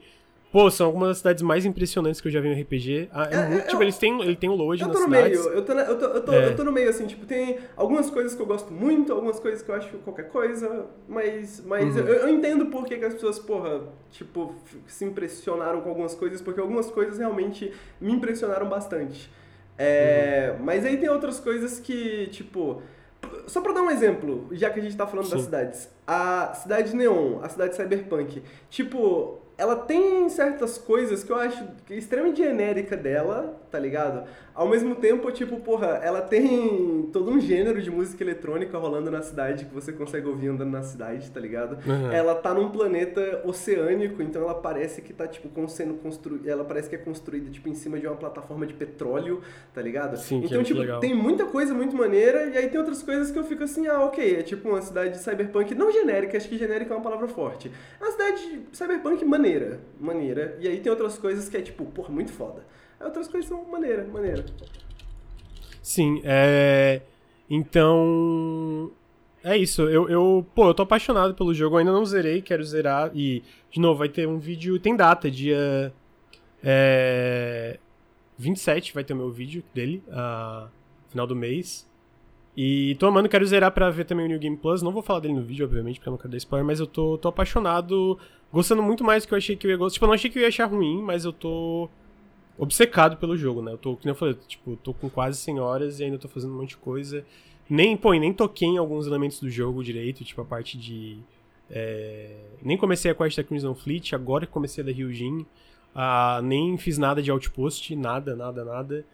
[0.54, 3.10] Pô, são algumas das cidades mais impressionantes que eu já vi no RPG.
[3.12, 5.44] Ah, é, é muito, tipo, eles têm, ele tem o load eu tô no cidades.
[5.44, 6.46] meio, eu tô, eu, tô, eu, tô, é.
[6.46, 9.64] eu tô no meio, assim, tipo, tem algumas coisas que eu gosto muito, algumas coisas
[9.64, 12.04] que eu acho qualquer coisa, mas, mas uhum.
[12.04, 13.82] eu, eu, entendo por que, que as pessoas, porra,
[14.12, 14.54] tipo,
[14.86, 19.32] se impressionaram com algumas coisas, porque algumas coisas realmente me impressionaram bastante.
[19.76, 20.66] É, uhum.
[20.66, 22.80] Mas aí tem outras coisas que, tipo.
[23.48, 25.32] Só pra dar um exemplo, já que a gente tá falando Sim.
[25.32, 25.90] das cidades.
[26.06, 28.44] A cidade Neon, a cidade Cyberpunk.
[28.70, 34.24] Tipo, ela tem certas coisas que eu acho extremamente genérica dela, tá ligado?
[34.54, 39.22] Ao mesmo tempo, tipo, porra, ela tem todo um gênero de música eletrônica rolando na
[39.22, 41.78] cidade que você consegue ouvir andando na cidade, tá ligado?
[41.88, 42.12] Uhum.
[42.12, 46.52] Ela tá num planeta oceânico, então ela parece que tá, tipo, sendo construída.
[46.52, 49.42] Ela parece que é construída, tipo, em cima de uma plataforma de petróleo,
[49.74, 50.18] tá ligado?
[50.18, 51.00] Sim, então, é tipo, legal.
[51.00, 54.02] tem muita coisa muito maneira, e aí tem outras coisas que eu fico assim, ah,
[54.02, 57.72] ok, é tipo uma cidade cyberpunk, não genérica, acho que genérica é uma palavra forte.
[58.00, 59.43] É uma cidade cyberpunk maneira,
[60.00, 60.58] maneira.
[60.60, 62.64] E aí tem outras coisas que é, tipo, porra, muito foda
[63.06, 64.46] outras coisas são maneira, maneira.
[65.82, 67.02] Sim, é.
[67.50, 68.92] Então.
[69.44, 72.64] É isso, eu, eu, pô, eu tô apaixonado pelo jogo, eu ainda não zerei, quero
[72.64, 73.12] zerar.
[73.14, 75.94] E, de novo, vai ter um vídeo, tem data, dia.
[76.64, 77.78] É.
[78.38, 80.68] 27 vai ter o meu vídeo dele, uh,
[81.10, 81.88] final do mês.
[82.56, 84.82] E tô amando, quero zerar pra ver também o New Game Plus.
[84.82, 86.86] Não vou falar dele no vídeo, obviamente, porque eu não quero dar spoiler, mas eu
[86.86, 88.18] tô, tô apaixonado,
[88.52, 89.96] gostando muito mais do que eu achei que eu ia gostar.
[89.96, 91.90] Tipo, eu não achei que eu ia achar ruim, mas eu tô
[92.58, 93.72] obcecado pelo jogo, né?
[93.72, 96.54] Eu tô, como eu falei, tipo, tô com quase 100 horas e ainda tô fazendo
[96.54, 97.26] um monte de coisa.
[97.70, 101.18] Nem, pô, nem toquei em alguns elementos do jogo direito, tipo a parte de.
[101.72, 102.36] É...
[102.62, 105.46] Nem comecei a quest da Crimson Fleet, agora que comecei a da Ryujin.
[105.96, 109.06] Ah, nem fiz nada de outpost, nada, nada, nada.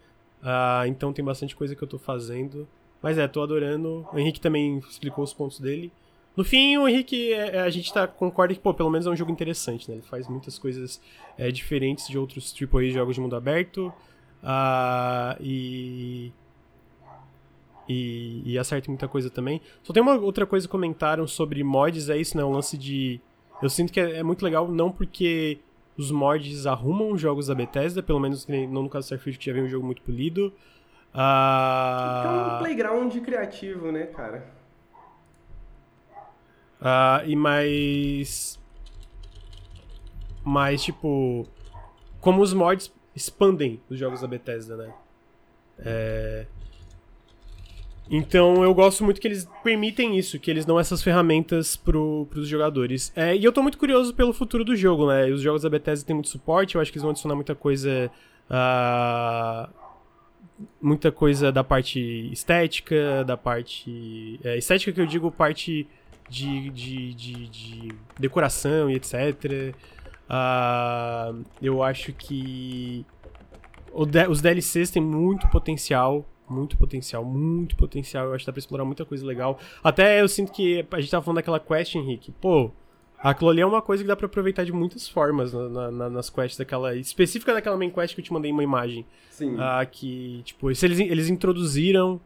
[0.42, 2.66] Ah, então tem bastante coisa que eu tô fazendo.
[3.02, 4.06] Mas é, tô adorando.
[4.12, 5.92] O Henrique também explicou os pontos dele.
[6.36, 9.10] No fim, o Henrique, é, é, a gente tá, concorda que, pô, pelo menos é
[9.10, 9.96] um jogo interessante, né?
[9.96, 11.00] Ele faz muitas coisas
[11.36, 13.92] é, diferentes de outros AAA jogos de mundo aberto.
[14.42, 16.32] Uh, e,
[17.88, 19.60] e, e acerta muita coisa também.
[19.82, 22.44] Só tem uma outra coisa que comentaram sobre mods, é isso, né?
[22.44, 23.20] O lance de...
[23.60, 25.58] Eu sinto que é, é muito legal, não porque
[25.96, 29.52] os mods arrumam jogos da Bethesda, pelo menos não no caso do Starfield, que já
[29.52, 30.52] vem um jogo muito polido.
[31.14, 32.26] Uh...
[32.26, 34.44] É um playground criativo, né, cara?
[36.80, 38.58] Uh, e mais.
[40.44, 41.46] Mais, tipo.
[42.20, 44.92] Como os mods expandem os jogos da Bethesda, né?
[45.78, 46.46] É...
[48.10, 52.48] Então eu gosto muito que eles permitem isso, que eles dão essas ferramentas pro, pros
[52.48, 53.12] jogadores.
[53.14, 55.26] É, e eu tô muito curioso pelo futuro do jogo, né?
[55.26, 58.10] Os jogos da Bethesda têm muito suporte, eu acho que eles vão adicionar muita coisa.
[58.50, 59.79] Uh,
[60.80, 62.00] muita coisa da parte
[62.32, 64.38] estética, da parte.
[64.44, 65.86] É, estética que eu digo parte
[66.28, 67.88] de, de, de, de
[68.18, 69.74] decoração e etc.
[70.30, 73.04] Uh, eu acho que
[73.92, 76.24] os DLCs têm muito potencial.
[76.48, 78.26] Muito potencial, muito potencial.
[78.26, 79.58] Eu acho que dá pra explorar muita coisa legal.
[79.84, 82.32] Até eu sinto que a gente tava falando daquela quest, Henrique.
[82.40, 82.72] Pô,
[83.22, 86.30] aquilo ali é uma coisa que dá pra aproveitar de muitas formas na, na, nas
[86.30, 86.94] quests daquela.
[86.96, 89.04] Específica daquela main quest que eu te mandei uma imagem.
[89.30, 89.54] Sim.
[89.54, 92.20] Uh, que, tipo, eles, eles introduziram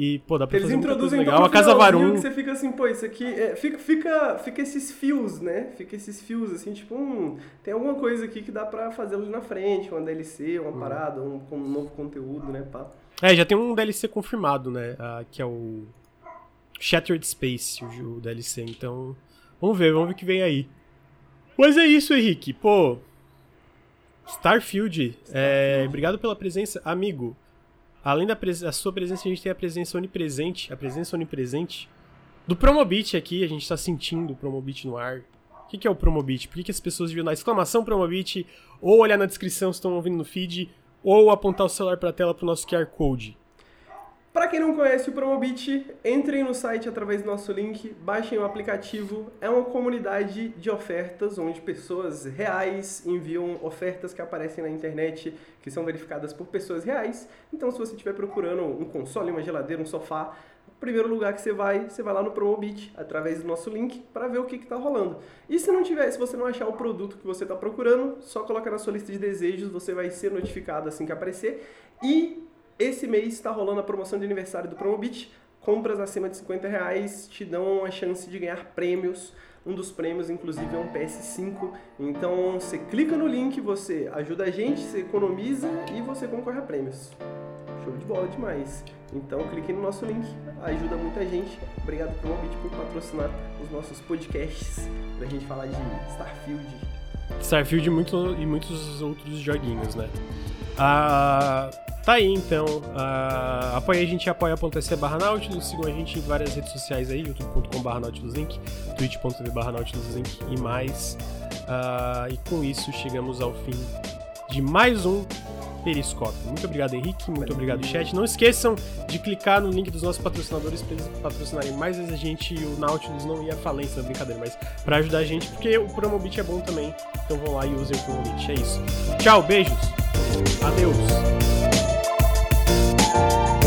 [0.00, 1.44] e, pô, dá pra Eles fazer introduzem legal.
[1.44, 2.12] A Casa Varum.
[2.12, 3.24] que você fica assim, pô, isso aqui...
[3.24, 5.72] É, fica, fica, fica esses fios, né?
[5.76, 9.28] Fica esses fios, assim, tipo, hum, tem alguma coisa aqui que dá pra fazer ali
[9.28, 10.78] na frente, uma DLC, uma hum.
[10.78, 12.86] parada, um, um, novo conteúdo, né, pá.
[13.20, 15.82] É, já tem um DLC confirmado, né, uh, que é o
[16.78, 19.16] Shattered Space, o, o DLC, então...
[19.60, 20.68] Vamos ver, vamos ver o que vem aí.
[21.56, 22.98] Mas é isso, Henrique, pô...
[24.26, 25.18] Starfield.
[25.30, 27.36] É, obrigado pela presença, amigo.
[28.04, 31.88] Além da, da sua presença, a gente tem a presença onipresente, a presença onipresente
[32.46, 35.18] do Promobit aqui, a gente está sentindo o Promobit no ar.
[35.64, 36.48] O que, que é o Promobit?
[36.48, 38.46] Por que, que as pessoas viram na exclamação Promobit,
[38.80, 40.70] ou olhar na descrição se estão ouvindo no feed,
[41.02, 43.36] ou apontar o celular para a tela para o nosso QR Code?
[44.38, 48.44] Para quem não conhece o Promobit, entrem no site através do nosso link, baixem o
[48.44, 49.32] aplicativo.
[49.40, 55.72] É uma comunidade de ofertas onde pessoas reais enviam ofertas que aparecem na internet, que
[55.72, 57.28] são verificadas por pessoas reais.
[57.52, 60.32] Então, se você estiver procurando um console, uma geladeira, um sofá,
[60.68, 64.04] o primeiro lugar que você vai, você vai lá no Promobit através do nosso link
[64.14, 65.16] para ver o que está rolando.
[65.48, 68.44] E se não tiver, se você não achar o produto que você está procurando, só
[68.44, 71.68] coloca na sua lista de desejos, você vai ser notificado assim que aparecer.
[72.00, 72.46] E
[72.78, 75.32] esse mês está rolando a promoção de aniversário do Promobit.
[75.60, 79.34] Compras acima de 50 reais te dão a chance de ganhar prêmios.
[79.66, 81.72] Um dos prêmios, inclusive, é um PS5.
[81.98, 86.62] Então, você clica no link, você ajuda a gente, você economiza e você concorre a
[86.62, 87.10] prêmios.
[87.84, 88.84] Show de bola demais.
[89.12, 90.26] Então, clique no nosso link,
[90.62, 91.58] ajuda muita gente.
[91.82, 93.30] Obrigado Promobit por patrocinar
[93.62, 94.88] os nossos podcasts
[95.18, 95.76] pra gente falar de
[96.12, 96.66] Starfield.
[97.40, 100.08] Starfield e, muito, e muitos outros joguinhos, né?
[100.78, 101.70] Ah,
[102.08, 102.64] tá aí então.
[102.64, 105.66] Uh, apoia a gente apoia.se barra Nautilus.
[105.66, 108.58] Sigam a gente em várias redes sociais aí, youtube.com barra Nautiluslink,
[108.96, 111.18] twitch.tv barra Nautiluslink e mais.
[111.64, 113.78] Uh, e com isso chegamos ao fim
[114.48, 115.22] de mais um
[115.84, 116.38] Periscópio.
[116.46, 117.30] Muito obrigado, Henrique.
[117.30, 118.14] Muito obrigado, chat.
[118.14, 118.74] Não esqueçam
[119.06, 122.64] de clicar no link dos nossos patrocinadores para eles patrocinarem mais vezes a gente e
[122.64, 126.42] o Nautilus não ia falência, brincadeira, mas para ajudar a gente, porque o Promobit é
[126.42, 126.94] bom também.
[127.26, 128.50] Então vão lá e usem o Promobit.
[128.50, 128.80] É isso.
[129.18, 129.76] Tchau, beijos.
[130.64, 131.57] Adeus.
[133.14, 133.57] 嗯。